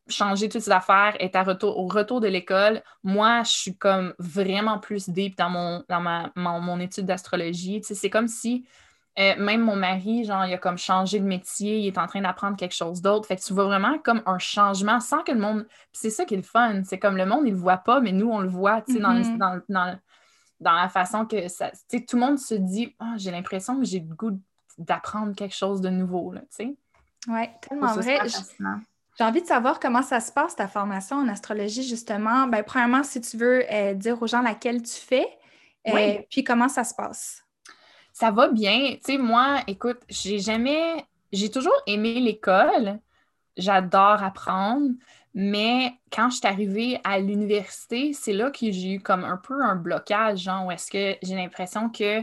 changé 0.08 0.50
toutes 0.50 0.62
ses 0.62 0.72
affaires, 0.72 1.16
est 1.20 1.36
à 1.36 1.44
retour, 1.44 1.78
au 1.78 1.88
retour 1.88 2.22
de 2.22 2.28
l'école. 2.28 2.82
Moi, 3.04 3.44
je 3.44 3.52
suis 3.52 3.78
comme 3.78 4.14
vraiment 4.20 4.80
plus 4.80 5.10
deep 5.10 5.38
dans 5.38 5.50
mon, 5.50 5.84
dans 5.90 6.02
ma, 6.02 6.32
mon 6.36 6.80
étude 6.80 7.06
d'astrologie. 7.06 7.82
C'est 7.84 8.10
comme 8.10 8.28
si 8.28 8.66
euh, 9.20 9.36
même 9.38 9.62
mon 9.62 9.76
mari, 9.76 10.24
genre, 10.24 10.46
il 10.46 10.54
a 10.54 10.58
comme 10.58 10.78
changé 10.78 11.20
de 11.20 11.26
métier, 11.26 11.80
il 11.80 11.88
est 11.88 11.98
en 11.98 12.08
train 12.08 12.22
d'apprendre 12.22 12.56
quelque 12.56 12.76
chose 12.76 13.02
d'autre. 13.02 13.28
Fait 13.28 13.36
que 13.36 13.42
tu 13.42 13.54
vois 13.54 13.66
vraiment 13.66 14.00
comme 14.00 14.22
un 14.26 14.40
changement 14.40 15.00
sans 15.02 15.22
que 15.22 15.34
le 15.34 15.40
monde. 15.40 15.68
c'est 15.92 16.10
ça 16.10 16.24
qui 16.24 16.36
est 16.36 16.38
le 16.38 16.44
fun. 16.44 16.84
C'est 16.86 17.00
comme 17.00 17.18
le 17.18 17.26
monde, 17.26 17.44
il 17.46 17.52
le 17.52 17.60
voit 17.60 17.78
pas, 17.78 18.00
mais 18.00 18.14
nous, 18.14 18.30
on 18.30 18.40
le 18.40 18.48
voit, 18.48 18.82
tu 18.82 18.94
sais, 18.94 19.00
dans, 19.00 19.14
mm-hmm. 19.14 20.00
dans 20.62 20.74
la 20.74 20.90
façon 20.90 21.26
que 21.26 21.50
ça. 21.50 21.72
Tu 21.72 21.78
sais, 21.88 22.06
tout 22.06 22.16
le 22.16 22.22
monde 22.22 22.40
se 22.40 22.56
dit 22.56 22.96
Ah, 23.00 23.16
j'ai 23.18 23.32
l'impression 23.32 23.78
que 23.78 23.86
j'ai 23.86 24.00
le 24.00 24.16
goût 24.16 24.40
d'apprendre 24.78 25.36
quelque 25.36 25.56
chose 25.56 25.82
de 25.82 25.90
nouveau, 25.90 26.34
tu 26.34 26.42
sais. 26.50 26.76
Oui, 27.28 27.50
tellement 27.62 27.94
vrai. 27.94 28.20
J'ai 29.18 29.26
envie 29.26 29.42
de 29.42 29.48
savoir 29.48 29.80
comment 29.80 30.02
ça 30.02 30.22
se 30.22 30.32
passe, 30.32 30.56
ta 30.56 30.68
formation 30.68 31.18
en 31.18 31.28
astrologie, 31.28 31.84
justement. 31.84 32.48
Ben, 32.48 32.64
premièrement, 32.64 33.04
si 33.04 33.20
tu 33.20 33.38
veux 33.38 33.64
euh, 33.72 33.94
dire 33.94 34.20
aux 34.22 34.28
gens 34.28 34.42
laquelle 34.42 34.82
tu 34.82 34.96
fais, 34.96 35.28
euh, 35.88 36.20
puis 36.30 36.44
comment 36.44 36.70
ça 36.70 36.84
se 36.84 36.96
passe. 36.96 37.44
Ça 38.14 38.32
va 38.32 38.50
bien. 38.50 38.96
Tu 38.96 39.14
sais, 39.14 39.18
moi, 39.18 39.62
écoute, 39.68 40.00
j'ai 40.10 40.40
jamais. 40.40 41.06
J'ai 41.32 41.50
toujours 41.50 41.74
aimé 41.88 42.20
l'école. 42.20 43.00
J'adore 43.58 44.24
apprendre. 44.24 44.92
Mais 45.34 45.94
quand 46.12 46.30
je 46.30 46.38
suis 46.38 46.48
arrivée 46.48 47.00
à 47.04 47.20
l'université, 47.20 48.14
c'est 48.14 48.34
là 48.34 48.52
que 48.52 48.72
j'ai 48.72 48.96
eu 48.96 49.00
comme 49.00 49.24
un 49.24 49.38
peu 49.38 49.64
un 49.64 49.76
blocage, 49.76 50.40
genre, 50.40 50.66
où 50.68 50.72
est-ce 50.72 50.92
que 50.92 51.18
j'ai 51.26 51.36
l'impression 51.36 51.90
que 51.90 52.22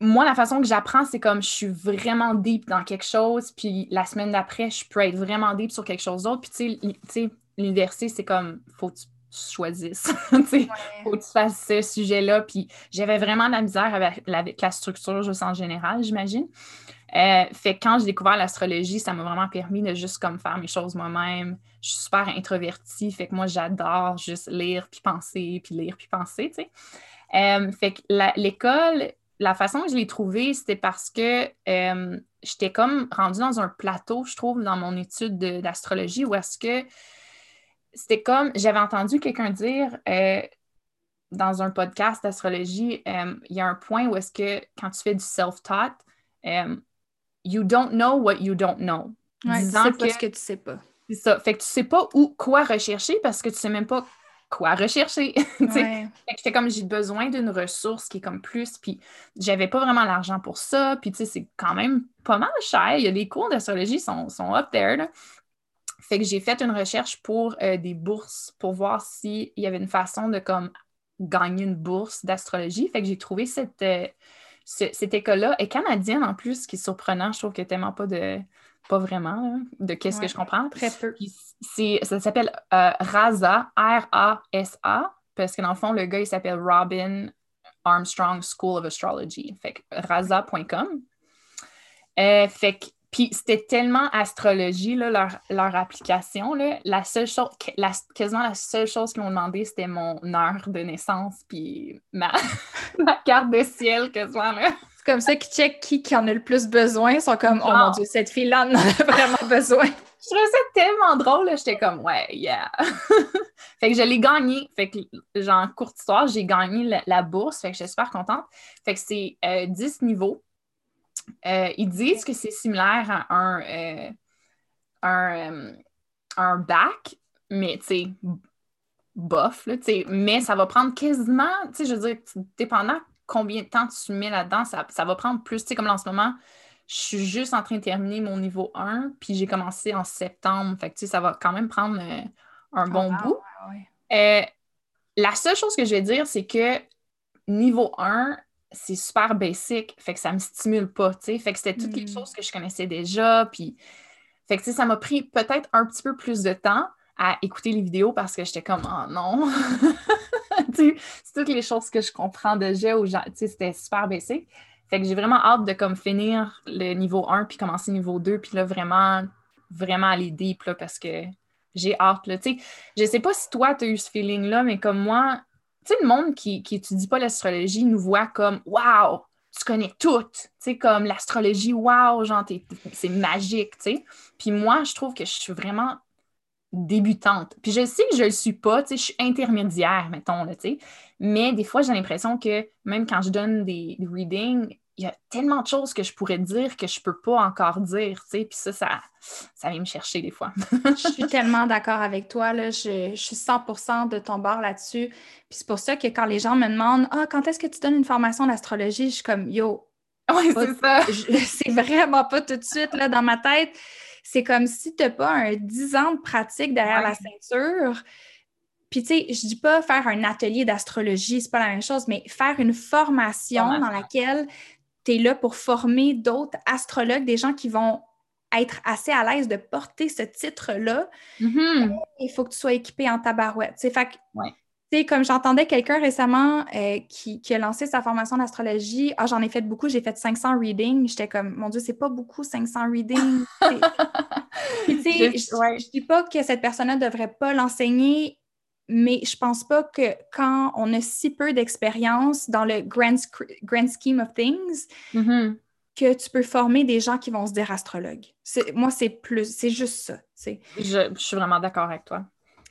moi, 0.00 0.24
la 0.24 0.34
façon 0.34 0.60
que 0.60 0.66
j'apprends, 0.66 1.04
c'est 1.04 1.20
comme 1.20 1.42
je 1.42 1.48
suis 1.48 1.66
vraiment 1.66 2.34
deep 2.34 2.66
dans 2.66 2.84
quelque 2.84 3.04
chose, 3.04 3.52
puis 3.52 3.86
la 3.90 4.06
semaine 4.06 4.30
d'après, 4.32 4.70
je 4.70 4.88
peux 4.88 5.00
être 5.00 5.16
vraiment 5.16 5.54
deep 5.54 5.70
sur 5.70 5.84
quelque 5.84 6.00
chose 6.00 6.22
d'autre. 6.22 6.40
Puis, 6.40 6.78
tu 6.80 6.94
sais, 7.08 7.30
l'université, 7.58 8.08
c'est 8.08 8.24
comme, 8.24 8.62
faut 8.78 8.88
que 8.88 8.96
tu 8.96 9.06
choisisses. 9.30 10.12
Faut 10.30 11.10
que 11.12 11.16
tu 11.16 11.30
fasses 11.32 11.64
ce 11.66 11.82
sujet-là. 11.82 12.42
Puis, 12.42 12.68
j'avais 12.90 13.18
vraiment 13.18 13.46
de 13.46 13.52
la 13.52 13.62
misère 13.62 13.94
avec, 13.94 14.60
la 14.60 14.70
structure, 14.70 15.22
juste 15.22 15.42
en 15.42 15.54
général, 15.54 16.02
j'imagine. 16.02 16.48
Euh, 17.14 17.44
fait 17.52 17.74
que 17.74 17.80
quand 17.82 17.98
j'ai 17.98 18.06
découvert 18.06 18.36
l'astrologie, 18.36 19.00
ça 19.00 19.12
m'a 19.12 19.24
vraiment 19.24 19.48
permis 19.48 19.82
de 19.82 19.94
juste 19.94 20.18
comme 20.18 20.38
faire 20.38 20.58
mes 20.58 20.68
choses 20.68 20.94
moi-même. 20.94 21.58
Je 21.82 21.90
suis 21.90 22.04
super 22.04 22.28
introvertie, 22.28 23.10
fait 23.10 23.26
que 23.26 23.34
moi, 23.34 23.46
j'adore 23.46 24.16
juste 24.16 24.48
lire 24.50 24.86
puis 24.90 25.00
penser, 25.00 25.60
puis 25.64 25.74
lire 25.74 25.96
puis 25.96 26.08
penser, 26.08 26.52
tu 26.54 26.62
sais. 26.62 26.70
Euh, 27.34 27.70
fait 27.72 27.92
que 27.92 28.00
l'école, 28.36 29.12
la 29.38 29.54
façon 29.54 29.82
que 29.82 29.90
je 29.90 29.96
l'ai 29.96 30.06
trouvée, 30.06 30.52
c'était 30.54 30.76
parce 30.76 31.10
que 31.10 31.48
euh, 31.68 32.20
j'étais 32.42 32.70
comme 32.70 33.08
rendue 33.10 33.40
dans 33.40 33.60
un 33.60 33.68
plateau, 33.68 34.24
je 34.24 34.36
trouve, 34.36 34.62
dans 34.62 34.76
mon 34.76 34.96
étude 34.96 35.38
d'astrologie, 35.38 36.24
où 36.24 36.34
est-ce 36.34 36.58
que 36.58 36.86
c'était 37.92 38.22
comme, 38.22 38.52
j'avais 38.54 38.78
entendu 38.78 39.20
quelqu'un 39.20 39.50
dire 39.50 39.98
dans 41.32 41.62
un 41.62 41.70
podcast 41.70 42.22
d'astrologie, 42.22 43.02
il 43.06 43.56
y 43.56 43.60
a 43.60 43.66
un 43.66 43.74
point 43.74 44.06
où 44.08 44.16
est-ce 44.16 44.32
que 44.32 44.64
quand 44.80 44.90
tu 44.90 45.00
fais 45.00 45.14
du 45.14 45.24
self-taught, 45.24 45.94
you 47.44 47.64
don't 47.64 47.90
know 47.90 48.16
what 48.16 48.36
you 48.40 48.54
don't 48.54 48.78
know. 48.78 49.14
Ouais, 49.44 49.62
tu 49.62 49.70
sais 49.70 49.92
pas 49.92 50.08
ce 50.08 50.18
que 50.18 50.26
tu 50.26 50.38
sais 50.38 50.56
pas. 50.56 50.78
C'est 51.08 51.16
ça. 51.16 51.40
Fait 51.40 51.54
que 51.54 51.58
tu 51.60 51.66
sais 51.66 51.84
pas 51.84 52.08
où, 52.14 52.28
quoi 52.28 52.64
rechercher 52.64 53.18
parce 53.22 53.42
que 53.42 53.48
tu 53.48 53.56
sais 53.56 53.68
même 53.68 53.86
pas 53.86 54.06
quoi 54.48 54.74
rechercher. 54.74 55.34
Ouais. 55.60 56.08
Fait 56.28 56.50
que 56.50 56.52
comme 56.52 56.68
j'ai 56.68 56.82
besoin 56.82 57.30
d'une 57.30 57.50
ressource 57.50 58.08
qui 58.08 58.18
est 58.18 58.20
comme 58.20 58.40
plus, 58.40 58.76
puis 58.78 59.00
j'avais 59.36 59.68
pas 59.68 59.78
vraiment 59.78 60.04
l'argent 60.04 60.40
pour 60.40 60.58
ça, 60.58 60.96
puis 61.00 61.12
tu 61.12 61.18
sais, 61.18 61.26
c'est 61.26 61.48
quand 61.56 61.74
même 61.74 62.04
pas 62.24 62.38
mal 62.38 62.50
cher. 62.60 62.96
Il 62.96 63.04
y 63.04 63.08
a 63.08 63.12
des 63.12 63.28
cours 63.28 63.48
d'astrologie 63.48 64.00
sont, 64.00 64.28
sont 64.28 64.54
up 64.54 64.68
there. 64.72 64.96
Là. 64.96 65.08
Fait 66.00 66.18
que 66.18 66.24
j'ai 66.24 66.40
fait 66.40 66.60
une 66.62 66.70
recherche 66.70 67.22
pour 67.22 67.54
euh, 67.62 67.76
des 67.76 67.94
bourses 67.94 68.54
pour 68.58 68.72
voir 68.72 69.02
s'il 69.02 69.50
y 69.56 69.66
avait 69.66 69.76
une 69.76 69.88
façon 69.88 70.28
de 70.28 70.38
comme 70.38 70.70
gagner 71.20 71.64
une 71.64 71.74
bourse 71.74 72.24
d'astrologie. 72.24 72.88
Fait 72.88 73.02
que 73.02 73.08
j'ai 73.08 73.18
trouvé 73.18 73.46
cette, 73.46 73.82
euh, 73.82 74.06
cette 74.64 75.14
école-là 75.14 75.56
est 75.58 75.68
canadienne 75.68 76.24
en 76.24 76.34
plus, 76.34 76.62
ce 76.62 76.68
qui 76.68 76.76
est 76.76 76.82
surprenant. 76.82 77.32
Je 77.32 77.38
trouve 77.38 77.52
que 77.52 77.62
tellement 77.62 77.92
pas 77.92 78.06
de. 78.06 78.40
Pas 78.88 78.98
vraiment, 78.98 79.60
de 79.78 79.94
qu'est-ce 79.94 80.20
que 80.20 80.26
je 80.26 80.34
comprends. 80.34 80.68
Très 80.70 80.90
peu. 80.90 81.14
ça 82.02 82.18
s'appelle 82.18 82.50
euh, 82.72 82.90
RASA, 82.98 83.70
R-A-S-A, 83.76 85.14
parce 85.36 85.54
que 85.54 85.62
dans 85.62 85.68
le 85.68 85.74
fond, 85.76 85.92
le 85.92 86.06
gars, 86.06 86.18
il 86.18 86.26
s'appelle 86.26 86.58
Robin 86.58 87.28
Armstrong 87.84 88.42
School 88.42 88.78
of 88.78 88.86
Astrology. 88.86 89.54
Fait 89.60 89.74
que 89.74 89.82
rasa.com. 89.92 91.02
Euh, 92.18 92.48
fait 92.48 92.78
que 92.78 92.86
puis 93.10 93.28
c'était 93.32 93.64
tellement 93.68 94.08
astrologie, 94.12 94.94
leur, 94.94 95.30
leur, 95.50 95.74
application. 95.74 96.54
Là. 96.54 96.78
La 96.84 97.02
seule 97.02 97.26
chose, 97.26 97.48
quasiment 98.14 98.42
la 98.42 98.54
seule 98.54 98.86
chose 98.86 99.12
qu'ils 99.12 99.22
m'ont 99.22 99.30
demandé, 99.30 99.64
c'était 99.64 99.88
mon 99.88 100.20
heure 100.34 100.62
de 100.68 100.80
naissance, 100.80 101.40
puis 101.48 102.00
ma, 102.12 102.30
ma 102.98 103.16
carte 103.24 103.50
de 103.50 103.62
ciel, 103.64 104.12
quasiment. 104.12 104.52
Là. 104.52 104.70
C'est 104.96 105.12
comme 105.12 105.20
ça 105.20 105.34
qu'ils 105.34 105.52
checkent 105.52 105.80
qui, 105.80 106.02
qui 106.02 106.14
en 106.14 106.28
a 106.28 106.34
le 106.34 106.42
plus 106.42 106.68
besoin. 106.68 107.12
Ils 107.12 107.22
sont 107.22 107.36
comme, 107.36 107.62
oh 107.64 107.72
mon 107.72 107.90
Dieu, 107.90 108.04
cette 108.04 108.30
fille-là 108.30 108.66
en 108.66 108.74
a 108.74 108.78
vraiment 109.04 109.48
besoin. 109.48 109.86
Je 109.86 110.26
trouvais 110.26 110.46
ça 110.46 110.58
tellement 110.74 111.16
drôle. 111.16 111.50
J'étais 111.56 111.78
comme, 111.78 112.00
ouais, 112.00 112.26
yeah. 112.30 112.70
fait 113.80 113.90
que 113.90 113.96
je 113.96 114.02
l'ai 114.02 114.18
gagné. 114.18 114.68
Fait 114.76 114.90
que, 114.90 114.98
genre, 115.36 115.66
courte 115.74 115.98
histoire, 115.98 116.28
j'ai 116.28 116.44
gagné 116.44 117.00
la, 117.06 117.22
bourse. 117.22 117.62
Fait 117.62 117.70
que 117.70 117.78
j'étais 117.78 117.88
super 117.88 118.10
contente. 118.10 118.44
Fait 118.84 118.92
que 118.92 119.00
c'est 119.00 119.38
10 119.42 119.98
euh, 120.02 120.06
niveaux. 120.06 120.42
Euh, 121.46 121.72
ils 121.76 121.88
disent 121.88 122.24
que 122.24 122.32
c'est 122.32 122.50
similaire 122.50 123.26
à 123.28 123.34
un, 123.34 123.62
euh, 123.62 124.10
euh, 125.04 125.72
un, 126.36 126.56
bac, 126.58 127.16
mais 127.50 127.78
tu 127.78 127.86
sais, 127.86 128.06
bof, 129.14 129.66
là, 129.66 129.76
mais 130.08 130.40
ça 130.40 130.54
va 130.54 130.66
prendre 130.66 130.94
quasiment, 130.94 131.50
tu 131.68 131.74
sais, 131.74 131.86
je 131.86 131.94
veux 131.94 132.08
dire, 132.08 132.16
dépendant 132.56 132.98
combien 133.26 133.62
de 133.62 133.68
temps 133.68 133.86
tu 133.86 134.12
mets 134.12 134.30
là-dedans, 134.30 134.64
ça, 134.64 135.04
va 135.04 135.14
prendre 135.14 135.42
plus, 135.42 135.62
tu 135.62 135.68
sais, 135.68 135.74
comme 135.74 135.84
là 135.86 135.94
en 135.94 135.98
ce 135.98 136.08
moment, 136.08 136.34
je 136.86 136.96
suis 136.96 137.24
juste 137.24 137.54
en 137.54 137.62
train 137.62 137.76
de 137.76 137.82
terminer 137.82 138.20
mon 138.20 138.36
niveau 138.36 138.72
1, 138.74 139.12
puis 139.20 139.34
j'ai 139.34 139.46
commencé 139.46 139.94
en 139.94 140.02
septembre, 140.02 140.76
fait 140.80 140.90
que 140.90 140.94
tu 140.94 141.00
sais, 141.00 141.06
ça 141.06 141.20
va 141.20 141.38
quand 141.40 141.52
même 141.52 141.68
prendre 141.68 142.00
un 142.72 142.88
bon 142.88 143.12
bout. 143.12 143.38
la 144.10 145.34
seule 145.34 145.56
chose 145.56 145.76
que 145.76 145.84
je 145.84 145.94
vais 145.94 146.02
dire, 146.02 146.26
c'est 146.26 146.46
que 146.46 146.80
niveau 147.46 147.92
1, 147.98 148.36
c'est 148.72 148.96
super 148.96 149.34
basic, 149.34 149.94
fait 149.98 150.14
que 150.14 150.20
ça 150.20 150.32
me 150.32 150.38
stimule 150.38 150.92
pas, 150.92 151.14
tu 151.14 151.18
sais. 151.22 151.38
Fait 151.38 151.52
que 151.52 151.58
c'était 151.58 151.76
toutes 151.76 151.96
les 151.96 152.04
hmm. 152.04 152.14
choses 152.14 152.32
que 152.32 152.42
je 152.42 152.52
connaissais 152.52 152.86
déjà, 152.86 153.48
puis... 153.50 153.76
Fait 154.48 154.56
que, 154.56 154.72
ça 154.72 154.84
m'a 154.84 154.96
pris 154.96 155.22
peut-être 155.22 155.68
un 155.72 155.86
petit 155.86 156.02
peu 156.02 156.16
plus 156.16 156.42
de 156.42 156.52
temps 156.52 156.88
à 157.16 157.38
écouter 157.40 157.70
les 157.70 157.82
vidéos 157.82 158.12
parce 158.12 158.34
que 158.34 158.44
j'étais 158.44 158.62
comme 158.62 158.82
«Oh 158.84 159.10
non!» 159.10 159.48
c'est 160.74 160.96
toutes 161.34 161.48
les 161.48 161.62
choses 161.62 161.90
que 161.90 162.00
je 162.00 162.12
comprends 162.12 162.56
déjà, 162.56 162.98
ou 162.98 163.06
tu 163.06 163.12
sais, 163.34 163.46
c'était 163.46 163.72
super 163.72 164.08
basic. 164.08 164.48
Fait 164.88 165.00
que 165.00 165.06
j'ai 165.06 165.14
vraiment 165.14 165.36
hâte 165.36 165.64
de 165.64 165.72
comme 165.72 165.94
finir 165.94 166.62
le 166.66 166.94
niveau 166.94 167.28
1 167.28 167.44
puis 167.44 167.58
commencer 167.58 167.92
le 167.92 167.98
niveau 167.98 168.18
2, 168.18 168.38
puis 168.40 168.56
là, 168.56 168.64
vraiment, 168.64 169.22
vraiment 169.70 170.08
aller 170.08 170.30
deep, 170.30 170.64
là, 170.64 170.74
parce 170.74 170.98
que 170.98 171.24
j'ai 171.74 171.98
hâte, 172.00 172.26
là. 172.26 172.38
Tu 172.38 172.58
sais, 172.58 172.64
je 172.96 173.04
sais 173.04 173.20
pas 173.20 173.32
si 173.32 173.48
toi, 173.50 173.74
tu 173.74 173.84
as 173.84 173.88
eu 173.88 173.96
ce 173.96 174.10
feeling-là, 174.10 174.64
mais 174.64 174.78
comme 174.78 174.98
moi, 174.98 175.40
le 176.00 176.06
monde 176.06 176.34
qui, 176.34 176.62
qui 176.62 176.76
étudie 176.76 177.08
pas 177.08 177.18
l'astrologie 177.18 177.84
nous 177.84 177.98
voit 177.98 178.26
comme 178.26 178.60
Waouh, 178.66 179.20
tu 179.56 179.64
connais 179.64 179.92
tout. 179.98 180.22
Tu 180.22 180.48
sais, 180.58 180.78
comme 180.78 181.04
l'astrologie, 181.04 181.72
waouh, 181.72 182.24
genre, 182.24 182.44
c'est 182.92 183.08
magique, 183.08 183.76
tu 183.78 183.96
sais. 183.96 184.04
Puis 184.38 184.52
moi, 184.52 184.84
je 184.84 184.94
trouve 184.94 185.14
que 185.14 185.24
je 185.24 185.32
suis 185.32 185.52
vraiment 185.52 185.96
débutante. 186.72 187.56
Puis 187.62 187.72
je 187.72 187.84
sais 187.84 188.04
que 188.10 188.16
je 188.16 188.24
le 188.24 188.30
suis 188.30 188.52
pas, 188.52 188.82
tu 188.82 188.90
sais, 188.90 188.96
je 188.96 189.02
suis 189.02 189.16
intermédiaire, 189.18 190.08
mettons, 190.10 190.46
tu 190.46 190.54
sais. 190.60 190.78
Mais 191.18 191.52
des 191.52 191.64
fois, 191.64 191.82
j'ai 191.82 191.92
l'impression 191.92 192.38
que 192.38 192.68
même 192.84 193.06
quand 193.06 193.22
je 193.22 193.30
donne 193.30 193.64
des 193.64 193.98
readings, 194.00 194.78
il 195.00 195.04
y 195.04 195.06
a 195.06 195.14
tellement 195.30 195.62
de 195.62 195.66
choses 195.66 195.94
que 195.94 196.02
je 196.02 196.12
pourrais 196.12 196.36
dire 196.36 196.76
que 196.76 196.86
je 196.86 197.00
peux 197.00 197.18
pas 197.18 197.40
encore 197.40 197.80
dire, 197.80 198.22
tu 198.24 198.38
sais, 198.38 198.44
puis 198.44 198.58
ça, 198.58 198.70
ça, 198.70 199.00
ça 199.54 199.70
vient 199.70 199.80
me 199.80 199.86
chercher 199.86 200.20
des 200.20 200.30
fois. 200.30 200.52
je 200.84 201.08
suis 201.12 201.26
tellement 201.26 201.66
d'accord 201.66 202.02
avec 202.02 202.28
toi, 202.28 202.52
là, 202.52 202.70
je, 202.70 203.14
suis 203.14 203.34
100% 203.34 204.10
de 204.10 204.18
ton 204.18 204.38
bord 204.38 204.60
là-dessus, 204.60 205.08
puis 205.08 205.48
c'est 205.48 205.66
pour 205.66 205.78
ça 205.78 205.96
que 205.96 206.06
quand 206.08 206.26
les 206.26 206.38
gens 206.38 206.54
me 206.54 206.68
demandent 206.68 207.08
«Ah, 207.12 207.26
quand 207.30 207.48
est-ce 207.48 207.58
que 207.58 207.66
tu 207.66 207.80
donnes 207.80 207.94
une 207.94 208.04
formation 208.04 208.46
d'astrologie?» 208.46 209.08
Je 209.10 209.14
suis 209.14 209.22
comme 209.22 209.48
«Yo! 209.50 209.88
Oui, 210.34 210.52
c'est 210.54 210.78
ça! 210.78 211.00
C'est 211.46 211.70
vraiment 211.70 212.24
pas 212.24 212.42
tout 212.42 212.56
de 212.56 212.62
suite, 212.62 212.92
là, 212.92 213.08
dans 213.08 213.22
ma 213.22 213.38
tête. 213.38 213.70
C'est 214.22 214.44
comme 214.44 214.66
si 214.66 214.94
tu 214.94 215.02
n'as 215.02 215.10
pas 215.10 215.30
un 215.30 215.54
10 215.56 215.96
ans 215.96 216.12
de 216.12 216.20
pratique 216.20 216.74
derrière 216.74 217.00
la 217.00 217.14
ceinture, 217.14 218.04
puis, 218.90 219.02
tu 219.02 219.14
sais, 219.14 219.26
je 219.28 219.46
dis 219.46 219.56
pas 219.56 219.82
faire 219.82 220.08
un 220.08 220.24
atelier 220.24 220.64
d'astrologie, 220.64 221.40
c'est 221.40 221.50
pas 221.50 221.60
la 221.60 221.68
même 221.68 221.82
chose, 221.82 222.08
mais 222.08 222.24
faire 222.26 222.58
une 222.58 222.74
formation 222.74 223.78
dans 223.78 223.90
laquelle 223.90 224.48
tu 225.04 225.12
es 225.14 225.18
là 225.18 225.34
pour 225.34 225.56
former 225.56 226.14
d'autres 226.14 226.58
astrologues, 226.66 227.24
des 227.24 227.36
gens 227.36 227.52
qui 227.52 227.68
vont 227.68 228.00
être 228.56 228.80
assez 228.84 229.12
à 229.12 229.24
l'aise 229.24 229.48
de 229.48 229.56
porter 229.56 230.08
ce 230.08 230.22
titre-là. 230.22 231.08
Mm-hmm. 231.40 231.96
Il 232.18 232.30
faut 232.30 232.44
que 232.44 232.50
tu 232.50 232.58
sois 232.58 232.72
équipé 232.72 233.08
en 233.08 233.18
tabarouette. 233.18 233.74
Fait 233.78 233.92
que, 233.92 235.08
comme 235.08 235.24
j'entendais 235.24 235.66
quelqu'un 235.66 236.00
récemment 236.00 236.64
euh, 236.74 236.98
qui, 237.08 237.40
a 237.54 237.58
lancé 237.58 237.86
sa 237.86 238.02
formation 238.02 238.36
d'astrologie, 238.36 239.14
ah, 239.16 239.26
j'en 239.26 239.40
ai 239.40 239.48
fait 239.48 239.60
beaucoup, 239.60 239.88
j'ai 239.88 240.00
fait 240.00 240.16
500 240.16 240.58
readings. 240.58 241.08
J'étais 241.08 241.28
comme, 241.28 241.54
mon 241.54 241.68
Dieu, 241.68 241.80
c'est 241.80 241.98
pas 241.98 242.08
beaucoup 242.08 242.42
500 242.42 242.90
readings. 242.90 243.44
tu 244.86 245.02
sais, 245.02 245.30
je, 245.30 245.90
dis 245.90 246.00
pas 246.00 246.24
que 246.24 246.42
cette 246.42 246.60
personne-là 246.60 246.96
devrait 246.96 247.32
pas 247.38 247.54
l'enseigner 247.54 248.39
mais 248.90 249.20
je 249.24 249.36
pense 249.36 249.64
pas 249.64 249.82
que 249.82 250.14
quand 250.32 250.72
on 250.76 250.92
a 250.92 251.00
si 251.00 251.30
peu 251.30 251.52
d'expérience 251.52 252.50
dans 252.50 252.64
le 252.64 252.80
grand, 252.82 253.16
grand 253.62 253.88
scheme 253.88 254.20
of 254.20 254.34
things, 254.34 254.86
mm-hmm. 255.14 255.56
que 255.96 256.14
tu 256.14 256.30
peux 256.30 256.42
former 256.42 256.84
des 256.84 257.00
gens 257.00 257.18
qui 257.18 257.30
vont 257.30 257.46
se 257.46 257.52
dire 257.52 257.70
astrologues. 257.70 258.26
Moi, 258.74 258.90
c'est 258.90 259.08
plus, 259.08 259.56
c'est 259.56 259.70
juste 259.70 260.04
ça. 260.06 260.18
Je, 260.76 261.10
je, 261.14 261.18
suis 261.18 261.36
vraiment 261.36 261.60
d'accord 261.60 261.84
avec 261.84 262.04
toi. 262.04 262.24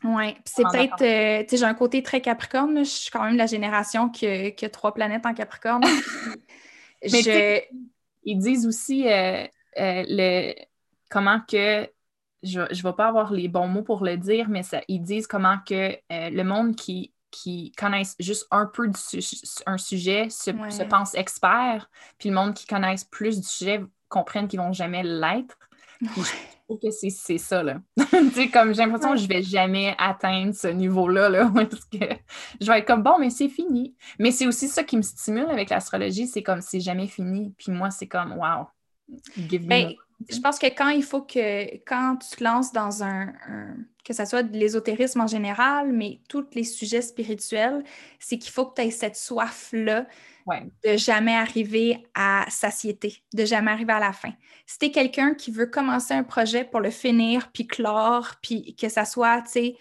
Oui, 0.03 0.35
c'est 0.45 0.63
peut-être, 0.63 1.01
euh, 1.01 1.43
tu 1.43 1.49
sais, 1.49 1.57
j'ai 1.57 1.65
un 1.65 1.73
côté 1.73 2.01
très 2.01 2.21
Capricorne, 2.21 2.79
je 2.79 2.89
suis 2.89 3.11
quand 3.11 3.23
même 3.23 3.35
la 3.35 3.47
génération 3.47 4.09
qui 4.09 4.27
a, 4.27 4.69
trois 4.69 4.93
planètes 4.93 5.25
en 5.25 5.33
Capricorne. 5.33 5.83
Mais 7.11 7.67
ils 8.23 8.39
disent 8.39 8.65
aussi 8.65 9.07
euh, 9.07 9.43
euh, 9.77 10.03
le, 10.07 10.53
comment 11.09 11.41
que, 11.47 11.89
je 12.43 12.61
ne 12.61 12.83
vais 12.83 12.93
pas 12.93 13.07
avoir 13.07 13.31
les 13.31 13.47
bons 13.47 13.67
mots 13.67 13.83
pour 13.83 14.03
le 14.03 14.17
dire, 14.17 14.49
mais 14.49 14.63
ça, 14.63 14.81
ils 14.87 15.01
disent 15.01 15.27
comment 15.27 15.57
que 15.65 15.95
le 16.09 16.43
monde 16.43 16.75
qui, 16.75 17.13
qui 17.31 17.71
connaissent 17.73 18.15
juste 18.19 18.47
un 18.51 18.65
peu 18.65 18.87
du 18.87 18.99
un 19.65 19.77
sujet 19.77 20.29
se, 20.29 20.51
se 20.69 20.83
pense 20.83 21.15
expert, 21.15 21.89
puis 22.17 22.29
le 22.29 22.35
monde 22.35 22.53
qui 22.53 22.65
connaissent 22.65 23.03
plus 23.03 23.39
du 23.39 23.47
sujet 23.47 23.83
comprennent 24.07 24.47
qu'ils 24.47 24.59
vont 24.59 24.73
jamais 24.73 25.03
l'être. 25.03 25.57
Je 26.01 26.07
trouve 26.65 26.79
que 26.79 26.91
c'est 26.91 27.37
ça, 27.37 27.63
là. 27.63 27.81
comme 28.53 28.73
j'ai 28.73 28.81
l'impression 28.81 29.11
que 29.11 29.17
je 29.17 29.27
vais 29.27 29.43
jamais 29.43 29.95
atteindre 29.97 30.53
ce 30.53 30.67
niveau-là, 30.67 31.29
là, 31.29 31.51
parce 31.53 31.85
que 31.85 32.05
je 32.61 32.67
vais 32.67 32.79
être 32.79 32.87
comme, 32.87 33.03
bon, 33.03 33.17
mais 33.19 33.29
c'est 33.29 33.49
fini. 33.49 33.95
Mais 34.17 34.31
c'est 34.31 34.47
aussi 34.47 34.67
ça 34.67 34.83
qui 34.83 34.97
me 34.97 35.01
stimule 35.01 35.49
avec 35.49 35.69
l'astrologie, 35.69 36.27
c'est 36.27 36.43
comme, 36.43 36.61
c'est 36.61 36.79
jamais 36.79 37.07
fini. 37.07 37.53
Puis 37.57 37.71
moi, 37.71 37.91
c'est 37.91 38.07
comme, 38.07 38.33
wow, 38.33 38.67
give 39.49 39.63
me... 39.63 39.67
Ben, 39.67 39.93
je 40.27 40.39
pense 40.39 40.59
que 40.59 40.67
quand 40.67 40.89
il 40.89 41.03
faut 41.03 41.21
que, 41.21 41.75
quand 41.85 42.17
tu 42.17 42.37
te 42.37 42.43
lances 42.43 42.73
dans 42.73 43.03
un, 43.03 43.33
que 44.03 44.13
ce 44.13 44.25
soit 44.25 44.43
de 44.43 44.57
l'ésotérisme 44.57 45.21
en 45.21 45.27
général, 45.27 45.93
mais 45.93 46.19
tous 46.27 46.45
les 46.53 46.63
sujets 46.63 47.01
spirituels, 47.01 47.83
c'est 48.19 48.37
qu'il 48.37 48.51
faut 48.51 48.65
que 48.65 48.81
tu 48.81 48.87
aies 48.87 48.91
cette 48.91 49.15
soif-là 49.15 50.05
de 50.83 50.97
jamais 50.97 51.35
arriver 51.35 52.07
à 52.15 52.45
satiété, 52.49 53.21
de 53.33 53.45
jamais 53.45 53.71
arriver 53.71 53.93
à 53.93 53.99
la 53.99 54.13
fin. 54.13 54.33
Si 54.65 54.79
tu 54.79 54.87
es 54.87 54.91
quelqu'un 54.91 55.35
qui 55.35 55.51
veut 55.51 55.67
commencer 55.67 56.13
un 56.13 56.23
projet 56.23 56.63
pour 56.63 56.79
le 56.79 56.89
finir, 56.89 57.51
puis 57.51 57.67
clore, 57.67 58.35
puis 58.41 58.75
que 58.75 58.89
ça 58.89 59.05
soit, 59.05 59.43
tu 59.43 59.51
sais, 59.51 59.75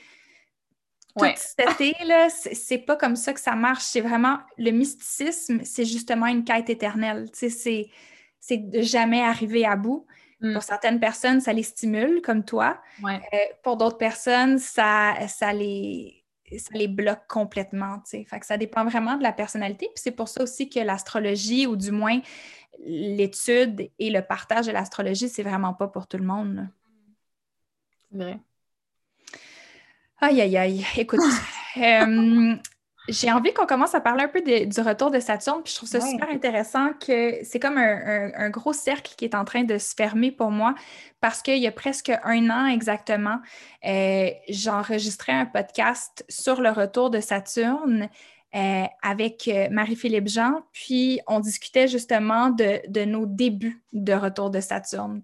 tout 1.16 1.24
été, 1.24 1.96
là, 2.04 2.28
c'est 2.30 2.78
pas 2.78 2.96
comme 2.96 3.16
ça 3.16 3.32
que 3.32 3.40
ça 3.40 3.56
marche. 3.56 3.82
C'est 3.82 4.00
vraiment, 4.00 4.38
le 4.56 4.70
mysticisme, 4.70 5.60
c'est 5.64 5.84
justement 5.84 6.26
une 6.26 6.44
quête 6.44 6.70
éternelle. 6.70 7.30
Tu 7.32 7.50
sais, 7.50 7.90
c'est 8.38 8.56
de 8.58 8.82
jamais 8.82 9.22
arriver 9.22 9.64
à 9.64 9.74
bout. 9.74 10.06
Mm. 10.40 10.52
Pour 10.52 10.62
certaines 10.62 11.00
personnes, 11.00 11.40
ça 11.40 11.52
les 11.52 11.62
stimule, 11.62 12.22
comme 12.22 12.44
toi. 12.44 12.80
Euh, 13.04 13.16
pour 13.62 13.76
d'autres 13.76 13.98
personnes, 13.98 14.58
ça, 14.58 15.14
ça, 15.26 15.52
les, 15.52 16.24
ça 16.58 16.70
les 16.74 16.88
bloque 16.88 17.26
complètement. 17.28 18.02
Fait 18.06 18.24
que 18.24 18.46
ça 18.46 18.56
dépend 18.56 18.84
vraiment 18.84 19.16
de 19.16 19.22
la 19.22 19.32
personnalité. 19.32 19.86
Puis 19.86 20.02
c'est 20.02 20.12
pour 20.12 20.28
ça 20.28 20.42
aussi 20.42 20.68
que 20.70 20.80
l'astrologie, 20.80 21.66
ou 21.66 21.76
du 21.76 21.90
moins 21.90 22.20
l'étude 22.84 23.90
et 23.98 24.10
le 24.10 24.22
partage 24.22 24.66
de 24.66 24.72
l'astrologie, 24.72 25.28
c'est 25.28 25.42
vraiment 25.42 25.74
pas 25.74 25.88
pour 25.88 26.06
tout 26.06 26.18
le 26.18 26.24
monde. 26.24 26.68
C'est 28.10 28.18
vrai. 28.18 28.38
Aïe, 30.20 30.40
aïe, 30.40 30.56
aïe. 30.56 30.86
Écoute, 30.96 31.20
euh, 31.76 32.56
j'ai 33.08 33.32
envie 33.32 33.52
qu'on 33.52 33.66
commence 33.66 33.94
à 33.94 34.00
parler 34.00 34.24
un 34.24 34.28
peu 34.28 34.42
du 34.42 34.80
retour 34.80 35.10
de 35.10 35.20
Saturne, 35.20 35.62
puis 35.62 35.72
je 35.72 35.78
trouve 35.78 35.88
ça 35.88 36.00
super 36.00 36.28
intéressant 36.30 36.92
que 36.94 37.38
c'est 37.42 37.58
comme 37.58 37.78
un, 37.78 38.50
gros 38.50 38.72
cercle 38.72 39.14
qui 39.16 39.24
est 39.24 39.34
en 39.34 39.44
train 39.44 39.64
de 39.64 39.78
se 39.78 39.94
fermer 39.94 40.30
pour 40.30 40.50
moi 40.50 40.74
parce 41.20 41.42
qu'il 41.42 41.58
y 41.58 41.66
a 41.66 41.72
presque 41.72 42.12
un 42.24 42.50
an 42.50 42.66
exactement, 42.66 43.38
euh, 43.86 44.30
j'enregistrais 44.48 45.32
un 45.32 45.46
podcast 45.46 46.24
sur 46.28 46.60
le 46.60 46.70
retour 46.70 47.10
de 47.10 47.20
Saturne 47.20 48.08
euh, 48.54 48.84
avec 49.02 49.46
euh, 49.48 49.68
Marie-Philippe 49.70 50.28
Jean, 50.28 50.62
puis 50.72 51.20
on 51.26 51.40
discutait 51.40 51.86
justement 51.86 52.48
de, 52.48 53.04
nos 53.04 53.26
débuts 53.26 53.82
de 53.92 54.14
retour 54.14 54.50
de 54.50 54.60
Saturne. 54.60 55.20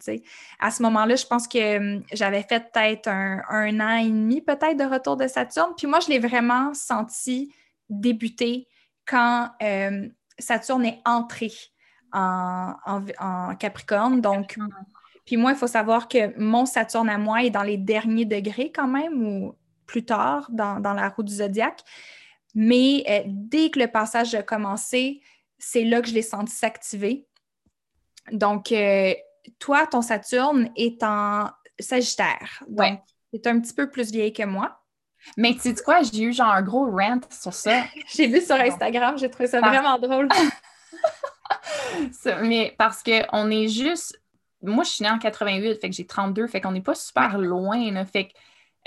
À 0.61 0.71
ce 0.71 0.83
moment-là, 0.83 1.17
je 1.17 1.27
pense 1.27 1.49
que 1.49 1.79
hum, 1.79 2.03
j'avais 2.13 2.43
fait 2.43 2.61
peut-être 2.71 3.09
un, 3.09 3.41
un, 3.49 3.81
an 3.81 3.97
et 3.97 4.09
demi 4.09 4.43
peut-être 4.43 4.77
de 4.77 4.85
retour 4.85 5.17
de 5.17 5.27
Saturne, 5.27 5.73
puis 5.77 5.87
moi, 5.87 6.01
je 6.01 6.09
l'ai 6.11 6.19
vraiment 6.19 6.75
senti 6.75 7.51
débuté 7.89 8.69
quand 9.07 9.51
euh, 9.63 10.09
Saturne 10.39 10.87
est 10.87 11.01
entré 11.05 11.51
en, 12.13 12.75
Capricorne. 13.59 14.21
Donc, 14.21 14.57
puis 15.25 15.37
moi, 15.37 15.53
il 15.53 15.57
faut 15.57 15.67
savoir 15.67 16.09
que 16.09 16.39
mon 16.39 16.67
Saturne 16.67 17.09
à 17.09 17.19
moi 17.19 17.43
est 17.43 17.51
dans 17.51 17.63
les 17.63 17.77
derniers 17.77 18.25
degrés 18.25 18.71
quand 18.73 18.87
même, 18.87 19.27
ou 19.27 19.57
plus 19.87 20.05
tard 20.05 20.49
dans, 20.51 20.81
la 20.81 21.09
roue 21.09 21.23
du 21.23 21.35
zodiaque. 21.35 21.83
Mais 22.55 23.05
euh, 23.09 23.23
dès 23.27 23.71
que 23.71 23.81
le 23.81 23.89
passage 23.89 24.35
a 24.35 24.43
commencé, 24.43 25.21
c'est 25.59 25.85
là 25.85 26.01
que 26.01 26.09
je 26.09 26.15
l'ai 26.15 26.23
senti 26.23 26.55
s'activer. 26.55 27.27
Donc, 28.31 28.71
euh, 28.71 29.13
toi, 29.59 29.87
ton 29.87 30.03
Saturne 30.03 30.71
est 30.77 31.03
en 31.03 31.49
Sagittaire. 31.79 32.63
Donc, 32.69 33.01
c'est 33.33 33.47
un 33.49 33.61
petit 33.61 33.75
peu 33.75 33.91
plus 33.91 34.13
vieille 34.13 34.33
que 34.33 34.45
moi. 34.45 34.84
Mais 35.37 35.55
tu 35.55 35.61
sais 35.61 35.75
quoi, 35.83 36.03
j'ai 36.03 36.23
eu 36.23 36.33
genre 36.33 36.51
un 36.51 36.63
gros 36.63 36.91
rant 36.91 37.21
sur 37.31 37.53
ça. 37.53 37.85
j'ai 38.15 38.27
vu 38.27 38.41
sur 38.41 38.57
Instagram, 38.57 39.19
j'ai 39.19 39.31
trouvé 39.31 39.49
ça 39.49 39.61
vraiment 39.61 39.99
drôle. 39.99 40.29
mais 42.43 42.75
parce 42.79 43.03
qu'on 43.03 43.51
est 43.51 43.69
juste. 43.69 44.21
Moi, 44.63 44.85
je 44.85 44.91
suis 44.91 45.03
née 45.05 45.11
en 45.11 45.19
88, 45.19 45.79
fait 45.79 45.91
que 45.91 45.95
j'ai 45.95 46.07
32, 46.07 46.47
fait 46.47 46.61
qu'on 46.61 46.73
n'est 46.73 46.81
pas 46.81 46.95
super 46.95 47.39
loin. 47.39 48.05
fait 48.07 48.29
que 48.29 48.33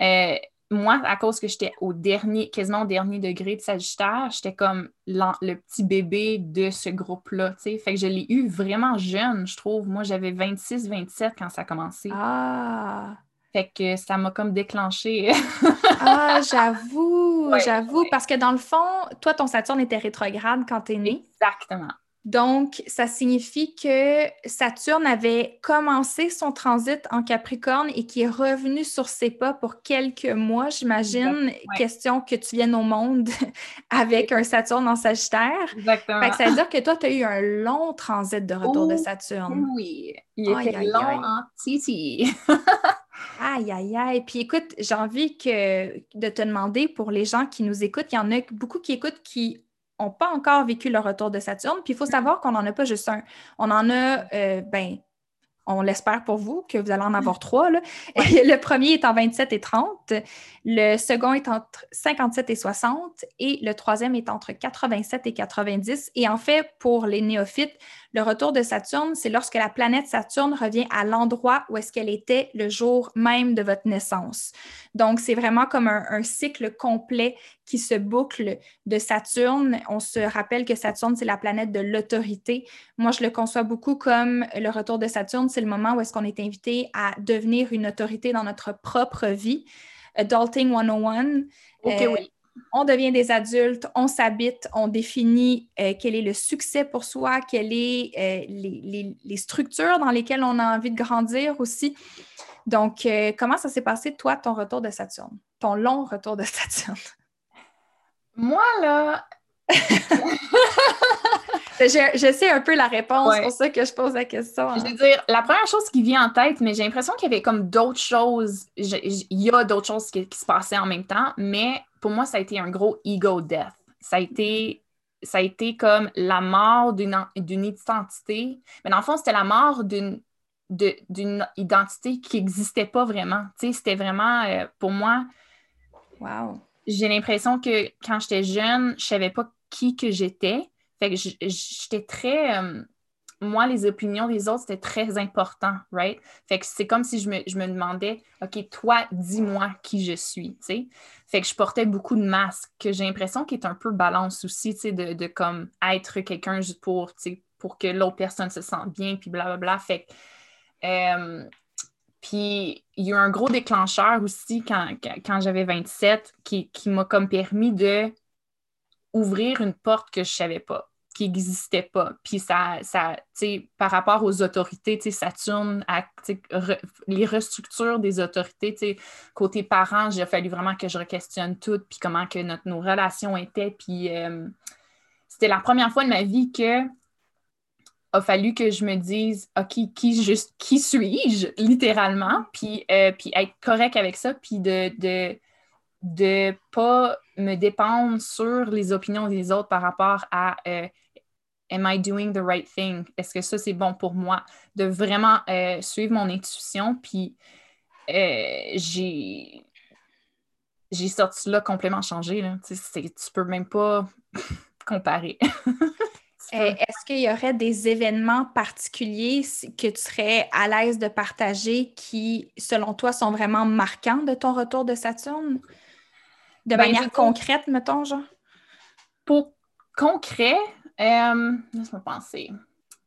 euh, 0.02 0.38
moi, 0.70 1.00
à 1.06 1.16
cause 1.16 1.40
que 1.40 1.48
j'étais 1.48 1.72
au 1.80 1.94
dernier, 1.94 2.50
quasiment 2.50 2.82
au 2.82 2.86
dernier 2.86 3.20
degré 3.20 3.56
de 3.56 3.62
Sagittaire, 3.62 4.30
j'étais 4.32 4.54
comme 4.54 4.90
le 5.06 5.54
petit 5.54 5.84
bébé 5.84 6.40
de 6.40 6.70
ce 6.72 6.90
groupe-là. 6.90 7.56
Fait 7.58 7.78
que 7.78 7.96
je 7.96 8.08
l'ai 8.08 8.26
eu 8.30 8.50
vraiment 8.50 8.98
jeune, 8.98 9.48
je 9.48 9.56
trouve. 9.56 9.88
Moi, 9.88 10.04
j'avais 10.04 10.32
26, 10.32 10.90
27 10.90 11.34
quand 11.38 11.50
ça 11.50 11.62
a 11.62 11.66
commencé. 11.66 12.10
Ah! 12.12 13.18
Fait 13.54 13.72
que 13.74 13.96
ça 13.96 14.18
m'a 14.18 14.32
comme 14.32 14.54
déclenché. 14.54 15.32
ah, 16.02 16.42
j'avoue, 16.42 17.52
j'avoue. 17.64 18.06
Parce 18.12 18.26
que 18.26 18.36
dans 18.36 18.52
le 18.52 18.58
fond, 18.58 19.06
toi, 19.22 19.34
ton 19.34 19.48
Saturne 19.48 19.80
était 19.80 19.98
rétrograde 19.98 20.64
quand 20.68 20.82
tu 20.82 20.94
es 20.94 20.98
né. 20.98 21.24
Exactement. 21.42 21.94
Donc, 22.28 22.84
ça 22.88 23.08
signifie 23.08 23.74
que 23.74 24.26
Saturne 24.46 25.06
avait 25.06 25.60
commencé 25.64 26.30
son 26.30 26.52
transit 26.52 27.00
en 27.10 27.24
Capricorne 27.24 27.90
et 27.96 28.06
qui 28.06 28.24
est 28.24 28.28
revenu 28.28 28.84
sur 28.84 29.08
ses 29.08 29.32
pas 29.32 29.54
pour 29.54 29.82
quelques 29.82 30.26
mois, 30.26 30.68
j'imagine. 30.68 31.54
Question 31.78 32.20
que 32.20 32.36
tu 32.36 32.58
viennes 32.58 32.76
au 32.76 32.82
monde 32.82 33.30
avec 33.90 34.34
un 34.34 34.44
Saturne 34.44 34.90
en 34.90 34.98
Sagittaire. 34.98 35.74
Exactement. 35.78 36.22
Fait 36.22 36.30
que 36.32 36.36
ça 36.36 36.46
veut 36.50 36.56
dire 36.56 36.68
que 36.68 36.80
toi, 36.80 36.98
tu 36.98 37.06
as 37.06 37.12
eu 37.12 37.24
un 37.24 37.40
long 37.40 37.94
transit 37.94 38.46
de 38.46 38.56
retour 38.56 38.88
de 38.88 38.98
Saturne. 38.98 39.66
Oui, 39.74 40.14
il 40.36 40.50
était 40.50 40.84
long 40.84 41.24
en 41.24 41.44
titi. 41.64 42.30
Aïe, 43.40 43.72
aïe, 43.72 43.96
aïe. 43.96 44.24
Puis 44.26 44.40
écoute, 44.40 44.74
j'ai 44.78 44.96
envie 44.96 45.38
que, 45.38 45.98
de 46.16 46.30
te 46.30 46.42
demander 46.42 46.88
pour 46.88 47.12
les 47.12 47.26
gens 47.26 47.46
qui 47.46 47.64
nous 47.64 47.84
écoutent, 47.84 48.12
il 48.12 48.16
y 48.16 48.20
en 48.20 48.32
a 48.32 48.42
beaucoup 48.52 48.80
qui 48.80 48.94
écoutent 48.94 49.22
qui 49.24 49.64
n'ont 50.00 50.12
pas 50.12 50.30
encore 50.30 50.66
vécu 50.66 50.90
le 50.90 51.00
retour 51.00 51.32
de 51.32 51.40
Saturne. 51.40 51.80
Puis 51.84 51.94
il 51.94 51.98
faut 51.98 52.06
savoir 52.06 52.40
qu'on 52.40 52.52
n'en 52.52 52.66
a 52.66 52.72
pas 52.72 52.86
juste 52.86 53.10
un. 53.10 53.24
On 53.58 53.72
en 53.72 53.90
a, 53.90 54.34
euh, 54.34 54.62
ben, 54.62 54.98
on 55.68 55.82
l'espère 55.82 56.24
pour 56.24 56.38
vous, 56.38 56.64
que 56.68 56.78
vous 56.78 56.92
allez 56.92 57.04
en 57.04 57.14
avoir 57.14 57.40
trois. 57.40 57.70
le 58.16 58.56
premier 58.56 58.94
est 58.94 59.06
en 59.06 59.14
27 59.14 59.54
et 59.54 59.60
30, 59.60 60.14
le 60.66 60.98
second 60.98 61.34
est 61.34 61.48
entre 61.48 61.86
57 61.92 62.50
et 62.50 62.56
60 62.56 63.26
et 63.40 63.60
le 63.62 63.74
troisième 63.74 64.16
est 64.16 64.30
entre 64.30 64.54
87 64.54 65.28
et 65.28 65.34
90. 65.34 66.12
Et 66.16 66.28
en 66.28 66.38
fait, 66.38 66.70
pour 66.80 67.06
les 67.06 67.22
néophytes, 67.22 67.78
le 68.14 68.22
retour 68.22 68.52
de 68.52 68.62
Saturne, 68.62 69.16
c'est 69.16 69.30
lorsque 69.30 69.56
la 69.56 69.70
planète 69.70 70.08
Saturne 70.08 70.54
revient 70.54 70.88
à 70.90 71.04
l'endroit 71.04 71.66
où 71.70 71.78
est-ce 71.78 71.92
qu'elle 71.92 72.10
était 72.10 72.50
le 72.54 72.70
jour 72.70 73.12
même 73.16 73.54
de 73.54 73.62
votre 73.62 73.86
naissance. 73.86 74.52
Donc, 74.96 75.20
c'est 75.20 75.36
vraiment 75.36 75.66
comme 75.66 75.88
un, 75.88 76.24
cycle 76.24 76.74
complet 76.76 77.36
qui 77.66 77.78
se 77.78 77.96
boucle 77.96 78.58
de 78.86 78.98
Saturne. 79.00 79.80
On 79.90 80.00
se 80.00 80.20
rappelle 80.20 80.66
que 80.66 80.76
Saturne, 80.76 81.16
c'est 81.16 81.26
la 81.26 81.38
planète 81.38 81.72
de 81.72 81.80
l'autorité. 81.80 82.66
Moi, 82.98 83.12
je 83.12 83.24
le 83.24 83.30
conçois 83.30 83.64
beaucoup 83.64 83.96
comme 83.96 84.46
le 84.56 84.70
retour 84.70 85.00
de 85.00 85.08
Saturne, 85.08 85.50
c'est 85.50 85.62
le 85.62 85.68
moment 85.68 85.94
où 85.94 86.02
est-ce 86.02 86.14
qu'on 86.14 86.24
est 86.24 86.40
invité 86.40 86.90
à 86.94 87.14
devenir 87.20 87.72
une 87.72 87.88
autorité 87.88 88.34
dans 88.34 88.44
notre 88.44 88.80
propre 88.82 89.28
vie. 89.28 89.66
Adulting 90.16 90.72
101. 90.72 91.44
OK, 91.84 92.02
euh, 92.02 92.08
oui 92.14 92.32
on 92.72 92.86
devient 92.86 93.12
des 93.12 93.32
adultes, 93.32 93.88
on 93.96 94.08
s'habite, 94.08 94.68
on 94.74 94.88
définit 94.88 95.70
euh, 95.80 95.94
quel 96.00 96.16
est 96.16 96.22
le 96.22 96.34
succès 96.34 96.86
pour 96.86 97.04
soi, 97.04 97.42
quelles 97.42 97.72
sont 97.72 98.12
euh, 98.18 98.46
les, 98.48 99.38
structures 99.38 100.00
dans 100.00 100.12
lesquelles 100.12 100.44
on 100.44 100.60
a 100.60 100.78
envie 100.78 100.92
de 100.92 100.98
grandir 100.98 101.60
aussi. 101.60 101.96
Donc, 102.66 103.06
euh, 103.06 103.32
comment 103.38 103.58
ça 103.58 103.70
s'est 103.70 103.82
passé, 103.82 104.16
toi, 104.16 104.36
ton 104.36 104.54
retour 104.54 104.82
de 104.82 104.90
Saturne, 104.90 105.38
ton 105.60 105.76
long 105.76 106.04
retour 106.06 106.38
de 106.38 106.44
Saturne? 106.44 106.98
Moi, 108.36 108.64
là... 108.82 109.26
je, 111.80 112.32
sais 112.32 112.50
un 112.50 112.62
peu 112.62 112.76
la 112.76 112.88
réponse, 112.88 113.34
c'est 113.36 113.42
pour 113.42 113.52
ça 113.52 113.70
que 113.70 113.86
je 113.86 113.94
pose 113.94 114.14
la 114.14 114.26
question. 114.26 114.70
Je 114.78 114.84
veux 114.84 114.96
dire, 114.96 115.24
la 115.28 115.42
première 115.42 115.68
chose 115.68 115.90
qui 115.92 116.04
vient 116.04 116.26
en 116.26 116.30
tête, 116.30 116.62
mais 116.62 116.74
j'ai 116.74 116.84
l'impression 116.84 117.14
qu'il 117.18 117.30
y 117.30 117.34
avait 117.34 117.42
comme 117.42 117.70
d'autres 117.70 118.00
choses, 118.00 118.66
il 118.76 119.26
y 119.30 119.50
a 119.50 119.64
d'autres 119.64 119.88
choses 119.88 120.10
qui, 120.12 120.28
se 120.32 120.46
passaient 120.46 120.78
en 120.78 120.86
même 120.86 121.06
temps, 121.06 121.34
mais 121.38 121.82
pour 122.02 122.12
moi, 122.12 122.26
ça 122.26 122.38
a 122.38 122.40
été 122.42 122.60
un 122.60 122.70
gros 122.70 123.00
ego 123.06 123.42
death. 123.42 123.74
Ça 124.00 124.18
a 124.18 124.20
été, 124.20 124.84
ça 125.24 125.40
a 125.40 125.42
été 125.42 125.76
comme 125.76 126.10
la 126.16 126.42
mort 126.42 126.94
d'une 126.94 127.26
identité. 127.36 128.60
Mais 128.84 128.92
dans 128.92 128.98
le 128.98 129.04
fond, 129.04 129.18
c'était 129.18 129.34
la 129.34 129.44
mort 129.44 129.84
d'une 129.84 130.22
d'une 130.70 131.48
identité 131.56 132.20
qui 132.20 132.42
n'existait 132.42 132.86
pas 132.86 133.06
vraiment. 133.06 133.46
C'était 133.56 133.96
vraiment, 133.96 134.44
euh, 134.44 134.66
pour 134.80 134.92
moi, 134.92 135.24
Wow. 136.20 136.60
J'ai 136.86 137.08
l'impression 137.08 137.60
que 137.60 137.92
quand 138.06 138.20
j'étais 138.20 138.44
jeune, 138.44 138.96
je 138.98 139.06
savais 139.06 139.30
pas 139.30 139.52
qui 139.70 139.96
que 139.96 140.12
j'étais. 140.12 140.70
Fait 141.00 141.10
que 141.10 141.16
j'étais 141.16 142.06
très. 142.06 142.58
Euh, 142.58 142.84
moi, 143.40 143.68
les 143.68 143.86
opinions 143.86 144.28
des 144.28 144.48
autres, 144.48 144.62
c'était 144.62 144.80
très 144.80 145.18
important, 145.18 145.76
right? 145.92 146.20
Fait 146.48 146.58
que 146.58 146.66
c'est 146.66 146.88
comme 146.88 147.04
si 147.04 147.20
je 147.20 147.30
me, 147.30 147.42
je 147.46 147.58
me, 147.58 147.68
demandais, 147.68 148.24
OK, 148.42 148.70
toi, 148.72 149.06
dis-moi 149.12 149.76
qui 149.84 150.04
je 150.04 150.14
suis, 150.14 150.56
tu 150.56 150.62
sais? 150.62 150.88
Fait 151.28 151.42
que 151.42 151.48
je 151.48 151.54
portais 151.54 151.86
beaucoup 151.86 152.16
de 152.16 152.24
masques, 152.24 152.72
que 152.80 152.92
j'ai 152.92 153.04
l'impression 153.04 153.46
qu'il 153.46 153.60
est 153.60 153.66
un 153.68 153.76
peu 153.76 153.92
balance 153.92 154.44
aussi, 154.44 154.74
tu 154.74 154.80
sais, 154.80 154.92
de, 154.92 155.14
de, 155.14 155.28
comme 155.28 155.70
être 155.84 156.22
quelqu'un 156.22 156.62
juste 156.62 156.82
pour, 156.82 157.14
tu 157.14 157.22
sais, 157.22 157.44
pour 157.60 157.78
que 157.78 157.88
l'autre 157.88 158.16
personne 158.16 158.50
se 158.50 158.62
sente 158.62 158.92
bien, 158.94 159.18
puis 159.18 159.30
blablabla. 159.30 159.78
Fait 159.80 160.06
que, 160.06 160.88
euh, 160.88 161.50
puis 162.22 162.84
il 162.96 163.06
y 163.06 163.14
a 163.14 163.16
eu 163.16 163.20
un 163.20 163.30
gros 163.30 163.50
déclencheur 163.50 164.22
aussi 164.24 164.64
quand, 164.64 164.96
quand, 165.26 165.42
j'avais 165.42 165.64
27 165.64 166.34
qui, 166.44 166.70
qui 166.72 166.90
m'a 166.90 167.06
comme 167.06 167.30
permis 167.30 167.72
de 167.72 168.12
ouvrir 169.14 169.62
une 169.62 169.74
porte 169.74 170.10
que 170.12 170.24
je 170.24 170.32
savais 170.32 170.60
pas 170.60 170.87
qui 171.18 171.28
n'existait 171.28 171.82
pas. 171.82 172.14
Puis 172.24 172.38
ça, 172.38 172.78
ça 172.84 173.16
par 173.80 173.90
rapport 173.90 174.24
aux 174.24 174.44
autorités, 174.44 175.00
Saturne, 175.10 175.84
à, 175.88 176.06
les 177.08 177.26
restructures 177.26 177.98
des 177.98 178.20
autorités, 178.20 179.00
côté 179.34 179.64
parents, 179.64 180.12
j'ai 180.12 180.28
fallu 180.28 180.48
vraiment 180.48 180.76
que 180.76 180.88
je 180.88 181.00
re-questionne 181.00 181.58
tout, 181.58 181.80
puis 181.90 181.98
comment 182.00 182.28
que 182.28 182.38
notre, 182.40 182.68
nos 182.68 182.80
relations 182.80 183.36
étaient. 183.36 183.72
Puis 183.72 184.16
euh, 184.16 184.48
c'était 185.28 185.48
la 185.48 185.60
première 185.60 185.92
fois 185.92 186.04
de 186.04 186.10
ma 186.10 186.22
vie 186.22 186.52
que 186.52 186.84
a 188.14 188.22
fallu 188.22 188.54
que 188.54 188.70
je 188.70 188.86
me 188.86 188.96
dise, 188.96 189.50
OK, 189.58 189.94
qui, 189.96 190.24
juste, 190.24 190.54
qui 190.60 190.80
suis-je, 190.80 191.48
littéralement, 191.58 192.46
puis, 192.54 192.86
euh, 192.92 193.12
puis 193.12 193.32
être 193.34 193.54
correct 193.60 193.96
avec 193.96 194.16
ça, 194.16 194.36
puis 194.36 194.60
de, 194.60 194.92
de 195.00 195.38
de 196.04 196.54
pas 196.72 197.18
me 197.38 197.56
dépendre 197.56 198.22
sur 198.22 198.66
les 198.66 198.92
opinions 198.92 199.28
des 199.28 199.52
autres 199.52 199.68
par 199.68 199.82
rapport 199.82 200.26
à 200.32 200.56
euh, 200.68 200.88
Am 201.70 201.86
I 201.86 202.00
doing 202.00 202.32
the 202.32 202.42
right 202.42 202.68
thing? 202.68 203.06
Est-ce 203.18 203.34
que 203.34 203.42
ça, 203.42 203.58
c'est 203.58 203.74
bon 203.74 203.94
pour 203.94 204.14
moi? 204.14 204.44
De 204.76 204.86
vraiment 204.86 205.40
euh, 205.50 205.82
suivre 205.82 206.14
mon 206.14 206.30
intuition. 206.30 206.96
Puis 206.96 207.36
euh, 208.10 208.72
j'ai 208.76 209.66
j'ai 210.92 211.10
sorti 211.10 211.50
là 211.50 211.62
complètement 211.62 212.02
changé. 212.02 212.42
Là. 212.42 212.58
Tu, 212.66 212.76
sais, 212.76 213.02
tu 213.02 213.32
peux 213.34 213.44
même 213.44 213.66
pas 213.66 214.08
comparer. 214.86 215.38
Euh, 216.54 216.74
est-ce 216.80 217.06
qu'il 217.06 217.20
y 217.20 217.30
aurait 217.30 217.54
des 217.54 217.90
événements 217.90 218.46
particuliers 218.46 219.46
que 219.78 219.88
tu 219.88 220.02
serais 220.02 220.48
à 220.54 220.70
l'aise 220.70 220.98
de 220.98 221.10
partager 221.10 221.94
qui, 221.94 222.54
selon 222.58 222.94
toi, 222.94 223.12
sont 223.12 223.32
vraiment 223.32 223.66
marquants 223.66 224.24
de 224.24 224.34
ton 224.34 224.54
retour 224.54 224.86
de 224.86 224.96
Saturne? 224.96 225.60
De 226.66 226.76
ben, 226.76 226.78
manière 226.78 227.12
concrète, 227.12 227.68
mettons, 227.68 228.06
genre? 228.06 228.22
Pour 229.26 229.52
concret, 229.98 230.56
euh, 231.00 231.54
laisse-moi 231.74 232.02
penser. 232.04 232.52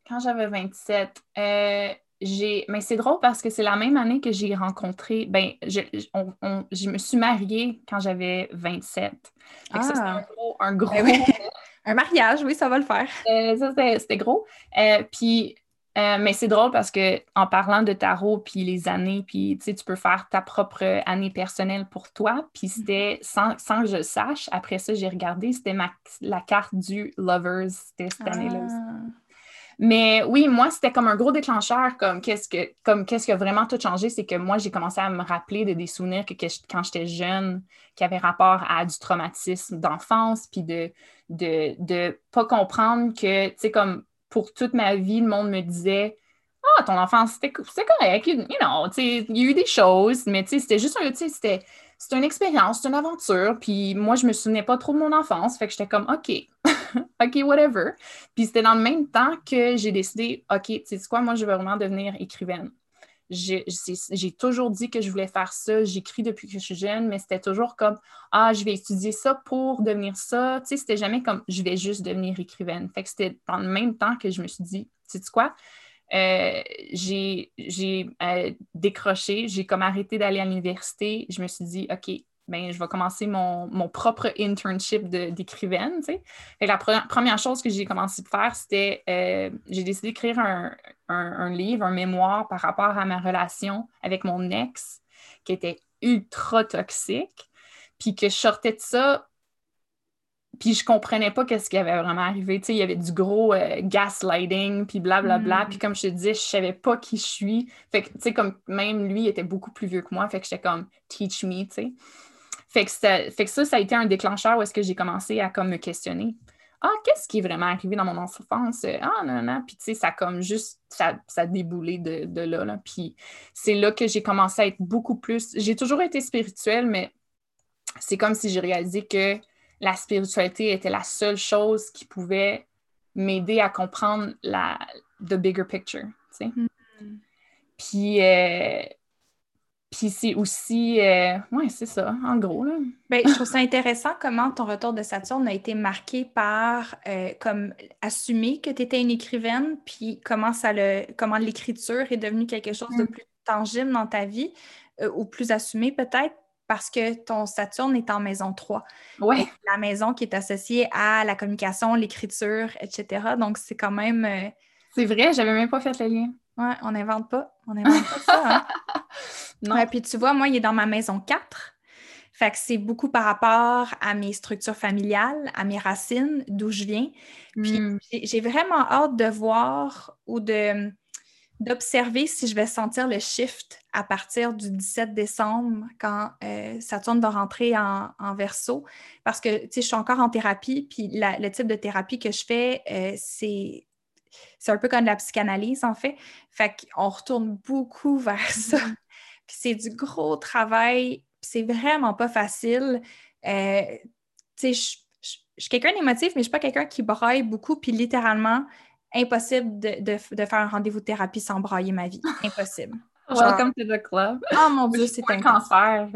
Quand 0.08 0.20
j'avais 0.20 0.46
27, 0.46 1.22
euh, 1.38 1.88
j'ai. 2.20 2.64
Mais 2.68 2.80
c'est 2.80 2.96
drôle 2.96 3.18
parce 3.20 3.42
que 3.42 3.50
c'est 3.50 3.62
la 3.62 3.76
même 3.76 3.96
année 3.96 4.20
que 4.20 4.32
j'ai 4.32 4.54
rencontré. 4.54 5.26
Ben, 5.26 5.52
je, 5.62 5.80
je 6.72 6.90
me 6.90 6.98
suis 6.98 7.16
mariée 7.16 7.82
quand 7.88 8.00
j'avais 8.00 8.48
27. 8.52 9.12
Ah. 9.72 9.82
Ça, 9.82 10.04
un 10.04 10.22
gros. 10.22 10.56
Un, 10.60 10.74
gros... 10.74 11.02
Ben 11.02 11.22
un 11.84 11.94
mariage, 11.94 12.42
oui, 12.44 12.54
ça 12.54 12.68
va 12.68 12.78
le 12.78 12.84
faire. 12.84 13.08
Euh, 13.28 13.56
ça, 13.56 13.72
c'était 13.98 14.16
gros. 14.16 14.46
puis 15.12 15.54
euh, 15.98 16.18
mais 16.20 16.32
c'est 16.32 16.48
drôle 16.48 16.70
parce 16.70 16.90
que 16.90 17.20
en 17.34 17.46
parlant 17.46 17.82
de 17.82 17.92
tarot, 17.92 18.38
puis 18.38 18.64
les 18.64 18.88
années, 18.88 19.24
puis 19.26 19.58
tu 19.58 19.74
peux 19.84 19.96
faire 19.96 20.28
ta 20.30 20.40
propre 20.40 21.02
année 21.06 21.30
personnelle 21.30 21.86
pour 21.90 22.12
toi. 22.12 22.48
Puis 22.54 22.68
mm-hmm. 22.68 22.70
c'était 22.70 23.18
sans, 23.22 23.82
que 23.82 23.88
je 23.88 24.02
sache, 24.02 24.48
après 24.52 24.78
ça, 24.78 24.94
j'ai 24.94 25.08
regardé, 25.08 25.52
c'était 25.52 25.76
la 26.20 26.40
carte 26.40 26.74
du 26.74 27.12
Lovers, 27.16 27.70
c'était 27.70 28.08
cette 28.10 28.28
année-là 28.28 28.66
ah. 28.70 29.20
Mais 29.82 30.22
oui, 30.24 30.46
moi, 30.46 30.70
c'était 30.70 30.92
comme 30.92 31.08
un 31.08 31.16
gros 31.16 31.32
déclencheur, 31.32 31.96
comme 31.96 32.20
qu'est-ce 32.20 32.50
que 32.50 32.70
comme 32.82 33.06
qu'est-ce 33.06 33.24
qui 33.24 33.32
a 33.32 33.36
vraiment 33.36 33.66
tout 33.66 33.80
changé, 33.80 34.10
c'est 34.10 34.26
que 34.26 34.34
moi, 34.34 34.58
j'ai 34.58 34.70
commencé 34.70 35.00
à 35.00 35.08
me 35.08 35.22
rappeler 35.22 35.64
de 35.64 35.72
des 35.72 35.86
souvenirs 35.86 36.26
que, 36.26 36.34
quand 36.70 36.82
j'étais 36.82 37.06
jeune, 37.06 37.62
qui 37.96 38.04
avaient 38.04 38.18
rapport 38.18 38.62
à 38.68 38.84
du 38.84 38.98
traumatisme 38.98 39.80
d'enfance, 39.80 40.46
puis 40.48 40.64
de, 40.64 40.92
de 41.30 41.76
de 41.78 42.20
pas 42.30 42.44
comprendre 42.44 43.14
que, 43.14 43.48
tu 43.48 43.54
sais, 43.56 43.70
comme 43.70 44.04
pour 44.30 44.54
toute 44.54 44.74
ma 44.74 44.96
vie, 44.96 45.20
le 45.20 45.28
monde 45.28 45.50
me 45.50 45.60
disait 45.60 46.16
Ah, 46.78 46.84
ton 46.84 46.98
enfance, 46.98 47.34
c'était 47.34 47.52
correct, 47.52 48.26
you 48.26 48.36
know, 48.60 48.88
il 48.96 49.36
y 49.36 49.46
a 49.46 49.50
eu 49.50 49.54
des 49.54 49.66
choses, 49.66 50.26
mais 50.26 50.44
c'était 50.46 50.78
juste 50.78 50.98
un, 51.02 51.12
c'était 52.00 52.16
une 52.16 52.24
expérience, 52.24 52.80
c'est 52.80 52.88
une 52.88 52.94
aventure. 52.94 53.58
Puis 53.60 53.94
moi, 53.94 54.16
je 54.16 54.26
me 54.26 54.32
souvenais 54.32 54.62
pas 54.62 54.78
trop 54.78 54.94
de 54.94 54.98
mon 54.98 55.12
enfance. 55.12 55.58
Fait 55.58 55.66
que 55.66 55.72
j'étais 55.72 55.86
comme, 55.86 56.06
OK, 56.08 56.30
OK, 57.22 57.44
whatever. 57.44 57.92
Puis 58.34 58.46
c'était 58.46 58.62
dans 58.62 58.74
le 58.74 58.80
même 58.80 59.06
temps 59.08 59.36
que 59.44 59.76
j'ai 59.76 59.92
décidé, 59.92 60.44
OK, 60.50 60.64
tu 60.66 60.82
sais 60.86 61.00
quoi, 61.08 61.20
moi, 61.20 61.34
je 61.34 61.44
veux 61.44 61.54
vraiment 61.54 61.76
devenir 61.76 62.14
écrivaine. 62.18 62.70
J'ai 63.30 64.32
toujours 64.32 64.70
dit 64.70 64.90
que 64.90 65.00
je 65.00 65.10
voulais 65.10 65.28
faire 65.28 65.52
ça. 65.52 65.84
J'écris 65.84 66.22
depuis 66.22 66.48
que 66.48 66.52
je 66.52 66.58
suis 66.58 66.74
jeune, 66.74 67.08
mais 67.08 67.18
c'était 67.18 67.40
toujours 67.40 67.76
comme, 67.76 67.96
ah, 68.32 68.52
je 68.52 68.64
vais 68.64 68.74
étudier 68.74 69.12
ça 69.12 69.40
pour 69.44 69.82
devenir 69.82 70.16
ça. 70.16 70.60
Tu 70.60 70.68
sais, 70.68 70.76
c'était 70.76 70.96
jamais 70.96 71.22
comme, 71.22 71.42
je 71.48 71.62
vais 71.62 71.76
juste 71.76 72.02
devenir 72.02 72.38
écrivaine. 72.40 72.88
Fait 72.94 73.02
que 73.04 73.08
c'était 73.08 73.38
dans 73.46 73.58
le 73.58 73.68
même 73.68 73.96
temps 73.96 74.16
que 74.16 74.30
je 74.30 74.42
me 74.42 74.48
suis 74.48 74.64
dit, 74.64 74.88
tu 75.10 75.18
sais 75.18 75.30
quoi, 75.32 75.54
euh, 76.12 76.62
j'ai 76.92 77.52
euh, 78.20 78.52
décroché, 78.74 79.46
j'ai 79.46 79.64
comme 79.64 79.82
arrêté 79.82 80.18
d'aller 80.18 80.40
à 80.40 80.44
l'université. 80.44 81.26
Je 81.28 81.40
me 81.40 81.46
suis 81.46 81.64
dit, 81.64 81.88
OK, 81.90 82.10
ben, 82.50 82.72
je 82.72 82.78
vais 82.78 82.88
commencer 82.88 83.26
mon, 83.26 83.88
propre 83.88 84.32
internship 84.38 85.08
d'écrivaine. 85.08 86.00
la 86.60 86.76
première 86.76 87.38
chose 87.38 87.62
que 87.62 87.70
j'ai 87.70 87.84
commencé 87.84 88.22
à 88.26 88.38
faire, 88.38 88.56
c'était 88.56 89.02
euh, 89.08 89.50
j'ai 89.68 89.84
décidé 89.84 90.08
d'écrire 90.08 90.38
un, 90.38 91.50
livre, 91.50 91.84
un 91.84 91.92
mémoire 91.92 92.48
par 92.48 92.60
rapport 92.60 92.98
à 92.98 93.04
ma 93.04 93.18
relation 93.18 93.88
avec 94.02 94.24
mon 94.24 94.50
ex, 94.50 95.00
qui 95.44 95.52
était 95.52 95.76
ultra 96.02 96.64
toxique, 96.64 97.50
puis 97.98 98.14
que 98.14 98.28
je 98.28 98.34
sortais 98.34 98.72
de 98.72 98.80
ça 98.80 99.26
puis 100.58 100.74
je 100.74 100.84
comprenais 100.84 101.30
pas 101.30 101.46
qu'est-ce 101.46 101.70
qui 101.70 101.78
avait 101.78 102.02
vraiment 102.02 102.20
arrivé. 102.20 102.60
Tu 102.60 102.66
sais, 102.66 102.74
il 102.74 102.78
y 102.78 102.82
avait 102.82 102.96
du 102.96 103.12
gros 103.12 103.54
euh, 103.54 103.80
gaslighting, 103.82 104.84
puis 104.84 105.00
blablabla. 105.00 105.38
Bla, 105.38 105.56
bla. 105.56 105.64
Mm. 105.64 105.68
Puis 105.70 105.78
comme 105.78 105.94
je 105.94 106.02
te 106.02 106.06
disais, 106.08 106.34
je 106.34 106.40
savais 106.40 106.74
pas 106.74 106.98
qui 106.98 107.16
je 107.16 107.22
suis. 107.22 107.72
Fait 107.90 108.02
que, 108.02 108.08
tu 108.08 108.20
sais, 108.20 108.34
comme 108.34 108.56
même 108.68 109.06
lui 109.06 109.26
était 109.26 109.42
beaucoup 109.42 109.70
plus 109.70 109.86
vieux 109.86 110.02
que 110.02 110.14
moi. 110.14 110.28
Fait 110.28 110.38
que 110.38 110.46
j'étais 110.46 110.60
comme 110.60 110.86
«teach 111.08 111.44
me», 111.44 111.62
tu 111.64 111.70
sais. 111.70 111.92
Fait 112.70 112.84
que, 112.84 112.90
ça, 112.90 113.30
fait 113.30 113.44
que 113.44 113.50
ça, 113.50 113.64
ça 113.64 113.76
a 113.76 113.80
été 113.80 113.94
un 113.94 114.06
déclencheur 114.06 114.56
où 114.56 114.62
est-ce 114.62 114.72
que 114.72 114.82
j'ai 114.82 114.94
commencé 114.94 115.40
à 115.40 115.50
comme 115.50 115.68
me 115.68 115.76
questionner. 115.76 116.36
Ah, 116.80 116.92
qu'est-ce 117.04 117.28
qui 117.28 117.38
est 117.38 117.42
vraiment 117.42 117.66
arrivé 117.66 117.94
dans 117.96 118.04
mon 118.04 118.16
enfance? 118.16 118.86
Ah, 119.02 119.22
non, 119.24 119.42
non, 119.42 119.62
Puis, 119.66 119.76
tu 119.76 119.84
sais, 119.84 119.94
ça 119.94 120.12
comme 120.12 120.40
juste, 120.40 120.80
ça, 120.88 121.18
ça 121.26 121.42
a 121.42 121.46
déboulé 121.46 121.98
de, 121.98 122.24
de 122.24 122.40
là, 122.40 122.64
là. 122.64 122.80
Puis, 122.82 123.16
c'est 123.52 123.74
là 123.74 123.92
que 123.92 124.06
j'ai 124.06 124.22
commencé 124.22 124.62
à 124.62 124.66
être 124.66 124.80
beaucoup 124.80 125.16
plus... 125.16 125.52
J'ai 125.56 125.76
toujours 125.76 126.00
été 126.00 126.20
spirituelle, 126.20 126.86
mais 126.86 127.12
c'est 127.98 128.16
comme 128.16 128.34
si 128.34 128.48
j'ai 128.48 128.60
réalisé 128.60 129.04
que 129.04 129.38
la 129.80 129.94
spiritualité 129.94 130.72
était 130.72 130.90
la 130.90 131.02
seule 131.02 131.36
chose 131.36 131.90
qui 131.90 132.06
pouvait 132.06 132.66
m'aider 133.14 133.60
à 133.60 133.68
comprendre 133.68 134.32
la 134.42 134.78
the 135.20 135.34
bigger 135.34 135.64
picture. 135.64 136.06
Mm. 136.40 136.66
Puis, 137.76 138.22
euh, 138.22 138.82
puis 139.90 140.08
c'est 140.10 140.34
aussi, 140.34 141.00
euh, 141.00 141.36
oui, 141.50 141.68
c'est 141.68 141.86
ça, 141.86 142.14
en 142.24 142.36
gros. 142.36 142.64
Là. 142.64 142.74
Ben, 143.08 143.22
je 143.26 143.34
trouve 143.34 143.46
ça 143.46 143.58
intéressant 143.58 144.10
comment 144.20 144.50
ton 144.50 144.64
retour 144.64 144.92
de 144.92 145.02
Saturne 145.02 145.48
a 145.48 145.52
été 145.52 145.74
marqué 145.74 146.24
par 146.24 146.94
euh, 147.08 147.30
comme 147.40 147.74
assumer 148.00 148.60
que 148.60 148.70
tu 148.70 148.82
étais 148.82 149.00
une 149.00 149.10
écrivaine, 149.10 149.78
puis 149.84 150.20
comment 150.24 150.52
ça 150.52 150.72
le, 150.72 151.06
comment 151.16 151.38
l'écriture 151.38 152.10
est 152.10 152.16
devenue 152.16 152.46
quelque 152.46 152.72
chose 152.72 152.96
de 152.96 153.02
mm. 153.02 153.08
plus 153.08 153.24
tangible 153.44 153.92
dans 153.92 154.06
ta 154.06 154.24
vie, 154.24 154.52
ou 155.14 155.24
plus 155.24 155.50
assumé 155.50 155.92
peut-être, 155.92 156.34
parce 156.70 156.88
que 156.88 157.14
ton 157.14 157.46
Saturne 157.46 157.96
est 157.96 158.10
en 158.10 158.20
maison 158.20 158.52
3. 158.52 158.84
Oui. 159.22 159.48
La 159.66 159.76
maison 159.76 160.14
qui 160.14 160.22
est 160.22 160.34
associée 160.34 160.88
à 160.92 161.24
la 161.24 161.34
communication, 161.34 161.96
l'écriture, 161.96 162.68
etc. 162.80 163.30
Donc, 163.36 163.58
c'est 163.58 163.74
quand 163.74 163.90
même. 163.90 164.24
Euh, 164.24 164.48
c'est 164.94 165.04
vrai, 165.04 165.32
j'avais 165.32 165.52
même 165.52 165.68
pas 165.68 165.80
fait 165.80 165.98
le 165.98 166.06
lien. 166.06 166.28
Oui, 166.58 166.68
on 166.82 166.92
n'invente 166.92 167.28
pas. 167.28 167.52
On 167.66 167.74
n'invente 167.74 168.04
pas 168.04 168.20
ça. 168.20 168.42
Hein. 168.44 168.66
non. 169.62 169.86
puis 169.86 170.02
tu 170.02 170.16
vois, 170.16 170.32
moi, 170.32 170.48
il 170.48 170.56
est 170.56 170.60
dans 170.60 170.72
ma 170.72 170.86
maison 170.86 171.20
4. 171.20 171.74
Fait 172.32 172.50
que 172.50 172.56
c'est 172.56 172.78
beaucoup 172.78 173.10
par 173.10 173.24
rapport 173.24 173.94
à 174.00 174.14
mes 174.14 174.32
structures 174.32 174.76
familiales, 174.76 175.50
à 175.54 175.64
mes 175.64 175.78
racines, 175.78 176.44
d'où 176.48 176.70
je 176.70 176.84
viens. 176.84 177.10
Puis 177.52 177.78
hmm. 177.78 177.98
j'ai 178.22 178.40
vraiment 178.40 178.80
hâte 178.90 179.16
de 179.16 179.26
voir 179.26 180.16
ou 180.26 180.40
de 180.40 180.90
d'observer 181.60 182.26
si 182.26 182.46
je 182.46 182.54
vais 182.54 182.64
sentir 182.64 183.06
le 183.06 183.18
shift 183.18 183.80
à 183.92 184.02
partir 184.02 184.54
du 184.54 184.70
17 184.70 185.12
décembre 185.12 185.86
quand 185.98 186.30
euh, 186.42 186.80
Saturne 186.80 187.20
va 187.20 187.28
rentrer 187.28 187.76
en, 187.76 188.08
en 188.18 188.34
verso. 188.34 188.86
Parce 189.24 189.42
que, 189.42 189.64
tu 189.64 189.68
sais, 189.72 189.82
je 189.82 189.86
suis 189.88 189.96
encore 189.96 190.20
en 190.20 190.30
thérapie, 190.30 190.86
puis 190.88 191.10
le 191.12 191.48
type 191.50 191.66
de 191.66 191.74
thérapie 191.74 192.18
que 192.18 192.32
je 192.32 192.44
fais, 192.46 192.80
euh, 192.90 193.12
c'est 193.18 193.86
c'est 194.58 194.72
un 194.72 194.78
peu 194.78 194.88
comme 194.88 195.00
de 195.00 195.06
la 195.06 195.16
psychanalyse, 195.16 195.84
en 195.84 195.94
fait. 195.94 196.16
Fait 196.50 196.74
qu'on 196.94 197.08
retourne 197.08 197.58
beaucoup 197.66 198.18
vers 198.18 198.50
ça. 198.50 198.78
C'est 199.52 199.74
du 199.74 199.90
gros 199.90 200.36
travail 200.36 201.22
c'est 201.40 201.62
vraiment 201.62 202.14
pas 202.14 202.28
facile. 202.28 203.00
Euh, 203.46 203.82
tu 204.56 204.72
sais, 204.74 204.96
je 205.22 205.38
suis 205.58 205.68
quelqu'un 205.68 205.92
d'émotif, 205.92 206.32
mais 206.34 206.40
je 206.40 206.44
suis 206.44 206.50
pas 206.50 206.58
quelqu'un 206.58 206.86
qui 206.86 207.02
braille 207.02 207.42
beaucoup, 207.42 207.76
puis 207.76 207.92
littéralement, 207.92 208.64
impossible 209.14 209.78
de, 209.78 210.16
faire 210.16 210.60
un 210.60 210.68
rendez-vous 210.68 211.00
de 211.00 211.04
thérapie 211.04 211.40
sans 211.40 211.60
brailler 211.60 211.92
ma 211.92 212.08
vie. 212.08 212.20
Impossible. 212.44 212.96
Welcome 213.28 213.72
to 213.78 213.84
the 213.84 214.02
club. 214.02 214.40
Oh 214.52 214.70
mon 214.70 214.88
Dieu, 214.88 215.06
c'est 215.06 215.22
un 215.28 215.40
cancer. 215.40 216.08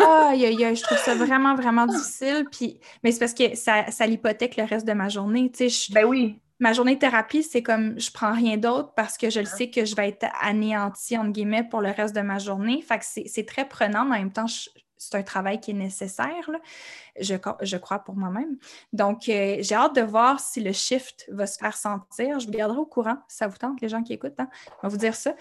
Ah, 0.00 0.32
je 0.34 0.82
trouve 0.82 0.98
ça 0.98 1.14
vraiment, 1.14 1.54
vraiment 1.54 1.84
difficile. 1.84 2.46
Puis, 2.50 2.80
mais 3.04 3.12
c'est 3.12 3.18
parce 3.18 3.34
que 3.34 3.54
ça, 3.54 3.90
ça 3.90 4.06
l'hypothèque 4.06 4.56
le 4.56 4.64
reste 4.64 4.86
de 4.86 4.94
ma 4.94 5.10
journée. 5.10 5.50
Tu 5.50 5.68
sais, 5.68 5.92
ben 5.92 6.06
oui. 6.06 6.40
Ma 6.60 6.72
journée 6.72 6.94
de 6.94 7.00
thérapie, 7.00 7.42
c'est 7.42 7.62
comme 7.62 7.98
je 8.00 8.10
prends 8.10 8.32
rien 8.32 8.56
d'autre 8.56 8.92
parce 8.96 9.16
que 9.16 9.30
je 9.30 9.40
le 9.40 9.46
sais 9.46 9.70
que 9.70 9.84
je 9.84 9.94
vais 9.94 10.08
être 10.08 10.26
anéantie, 10.40 11.16
entre 11.16 11.30
guillemets, 11.30 11.62
pour 11.62 11.80
le 11.80 11.90
reste 11.90 12.16
de 12.16 12.20
ma 12.20 12.38
journée. 12.38 12.82
Fait 12.82 12.98
que 12.98 13.04
c'est 13.04 13.46
très 13.46 13.68
prenant, 13.68 14.04
mais 14.04 14.16
en 14.16 14.20
même 14.20 14.32
temps, 14.32 14.46
c'est 14.98 15.14
un 15.14 15.22
travail 15.22 15.60
qui 15.60 15.70
est 15.70 15.74
nécessaire, 15.74 16.50
je, 17.20 17.36
je, 17.62 17.76
crois 17.76 18.00
pour 18.00 18.16
moi-même. 18.16 18.56
Donc, 18.92 19.28
euh, 19.28 19.58
j'ai 19.60 19.74
hâte 19.74 19.94
de 19.94 20.02
voir 20.02 20.40
si 20.40 20.60
le 20.60 20.72
shift 20.72 21.26
va 21.30 21.46
se 21.46 21.58
faire 21.58 21.76
sentir. 21.76 22.40
Je 22.40 22.46
vous 22.46 22.52
garderai 22.52 22.78
au 22.78 22.86
courant, 22.86 23.18
ça 23.28 23.46
vous 23.46 23.56
tente, 23.56 23.80
les 23.80 23.88
gens 23.88 24.02
qui 24.02 24.12
écoutent, 24.12 24.38
hein? 24.38 24.48
on 24.78 24.82
va 24.82 24.88
vous 24.88 24.96
dire 24.96 25.14
ça. 25.14 25.34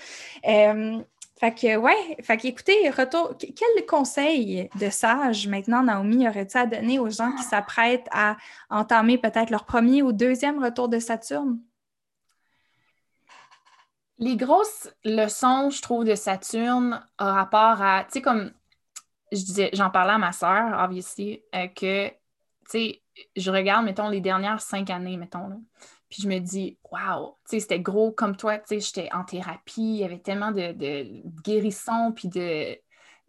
Euh, 0.48 1.02
fait 1.40 1.54
que, 1.54 1.78
ouais, 1.78 2.18
fait 2.24 2.38
que, 2.38 2.48
écoutez, 2.48 2.90
retour, 2.90 3.36
quel 3.38 3.86
conseil 3.86 4.70
de 4.80 4.90
sage 4.90 5.48
maintenant, 5.48 5.84
Naomi, 5.84 6.28
aurais-tu 6.28 6.58
à 6.58 6.66
donner 6.66 6.98
aux 6.98 7.12
gens 7.12 7.32
qui 7.34 7.44
s'apprêtent 7.44 8.08
à 8.12 8.38
entamer 8.72 9.20
peut-être 9.20 9.52
leur 9.52 9.66
premier 9.66 10.02
ou 10.02 10.12
deuxième 10.12 10.64
retour 10.64 10.90
de 10.90 10.98
Saturne? 10.98 11.60
Les 14.18 14.36
grosses 14.36 14.90
leçons, 15.04 15.70
je 15.70 15.80
trouve, 15.80 16.06
de 16.06 16.16
Saturne, 16.16 17.06
ont 17.20 17.26
rapport 17.26 17.84
à, 17.84 18.04
tu 18.06 18.14
sais, 18.14 18.22
comme 18.24 18.52
je 19.32 19.38
disais, 19.38 19.70
j'en 19.74 19.92
parlais 19.92 20.14
à 20.14 20.18
ma 20.18 20.32
soeur, 20.32 20.76
obviously, 20.84 21.44
euh, 21.54 21.68
que, 21.68 22.10
tu 22.10 22.16
sais, 22.68 23.02
je 23.36 23.52
regarde, 23.52 23.86
mettons, 23.86 24.10
les 24.10 24.22
dernières 24.22 24.62
cinq 24.62 24.90
années, 24.90 25.18
mettons, 25.18 25.50
là, 25.50 25.56
puis 26.10 26.24
je 26.24 26.28
me 26.28 26.40
dis, 26.40 26.78
waouh, 26.90 27.36
tu 27.50 27.52
sais, 27.52 27.60
c'était 27.60 27.80
gros 27.80 28.12
comme 28.12 28.38
toi, 28.38 28.58
tu 28.58 28.66
sais, 28.68 28.80
j'étais 28.80 29.10
en 29.14 29.24
thérapie, 29.24 29.82
il 29.82 29.98
y 29.98 30.04
avait 30.04 30.20
tellement 30.20 30.52
de, 30.52 30.72
de 30.72 31.22
guérison, 31.44 32.12
puis 32.14 32.30
de 32.30 32.78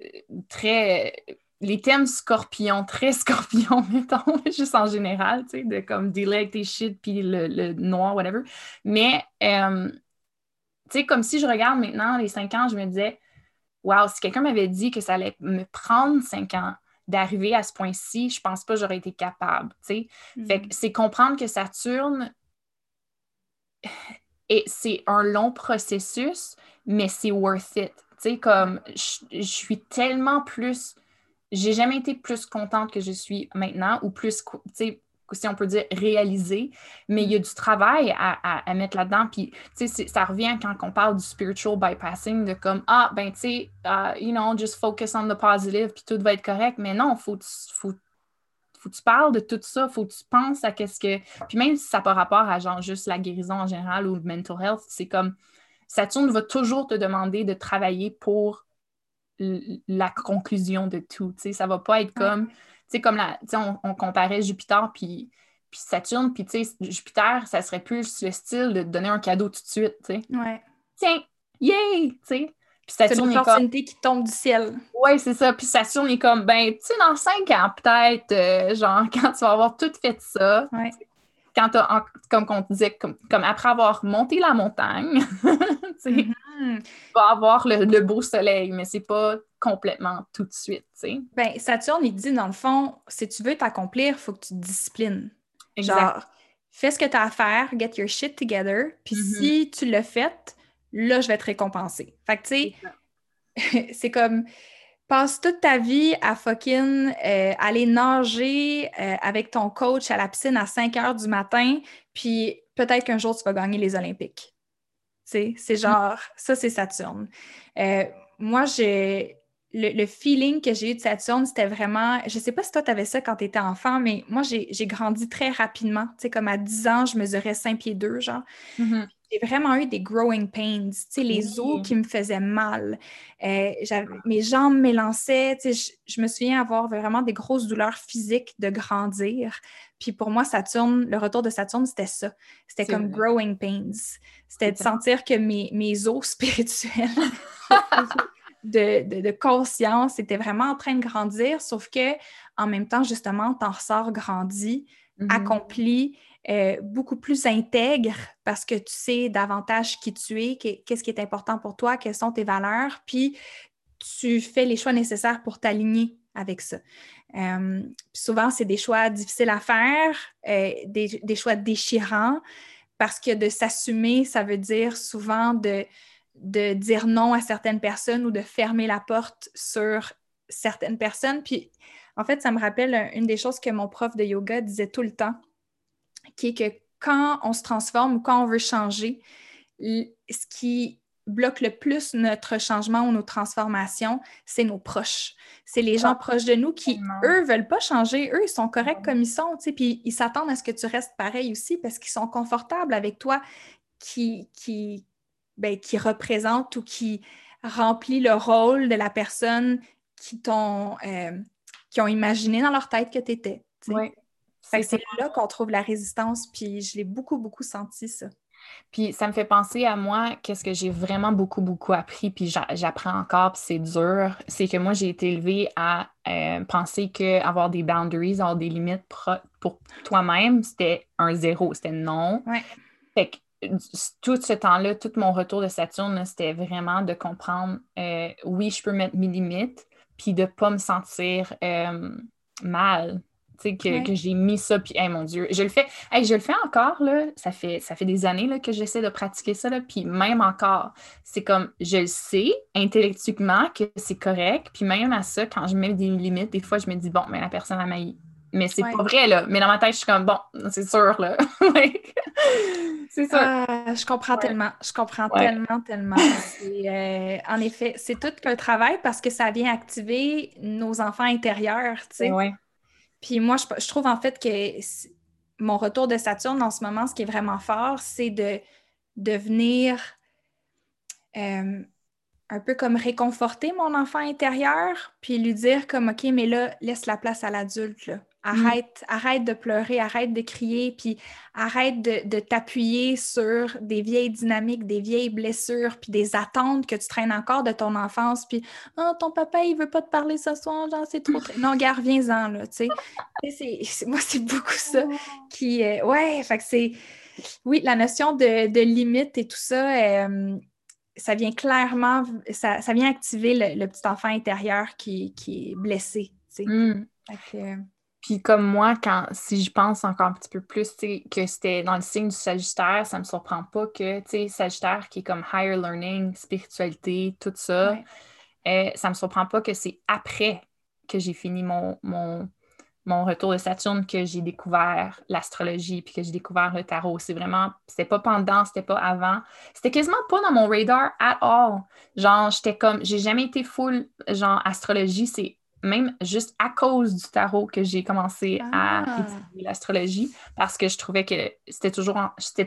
euh, 0.03 0.07
très. 0.49 1.15
Les 1.61 1.81
thèmes 1.81 2.07
scorpions, 2.07 2.85
très 2.85 3.13
scorpions, 3.13 3.83
mettons, 3.93 4.43
juste 4.47 4.77
en 4.77 4.87
général, 4.87 5.43
tu 5.45 5.59
sais, 5.59 5.65
de 5.65 5.81
comme 5.81 6.13
dealer 6.13 6.49
tes 6.51 6.63
shit, 6.63 7.01
puis 7.03 7.21
le, 7.23 7.73
noir, 7.73 8.15
whatever. 8.15 8.43
Mais, 8.85 9.25
euh, 9.43 9.91
tu 9.91 11.01
sais, 11.01 11.07
comme 11.07 11.25
si 11.25 11.41
je 11.41 11.47
regarde 11.47 11.81
maintenant 11.81 12.17
les 12.17 12.29
cinq 12.29 12.55
ans, 12.55 12.69
je 12.69 12.77
me 12.77 12.85
disais, 12.87 13.19
wow, 13.83 14.07
si 14.07 14.21
quelqu'un 14.21 14.43
m'avait 14.43 14.69
dit 14.69 14.93
que 14.93 15.01
ça 15.01 15.15
allait 15.15 15.37
me 15.41 15.65
prendre 15.65 16.23
cinq 16.23 16.55
ans 16.55 16.75
d'arriver 17.09 17.55
à 17.55 17.63
ce 17.63 17.73
point-ci, 17.73 18.31
je 18.31 18.41
pense 18.41 18.65
pas 18.65 18.75
que 18.75 18.81
j'aurais 18.81 18.99
été 18.99 19.13
capable. 19.13 19.75
Fait 19.83 20.09
mm. 20.37 20.69
c'est 20.71 20.93
comprendre 20.93 21.37
que 21.37 21.47
Saturne, 21.47 22.33
et 24.49 24.65
c'est 24.67 25.03
un 25.07 25.23
long 25.23 25.53
processus, 25.53 26.57
mais 26.87 27.09
c'est 27.09 27.31
worth 27.31 27.77
it. 27.77 27.93
Tu 28.21 28.39
comme 28.39 28.81
je 28.95 29.43
suis 29.43 29.79
tellement 29.79 30.41
plus. 30.41 30.95
J'ai 31.51 31.73
jamais 31.73 31.99
été 31.99 32.15
plus 32.15 32.45
contente 32.45 32.93
que 32.93 33.01
je 33.01 33.13
suis 33.13 33.49
maintenant 33.55 33.99
ou 34.03 34.11
plus, 34.11 34.45
tu 34.77 35.01
si 35.33 35.47
on 35.49 35.55
peut 35.55 35.67
dire, 35.67 35.85
réalisé, 35.93 36.71
mais 37.09 37.23
il 37.25 37.33
y 37.33 37.35
a 37.35 37.39
du 37.39 37.55
travail 37.55 38.15
à, 38.17 38.75
mettre 38.75 38.97
là-dedans. 38.97 39.27
Puis, 39.31 39.53
tu 39.77 39.89
sais, 39.89 40.07
ça 40.07 40.25
revient 40.25 40.59
quand 40.61 40.75
on 40.83 40.91
parle 40.91 41.17
du 41.17 41.25
spiritual 41.25 41.77
bypassing, 41.77 42.45
de 42.45 42.55
comme, 42.55 42.83
ah, 42.87 43.11
ben, 43.15 43.33
tu 43.33 43.39
sais, 43.39 43.71
uh, 43.85 44.19
you 44.21 44.33
know, 44.33 44.57
just 44.57 44.77
focus 44.77 45.15
on 45.15 45.29
the 45.29 45.35
positive, 45.35 45.93
puis 45.93 46.05
tout 46.07 46.19
va 46.23 46.33
être 46.33 46.45
correct. 46.45 46.79
Mais 46.79 46.95
non, 46.95 47.17
faut, 47.17 47.39
faut, 47.73 47.95
faut 48.89 48.91
que 48.91 48.97
tu 48.97 49.03
parles 49.03 49.33
de 49.33 49.41
tout 49.41 49.61
ça, 49.63 49.87
il 49.89 49.93
faut 49.93 50.07
que 50.07 50.13
tu 50.13 50.25
penses 50.29 50.65
à 50.65 50.73
qu'est-ce 50.73 51.01
que. 51.01 51.19
Puis 51.47 51.59
même 51.59 51.77
si 51.77 51.87
ça 51.87 51.99
n'a 51.99 52.03
pas 52.03 52.15
rapport 52.15 52.49
à 52.49 52.59
genre 52.59 52.81
juste 52.83 53.07
la 53.07 53.19
guérison 53.19 53.55
en 53.55 53.67
général 53.67 54.07
ou 54.07 54.15
le 54.15 54.23
mental 54.23 54.57
health, 54.61 54.83
c'est 54.89 55.09
comme 55.09 55.35
Saturne 55.87 56.31
va 56.31 56.43
toujours 56.43 56.87
te 56.87 56.95
demander 56.95 57.45
de 57.45 57.55
travailler 57.55 58.11
pour 58.11 58.67
la 59.39 60.11
conclusion 60.11 60.89
de 60.89 60.99
tout. 60.99 61.33
Tu 61.33 61.43
sais, 61.43 61.53
ça 61.53 61.67
va 61.67 61.79
pas 61.79 62.01
être 62.01 62.13
comme 62.13 62.49
sais, 62.89 63.01
comme 63.01 63.17
la, 63.17 63.39
on, 63.53 63.79
on 63.85 63.95
comparait 63.95 64.43
Jupiter 64.43 64.91
puis, 64.93 65.31
puis 65.71 65.81
Saturne, 65.81 66.33
puis 66.33 66.45
tu 66.45 66.65
sais, 66.65 66.77
Jupiter, 66.81 67.47
ça 67.47 67.63
serait 67.63 67.83
plus 67.83 68.23
le 68.23 68.31
style 68.31 68.73
de 68.73 68.83
te 68.83 68.89
donner 68.89 69.09
un 69.09 69.19
cadeau 69.19 69.49
tout 69.49 69.63
de 69.63 69.69
suite, 69.69 69.97
tu 70.05 70.15
sais. 70.15 70.23
Ouais. 70.31 70.63
Tiens, 70.97 71.23
yay, 71.61 72.11
tu 72.11 72.19
sais. 72.25 72.55
Puis 72.89 72.95
Saturne 72.97 73.31
une 73.31 73.37
opportunité 73.37 73.85
qui 73.85 73.97
tombe 73.97 74.25
du 74.25 74.33
ciel. 74.33 74.73
Oui, 74.95 75.19
c'est 75.19 75.35
ça. 75.35 75.53
Puis 75.53 75.67
Saturne 75.67 76.09
est 76.09 76.19
comme, 76.19 76.47
ben, 76.47 76.73
tu 76.73 76.79
sais, 76.81 76.95
dans 76.99 77.15
cinq 77.17 77.51
ans, 77.51 77.71
peut-être, 77.77 78.33
euh, 78.33 78.75
genre, 78.75 79.03
quand 79.13 79.33
tu 79.33 79.45
vas 79.45 79.51
avoir 79.51 79.77
tout 79.77 79.93
fait 80.01 80.19
ça, 80.23 80.67
ouais. 80.73 80.91
quand 81.55 81.69
tu 81.69 81.79
comme 82.31 82.47
on 82.49 82.65
disait, 82.71 82.97
comme, 82.99 83.17
comme, 83.31 83.45
après 83.45 83.69
avoir 83.69 84.03
monté 84.07 84.41
la 84.41 84.55
montagne, 84.55 85.21
tu 86.03 86.09
mm-hmm. 86.09 86.83
tu 86.83 86.91
vas 87.15 87.31
avoir 87.31 87.69
le, 87.69 87.85
le, 87.85 88.01
beau 88.01 88.23
soleil, 88.23 88.71
mais 88.71 88.87
c'est 88.87 89.01
pas 89.01 89.37
complètement 89.61 90.25
tout 90.33 90.45
de 90.45 90.53
suite. 90.53 90.87
sais. 90.95 91.21
Ben, 91.37 91.59
Saturne, 91.59 92.07
il 92.07 92.15
dit 92.15 92.33
dans 92.33 92.47
le 92.47 92.53
fond, 92.53 92.95
si 93.07 93.29
tu 93.29 93.43
veux 93.43 93.55
t'accomplir, 93.55 94.15
il 94.15 94.19
faut 94.19 94.33
que 94.33 94.47
tu 94.47 94.55
te 94.55 94.61
disciplines. 94.61 95.31
Exact. 95.77 96.01
Genre, 96.01 96.23
fais 96.71 96.91
ce 96.91 96.99
que 96.99 97.05
tu 97.05 97.19
as 97.19 97.25
à 97.25 97.31
faire, 97.31 97.69
get 97.79 97.91
your 97.99 98.09
shit 98.09 98.35
together, 98.35 98.93
puis 99.05 99.15
mm-hmm. 99.15 99.39
si 99.39 99.71
tu 99.71 99.85
l'as 99.85 100.03
fait, 100.03 100.57
là, 100.93 101.21
je 101.21 101.29
vais 101.29 101.39
te 101.39 101.45
récompenser. 101.45 102.15
Fait 102.27 102.37
que, 102.37 102.43
tu 102.43 102.75
sais, 103.57 103.89
c'est 103.93 104.11
comme 104.11 104.45
passe 105.09 105.41
toute 105.41 105.61
ta 105.61 105.79
vie 105.79 106.15
à 106.21 106.37
fucking 106.37 107.13
euh, 107.25 107.53
aller 107.59 107.87
nager 107.87 108.91
euh, 109.01 109.17
avec 109.23 109.51
ton 109.51 109.71
coach 109.71 110.11
à 110.11 110.17
la 110.19 110.29
piscine 110.29 110.57
à 110.57 110.67
5 110.67 110.97
heures 110.97 111.15
du 111.15 111.27
matin, 111.27 111.79
puis 112.13 112.61
peut-être 112.75 113.05
qu'un 113.05 113.19
jour 113.19 113.37
tu 113.37 113.43
vas 113.43 113.55
gagner 113.55 113.79
les 113.79 113.97
Olympiques. 113.97 114.55
C'est 115.25 115.55
mm. 115.69 115.77
genre, 115.77 116.19
ça 116.37 116.55
c'est 116.55 116.71
Saturne. 116.71 117.29
Euh, 117.79 118.05
moi, 118.39 118.67
j'ai 118.67 119.38
le, 119.75 120.07
feeling 120.07 120.61
que 120.61 120.73
j'ai 120.73 120.93
eu 120.93 120.95
de 120.95 121.01
Saturne, 121.01 121.45
c'était 121.45 121.67
vraiment. 121.67 122.21
Je 122.27 122.39
sais 122.39 122.53
pas 122.53 122.63
si 122.63 122.73
toi, 122.73 122.83
tu 122.83 122.91
avais 122.91 123.05
ça 123.05 123.21
quand 123.21 123.37
tu 123.37 123.45
étais 123.45 123.59
enfant, 123.59 124.01
mais 124.01 124.25
moi, 124.29 124.43
j'ai 124.43 124.87
grandi 124.87 125.29
très 125.29 125.51
rapidement. 125.51 126.07
Tu 126.07 126.23
sais, 126.23 126.31
comme 126.31 126.49
à 126.49 126.57
10 126.57 126.89
ans, 126.89 127.07
je 127.07 127.19
mesurais 127.19 127.55
5 127.55 127.79
pieds 127.79 127.95
2, 127.95 128.21
genre. 128.21 128.43
Mm-hmm. 128.79 129.09
J'ai 129.31 129.47
vraiment 129.47 129.75
eu 129.75 129.85
des 129.85 130.01
growing 130.01 130.49
pains, 130.49 130.89
tu 130.89 131.05
sais, 131.11 131.23
les 131.23 131.61
os 131.61 131.87
qui 131.87 131.95
me 131.95 132.03
faisaient 132.03 132.41
mal. 132.41 132.99
Euh, 133.45 133.73
mes 134.25 134.41
jambes 134.41 134.79
m'élançaient. 134.79 135.59
Tu 135.61 135.75
sais, 135.75 135.93
je, 136.07 136.21
me 136.23 136.27
souviens 136.27 136.63
avoir 136.63 136.89
vraiment 136.89 137.21
des 137.21 137.35
grosses 137.35 137.67
douleurs 137.67 137.99
physiques 137.99 138.55
de 138.59 138.71
grandir. 138.71 139.61
Puis 140.01 140.13
pour 140.13 140.31
moi, 140.31 140.45
Saturne, 140.45 141.05
le 141.11 141.19
retour 141.19 141.43
de 141.43 141.51
Saturne, 141.51 141.85
c'était 141.85 142.07
ça. 142.07 142.33
C'était 142.69 142.91
comme 142.91 143.11
growing 143.11 143.59
pains. 143.59 143.91
C'était 144.49 144.73
de 144.73 144.79
sentir 144.79 145.25
que 145.25 145.35
mes, 145.35 145.69
mes 145.75 146.09
os 146.09 146.27
spirituels 146.31 147.11
de, 148.71 149.31
conscience 149.31 150.19
était 150.19 150.37
vraiment 150.37 150.71
en 150.71 150.75
train 150.77 150.95
de 150.95 151.07
grandir, 151.07 151.61
sauf 151.61 151.89
que 151.89 152.15
en 152.57 152.67
même 152.67 152.89
temps, 152.89 153.03
justement, 153.03 153.55
t'en 153.55 153.71
ressors 153.71 154.13
grandi, 154.13 154.87
mm-hmm. 155.21 155.33
accompli, 155.35 156.19
euh, 156.49 156.77
beaucoup 156.81 157.17
plus 157.17 157.45
intègre 157.47 158.15
parce 158.43 158.65
que 158.65 158.75
tu 158.75 158.93
sais 158.93 159.29
davantage 159.29 160.01
qui 160.01 160.15
tu 160.15 160.43
es, 160.43 160.57
qu'est-ce 160.57 161.03
qui 161.03 161.11
est 161.11 161.21
important 161.21 161.59
pour 161.59 161.77
toi, 161.77 161.97
quelles 161.99 162.15
sont 162.15 162.33
tes 162.33 162.45
valeurs, 162.45 163.03
puis 163.07 163.37
tu 163.99 164.41
fais 164.41 164.65
les 164.65 164.77
choix 164.77 164.93
nécessaires 164.93 165.43
pour 165.43 165.59
t'aligner 165.59 166.17
avec 166.35 166.61
ça. 166.61 166.79
Euh, 167.35 167.83
souvent, 168.15 168.51
c'est 168.51 168.65
des 168.65 168.77
choix 168.77 169.11
difficiles 169.11 169.51
à 169.51 169.61
faire, 169.61 170.17
euh, 170.49 170.73
des, 170.87 171.21
des, 171.23 171.37
choix 171.37 171.57
déchirants, 171.57 172.41
parce 172.97 173.21
que 173.21 173.35
de 173.35 173.49
s'assumer, 173.49 174.25
ça 174.25 174.43
veut 174.43 174.57
dire 174.57 174.97
souvent 174.97 175.53
de, 175.53 175.85
de 176.41 176.75
dire 176.75 177.07
non 177.07 177.33
à 177.33 177.41
certaines 177.41 177.81
personnes 177.81 178.25
ou 178.25 178.31
de 178.31 178.41
fermer 178.41 178.87
la 178.87 179.01
porte 179.01 179.51
sur 179.55 180.13
certaines 180.49 180.99
personnes. 180.99 181.43
Puis, 181.43 181.71
en 182.17 182.25
fait, 182.25 182.43
ça 182.43 182.51
me 182.51 182.61
rappelle 182.61 183.11
une 183.15 183.27
des 183.27 183.37
choses 183.37 183.61
que 183.61 183.71
mon 183.71 183.89
prof 183.89 184.17
de 184.17 184.25
yoga 184.25 184.61
disait 184.61 184.89
tout 184.89 185.03
le 185.03 185.15
temps, 185.15 185.35
qui 186.37 186.49
est 186.49 186.55
que 186.55 186.77
quand 186.99 187.39
on 187.43 187.53
se 187.53 187.63
transforme 187.63 188.17
ou 188.17 188.21
quand 188.21 188.43
on 188.43 188.47
veut 188.47 188.59
changer, 188.59 189.21
ce 189.81 190.47
qui 190.51 191.01
bloque 191.29 191.61
le 191.61 191.71
plus 191.71 192.15
notre 192.15 192.59
changement 192.59 193.03
ou 193.03 193.13
nos 193.13 193.23
transformations, 193.23 194.21
c'est 194.47 194.65
nos 194.65 194.79
proches. 194.79 195.35
C'est 195.65 195.83
les 195.83 195.99
gens 195.99 196.15
proches 196.15 196.45
de 196.45 196.55
nous 196.55 196.73
qui, 196.73 197.01
eux, 197.25 197.45
veulent 197.45 197.69
pas 197.69 197.81
changer. 197.81 198.31
Eux, 198.33 198.41
ils 198.43 198.49
sont 198.49 198.69
corrects 198.69 199.05
comme 199.05 199.21
ils 199.21 199.27
sont, 199.27 199.57
tu 199.57 199.65
sais, 199.65 199.73
puis 199.73 200.01
ils 200.05 200.13
s'attendent 200.13 200.51
à 200.51 200.57
ce 200.57 200.63
que 200.63 200.71
tu 200.71 200.87
restes 200.87 201.13
pareil 201.17 201.53
aussi 201.53 201.77
parce 201.77 201.99
qu'ils 201.99 202.11
sont 202.11 202.27
confortables 202.27 202.95
avec 202.95 203.19
toi 203.19 203.43
qui, 203.99 204.49
qui, 204.55 205.05
ben, 205.59 205.79
qui 205.79 205.99
représente 205.99 206.77
ou 206.77 206.83
qui 206.83 207.21
remplit 207.63 208.21
le 208.21 208.33
rôle 208.33 208.89
de 208.89 208.95
la 208.95 209.11
personne 209.11 209.81
qui 210.17 210.41
t'ont 210.41 210.97
euh, 211.05 211.33
qui 211.91 212.01
ont 212.01 212.07
imaginé 212.07 212.63
dans 212.63 212.71
leur 212.71 212.89
tête 212.89 213.13
que 213.13 213.19
tu 213.19 213.33
étais. 213.33 213.63
Oui. 213.89 214.13
C'est 214.61 215.01
là 215.19 215.31
qu'on 215.31 215.47
trouve 215.47 215.71
la 215.71 215.81
résistance, 215.81 216.47
puis 216.47 216.83
je 216.83 216.99
l'ai 216.99 217.05
beaucoup, 217.05 217.39
beaucoup 217.39 217.63
senti, 217.63 218.09
ça. 218.09 218.27
Puis 218.91 219.13
ça 219.13 219.27
me 219.27 219.33
fait 219.33 219.45
penser 219.45 219.87
à 219.87 219.97
moi, 219.97 220.37
qu'est-ce 220.43 220.65
que 220.65 220.75
j'ai 220.75 220.91
vraiment 220.91 221.33
beaucoup, 221.33 221.63
beaucoup 221.63 221.95
appris, 221.95 222.31
puis 222.31 222.53
j'apprends 222.73 223.19
encore, 223.19 223.53
puis 223.53 223.63
c'est 223.65 223.79
dur, 223.79 224.37
c'est 224.47 224.69
que 224.69 224.77
moi, 224.77 224.93
j'ai 224.93 225.09
été 225.09 225.33
élevée 225.33 225.69
à 225.77 226.11
euh, 226.27 226.65
penser 226.65 227.09
qu'avoir 227.09 227.71
des 227.71 227.83
boundaries, 227.83 228.41
avoir 228.41 228.57
des 228.57 228.69
limites 228.69 229.05
pour 229.61 229.79
toi-même, 230.05 230.63
c'était 230.63 231.07
un 231.17 231.35
zéro, 231.35 231.73
c'était 231.73 231.93
non. 231.93 232.43
Fait 233.15 233.31
que 233.31 233.37
tout 234.21 234.37
ce 234.37 234.53
temps-là, 234.53 234.95
tout 234.95 235.13
mon 235.17 235.33
retour 235.33 235.61
de 235.61 235.69
Saturne, 235.69 236.25
c'était 236.25 236.53
vraiment 236.53 237.03
de 237.03 237.15
comprendre, 237.15 237.79
euh, 237.99 238.29
oui, 238.45 238.71
je 238.71 238.83
peux 238.83 238.93
mettre 238.93 239.17
mes 239.17 239.29
limites, 239.29 239.87
puis 240.17 240.35
de 240.35 240.43
ne 240.43 240.47
pas 240.47 240.71
me 240.71 240.79
sentir 240.79 241.55
euh, 241.63 242.11
mal 242.63 243.23
que, 243.63 244.05
que 244.05 244.15
j'ai 244.15 244.35
mis 244.35 244.59
ça, 244.59 244.79
puis 244.79 244.95
mon 245.09 245.25
Dieu, 245.25 245.49
je 245.51 245.63
le 245.63 245.69
fais, 245.69 245.87
je 246.13 246.35
le 246.35 246.41
fais 246.41 246.55
encore, 246.65 247.03
là, 247.03 247.27
ça 247.37 247.51
fait, 247.51 247.81
ça 247.81 247.97
fait 247.97 248.05
des 248.05 248.25
années 248.25 248.47
là, 248.47 248.61
que 248.61 248.73
j'essaie 248.73 249.03
de 249.03 249.09
pratiquer 249.09 249.55
ça, 249.55 249.69
là, 249.69 249.81
puis 249.81 250.05
même 250.05 250.41
encore, 250.41 250.93
c'est 251.25 251.43
comme, 251.43 251.71
je 251.81 251.99
le 251.99 252.07
sais 252.07 252.53
intellectuellement 252.75 253.69
que 253.75 253.85
c'est 253.97 254.19
correct, 254.19 254.71
puis 254.73 254.85
même 254.85 255.13
à 255.13 255.23
ça, 255.23 255.47
quand 255.47 255.67
je 255.67 255.77
mets 255.77 255.95
des 255.95 256.09
limites, 256.09 256.53
des 256.53 256.61
fois, 256.61 256.79
je 256.79 256.89
me 256.89 256.95
dis, 256.95 257.11
bon, 257.11 257.23
mais 257.29 257.41
la 257.41 257.49
personne 257.49 257.81
a 257.81 257.87
mailli. 257.87 258.19
Mais 258.53 258.69
c'est 258.69 258.83
pas 258.83 259.03
vrai, 259.03 259.27
là. 259.27 259.45
Mais 259.49 259.61
dans 259.61 259.67
ma 259.67 259.79
tête, 259.79 259.93
je 259.93 259.99
suis 259.99 260.07
comme, 260.07 260.25
bon, 260.25 260.39
c'est 260.71 260.89
sûr, 260.89 261.21
là. 261.21 261.37
c'est 263.11 263.27
ça. 263.27 263.65
Ah, 263.69 263.95
je 263.95 264.07
comprends 264.07 264.37
tellement. 264.37 264.71
Je 264.83 264.93
comprends 264.93 265.29
tellement, 265.29 265.81
tellement. 265.81 266.17
Euh, 266.65 267.39
en 267.49 267.61
effet, 267.61 267.95
c'est 267.97 268.19
tout 268.19 268.33
qu'un 268.41 268.57
travail 268.57 268.99
parce 269.03 269.21
que 269.21 269.31
ça 269.31 269.51
vient 269.51 269.73
activer 269.73 270.53
nos 270.61 271.01
enfants 271.01 271.25
intérieurs, 271.25 271.99
tu 272.09 272.17
sais. 272.17 272.33
Puis 273.21 273.41
moi, 273.41 273.57
je, 273.57 273.89
trouve 273.89 274.07
en 274.07 274.21
fait 274.21 274.39
que 274.39 274.79
mon 275.59 275.77
retour 275.77 276.07
de 276.07 276.17
Saturne 276.17 276.63
en 276.63 276.71
ce 276.71 276.85
moment, 276.85 277.07
ce 277.09 277.15
qui 277.15 277.23
est 277.23 277.31
vraiment 277.31 277.59
fort, 277.59 277.99
c'est 277.99 278.31
de, 278.31 278.61
devenir 279.19 280.01
euh, 281.37 281.83
un 282.51 282.61
peu 282.61 282.75
comme 282.75 282.97
réconforter 282.97 283.73
mon 283.73 283.95
enfant 283.95 284.21
intérieur, 284.21 285.13
puis 285.21 285.39
lui 285.39 285.55
dire 285.55 285.87
comme 285.87 286.09
OK, 286.09 286.25
mais 286.33 286.47
là, 286.47 286.75
laisse 286.81 287.05
la 287.05 287.19
place 287.19 287.45
à 287.45 287.51
l'adulte. 287.51 288.09
Mm. 288.09 288.21
Arrête, 288.45 289.05
arrête 289.09 289.45
de 289.45 289.53
pleurer, 289.53 289.99
arrête 289.99 290.33
de 290.33 290.41
crier, 290.41 290.93
puis 290.93 291.19
arrête 291.55 292.01
de, 292.01 292.39
t'appuyer 292.39 293.17
sur 293.17 293.77
des 293.81 294.01
vieilles 294.01 294.31
dynamiques, 294.31 294.87
des 294.87 295.01
vieilles 295.01 295.29
blessures, 295.29 295.99
puis 296.01 296.13
des 296.13 296.37
attentes 296.37 296.87
que 296.87 296.95
tu 296.95 297.09
traînes 297.09 297.33
encore 297.33 297.65
de 297.65 297.73
ton 297.73 297.97
enfance, 297.97 298.47
puis 298.47 298.63
oh, 298.97 299.13
ton 299.19 299.33
papa, 299.33 299.65
il 299.65 299.77
veut 299.77 299.91
pas 299.91 300.03
te 300.03 300.09
parler 300.09 300.39
ce 300.39 300.55
soir, 300.55 300.89
genre, 300.89 301.05
c'est 301.11 301.23
trop. 301.23 301.41
non, 301.59 301.75
gars, 301.75 301.95
reviens-en, 301.95 302.49
là, 302.49 302.67
tu 302.69 302.89
sais. 303.43 304.07
moi, 304.07 304.21
c'est 304.21 304.45
beaucoup 304.45 304.73
ça 304.73 305.05
qui. 305.51 305.83
Euh, 305.83 306.07
ouais, 306.07 306.43
fait 306.45 306.59
que 306.59 306.65
c'est. 306.65 306.93
Oui, 307.65 307.81
la 307.83 307.97
notion 307.97 308.35
de, 308.35 308.81
limite 308.81 309.37
et 309.37 309.49
tout 309.49 309.59
ça, 309.59 310.27
euh, 310.27 310.57
ça 311.17 311.35
vient 311.35 311.53
clairement, 311.53 312.23
ça, 312.51 312.79
vient 312.95 313.11
activer 313.11 313.75
le, 313.75 313.87
petit 313.87 314.07
enfant 314.07 314.29
intérieur 314.29 314.97
qui, 314.97 315.35
est 315.49 315.75
blessé, 315.77 316.33
tu 316.55 316.65
sais. 316.65 316.67
Mm. 316.67 317.07
Puis 318.29 318.43
comme 318.43 318.67
moi, 318.67 318.95
quand 319.03 319.25
si 319.33 319.63
je 319.65 319.71
pense 319.71 320.05
encore 320.05 320.27
un 320.27 320.33
petit 320.35 320.51
peu 320.51 320.61
plus 320.61 320.95
que 320.95 321.47
c'était 321.47 321.83
dans 321.83 321.95
le 321.95 322.03
signe 322.03 322.29
du 322.29 322.37
Sagittaire, 322.37 323.07
ça 323.07 323.19
me 323.19 323.25
surprend 323.25 323.65
pas 323.65 323.87
que, 323.87 324.21
Sagittaire 324.49 325.09
qui 325.09 325.21
est 325.21 325.23
comme 325.23 325.43
higher 325.51 325.79
learning, 325.79 326.35
spiritualité, 326.35 327.35
tout 327.41 327.55
ça, 327.55 327.97
euh, 328.67 328.91
ça 328.95 329.09
me 329.09 329.15
surprend 329.15 329.47
pas 329.47 329.63
que 329.63 329.73
c'est 329.73 330.01
après 330.07 330.61
que 331.09 331.19
j'ai 331.19 331.33
fini 331.33 331.63
mon, 331.63 331.99
mon, 332.03 332.51
mon, 333.07 333.25
retour 333.25 333.53
de 333.53 333.57
Saturne 333.57 334.05
que 334.05 334.27
j'ai 334.27 334.43
découvert 334.43 335.23
l'astrologie 335.31 336.03
puis 336.03 336.13
que 336.13 336.23
j'ai 336.23 336.33
découvert 336.33 336.75
le 336.75 336.85
tarot. 336.85 337.19
C'est 337.19 337.33
vraiment, 337.33 337.73
c'était 337.87 338.05
pas 338.05 338.19
pendant, 338.19 338.67
c'était 338.67 338.83
pas 338.83 338.99
avant. 338.99 339.41
C'était 339.73 339.91
quasiment 339.91 340.17
pas 340.29 340.43
dans 340.43 340.53
mon 340.53 340.69
radar 340.69 341.13
at 341.19 341.39
all. 341.41 341.81
Genre, 342.15 342.51
j'étais 342.51 342.77
comme, 342.77 343.03
j'ai 343.03 343.21
jamais 343.21 343.45
été 343.45 343.65
full, 343.65 344.07
genre, 344.29 344.61
astrologie, 344.67 345.27
c'est 345.27 345.58
même 345.83 346.17
juste 346.21 346.55
à 346.59 346.71
cause 346.71 347.15
du 347.15 347.29
tarot 347.29 347.67
que 347.67 347.83
j'ai 347.83 348.03
commencé 348.03 348.61
à 348.73 349.05
ah. 349.07 349.21
étudier 349.21 349.63
l'astrologie 349.63 350.35
parce 350.57 350.77
que 350.77 350.89
je 350.89 350.99
trouvais 350.99 351.25
que 351.25 351.53
c'était 351.69 351.91
toujours, 351.91 352.19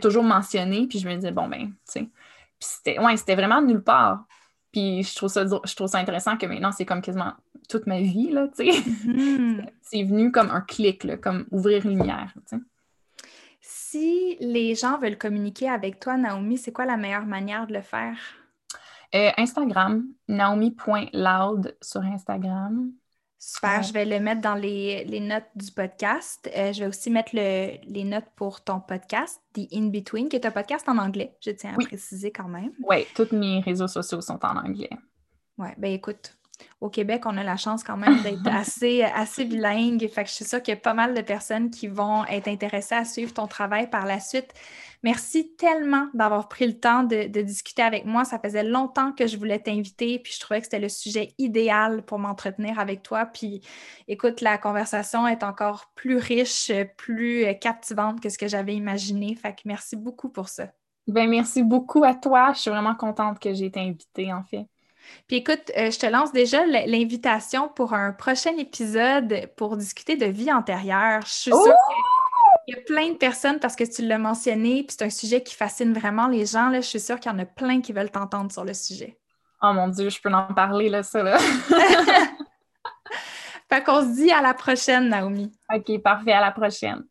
toujours 0.02 0.24
mentionné, 0.24 0.88
puis 0.88 1.00
je 1.00 1.08
me 1.08 1.16
disais, 1.16 1.32
bon, 1.32 1.48
ben, 1.48 1.68
tu 1.68 1.74
sais. 1.86 2.00
Puis 2.02 2.70
c'était, 2.70 3.00
ouais, 3.00 3.18
c'était 3.18 3.36
vraiment 3.36 3.62
nulle 3.62 3.84
part. 3.84 4.26
Puis 4.72 5.04
je 5.04 5.16
trouve 5.16 5.30
ça, 5.30 5.46
je 5.46 5.76
trouve 5.76 5.88
ça 5.88 5.98
intéressant 5.98 6.38
que 6.38 6.46
maintenant, 6.46 6.72
c'est 6.72 6.86
comme 6.86 7.02
quasiment 7.02 7.34
toute 7.68 7.88
ma 7.88 8.00
vie, 8.00 8.30
là, 8.32 8.48
tu 8.48 8.72
sais. 8.72 8.80
Mm-hmm. 9.02 9.66
c'est 9.82 10.04
venu 10.04 10.32
comme 10.32 10.52
un 10.52 10.62
clic, 10.62 11.04
là, 11.04 11.18
comme 11.18 11.46
ouvrir 11.52 11.86
une 11.86 11.98
lumière, 11.98 12.32
tu 12.48 12.56
sais. 12.56 12.62
Si 13.60 14.38
les 14.40 14.74
gens 14.76 14.98
veulent 14.98 15.18
communiquer 15.18 15.70
avec 15.70 16.00
toi, 16.00 16.18
Naomi, 16.18 16.58
c'est 16.58 16.72
quoi 16.72 16.86
la 16.86 16.98
meilleure 16.98 17.26
manière 17.26 17.68
de 17.68 17.74
le 17.74 17.82
faire? 17.82 18.18
Euh, 19.14 19.32
Instagram, 19.38 20.06
naomi.loud 20.30 21.76
sur 21.82 22.02
Instagram. 22.02 22.94
Super, 23.44 23.82
je 23.82 23.92
vais 23.92 24.06
le 24.06 24.20
mettre 24.20 24.42
dans 24.42 24.54
les, 24.54 25.20
notes 25.20 25.50
du 25.56 25.72
podcast. 25.72 26.48
Euh, 26.56 26.72
je 26.72 26.82
vais 26.82 26.86
aussi 26.86 27.10
mettre 27.10 27.32
les 27.34 28.04
notes 28.04 28.28
pour 28.36 28.64
ton 28.64 28.80
podcast, 28.80 29.42
The 29.54 29.62
In-Between, 29.74 30.30
qui 30.30 30.36
est 30.36 30.46
un 30.46 30.52
podcast 30.52 30.88
en 30.88 31.00
anglais, 31.00 31.36
je 31.44 31.50
tiens 31.50 31.74
à 31.74 31.84
préciser 31.84 32.32
quand 32.32 32.48
même. 32.48 32.72
Oui, 32.88 33.08
tous 33.16 33.36
mes 33.36 33.62
réseaux 33.62 33.88
sociaux 33.88 34.22
sont 34.22 34.38
en 34.46 34.58
anglais. 34.58 34.92
Oui, 35.58 35.70
ben 35.80 35.92
écoute, 35.92 36.38
au 36.80 36.90
Québec, 36.90 37.24
on 37.26 37.38
a 37.38 37.44
la 37.44 37.58
chance 37.58 37.84
quand 37.84 37.98
même 37.98 38.22
d'être 38.22 38.46
assez, 38.48 39.04
assez 39.04 39.46
bilingue. 39.46 40.08
Fait 40.10 40.24
que 40.24 40.30
je 40.30 40.36
suis 40.36 40.46
sûre 40.46 40.62
qu'il 40.62 40.74
y 40.74 40.78
a 40.78 40.80
pas 40.80 40.94
mal 40.94 41.14
de 41.14 41.22
personnes 41.22 41.70
qui 41.70 41.88
vont 41.88 42.26
être 42.26 42.48
intéressées 42.48 42.96
à 42.96 43.06
suivre 43.06 43.34
ton 43.34 43.48
travail 43.48 43.90
par 43.90 44.06
la 44.06 44.20
suite. 44.20 44.54
Merci 45.04 45.56
tellement 45.58 46.08
d'avoir 46.14 46.48
pris 46.48 46.68
le 46.68 46.80
temps 46.80 47.04
de, 47.04 47.26
discuter 47.42 47.82
avec 47.82 48.06
moi. 48.06 48.24
Ça 48.24 48.38
faisait 48.38 48.64
longtemps 48.64 49.12
que 49.12 49.26
je 49.26 49.38
voulais 49.38 49.60
t'inviter, 49.60 50.20
puis 50.20 50.34
je 50.34 50.40
trouvais 50.40 50.60
que 50.60 50.66
c'était 50.66 50.80
le 50.80 50.90
sujet 50.90 51.34
idéal 51.40 52.04
pour 52.04 52.20
m'entretenir 52.20 52.80
avec 52.80 53.02
toi. 53.02 53.26
Puis 53.26 53.62
écoute, 54.08 54.42
la 54.42 54.58
conversation 54.58 55.28
est 55.28 55.44
encore 55.44 55.92
plus 55.96 56.18
riche, 56.18 56.72
plus 56.98 57.46
captivante 57.60 58.22
que 58.22 58.30
ce 58.30 58.38
que 58.38 58.48
j'avais 58.48 58.76
imaginé. 58.76 59.36
Fait 59.36 59.54
que 59.54 59.62
merci 59.66 59.96
beaucoup 59.96 60.30
pour 60.30 60.50
ça. 60.50 60.68
Ben, 61.08 61.28
merci 61.28 61.64
beaucoup 61.64 62.04
à 62.04 62.14
toi. 62.14 62.54
Je 62.54 62.60
suis 62.60 62.72
vraiment 62.72 62.96
contente 62.96 63.40
que 63.40 63.54
j'ai 63.54 63.66
été 63.66 63.80
invitée, 63.80 64.32
en 64.32 64.44
fait. 64.44 64.68
Puis 65.28 65.38
écoute, 65.38 65.72
euh, 65.78 65.92
je 65.92 66.00
te 66.00 66.06
lance 66.06 66.32
déjà 66.32 66.66
l'invitation 66.66 67.70
pour 67.70 67.94
un 67.94 68.12
prochain 68.12 68.56
épisode 68.58 69.50
pour 69.56 69.78
discuter 69.78 70.16
de 70.16 70.26
vie 70.26 70.52
antérieure. 70.52 71.22
Je 71.26 71.32
suis 71.32 71.52
sûre 71.52 71.64
oh! 71.66 72.02
Il 72.68 72.76
y 72.76 72.78
a 72.78 72.82
plein 72.84 73.12
de 73.12 73.18
personnes, 73.18 73.60
parce 73.60 73.76
que 73.76 73.84
tu 73.84 74.06
l'as 74.06 74.20
mentionné, 74.20 74.84
puis 74.84 74.96
c'est 74.98 75.06
un 75.06 75.10
sujet 75.10 75.42
qui 75.42 75.56
fascine 75.56 75.94
vraiment 75.94 76.28
les 76.28 76.46
gens. 76.46 76.70
Là, 76.70 76.82
je 76.82 76.88
suis 76.88 77.00
sûre 77.00 77.20
qu'il 77.20 77.32
y 77.32 77.36
en 77.36 77.40
a 77.40 77.46
plein 77.46 77.82
qui 77.82 77.92
veulent 77.92 78.12
t'entendre 78.12 78.52
sur 78.52 78.64
le 78.64 78.74
sujet. 78.74 79.18
Oh 79.62 79.74
mon 79.74 79.88
Dieu, 79.88 80.10
je 80.10 80.22
peux 80.22 80.32
en 80.32 80.54
parler, 80.54 80.90
là, 80.90 81.04
ça, 81.04 81.24
là. 81.24 81.38
fait 83.70 83.84
qu'on 83.84 84.02
se 84.02 84.16
dit 84.16 84.32
à 84.32 84.42
la 84.42 84.54
prochaine, 84.54 85.10
Naomi. 85.10 85.52
OK, 85.74 86.02
parfait, 86.02 86.34
à 86.34 86.42
la 86.42 86.52
prochaine. 86.52 87.04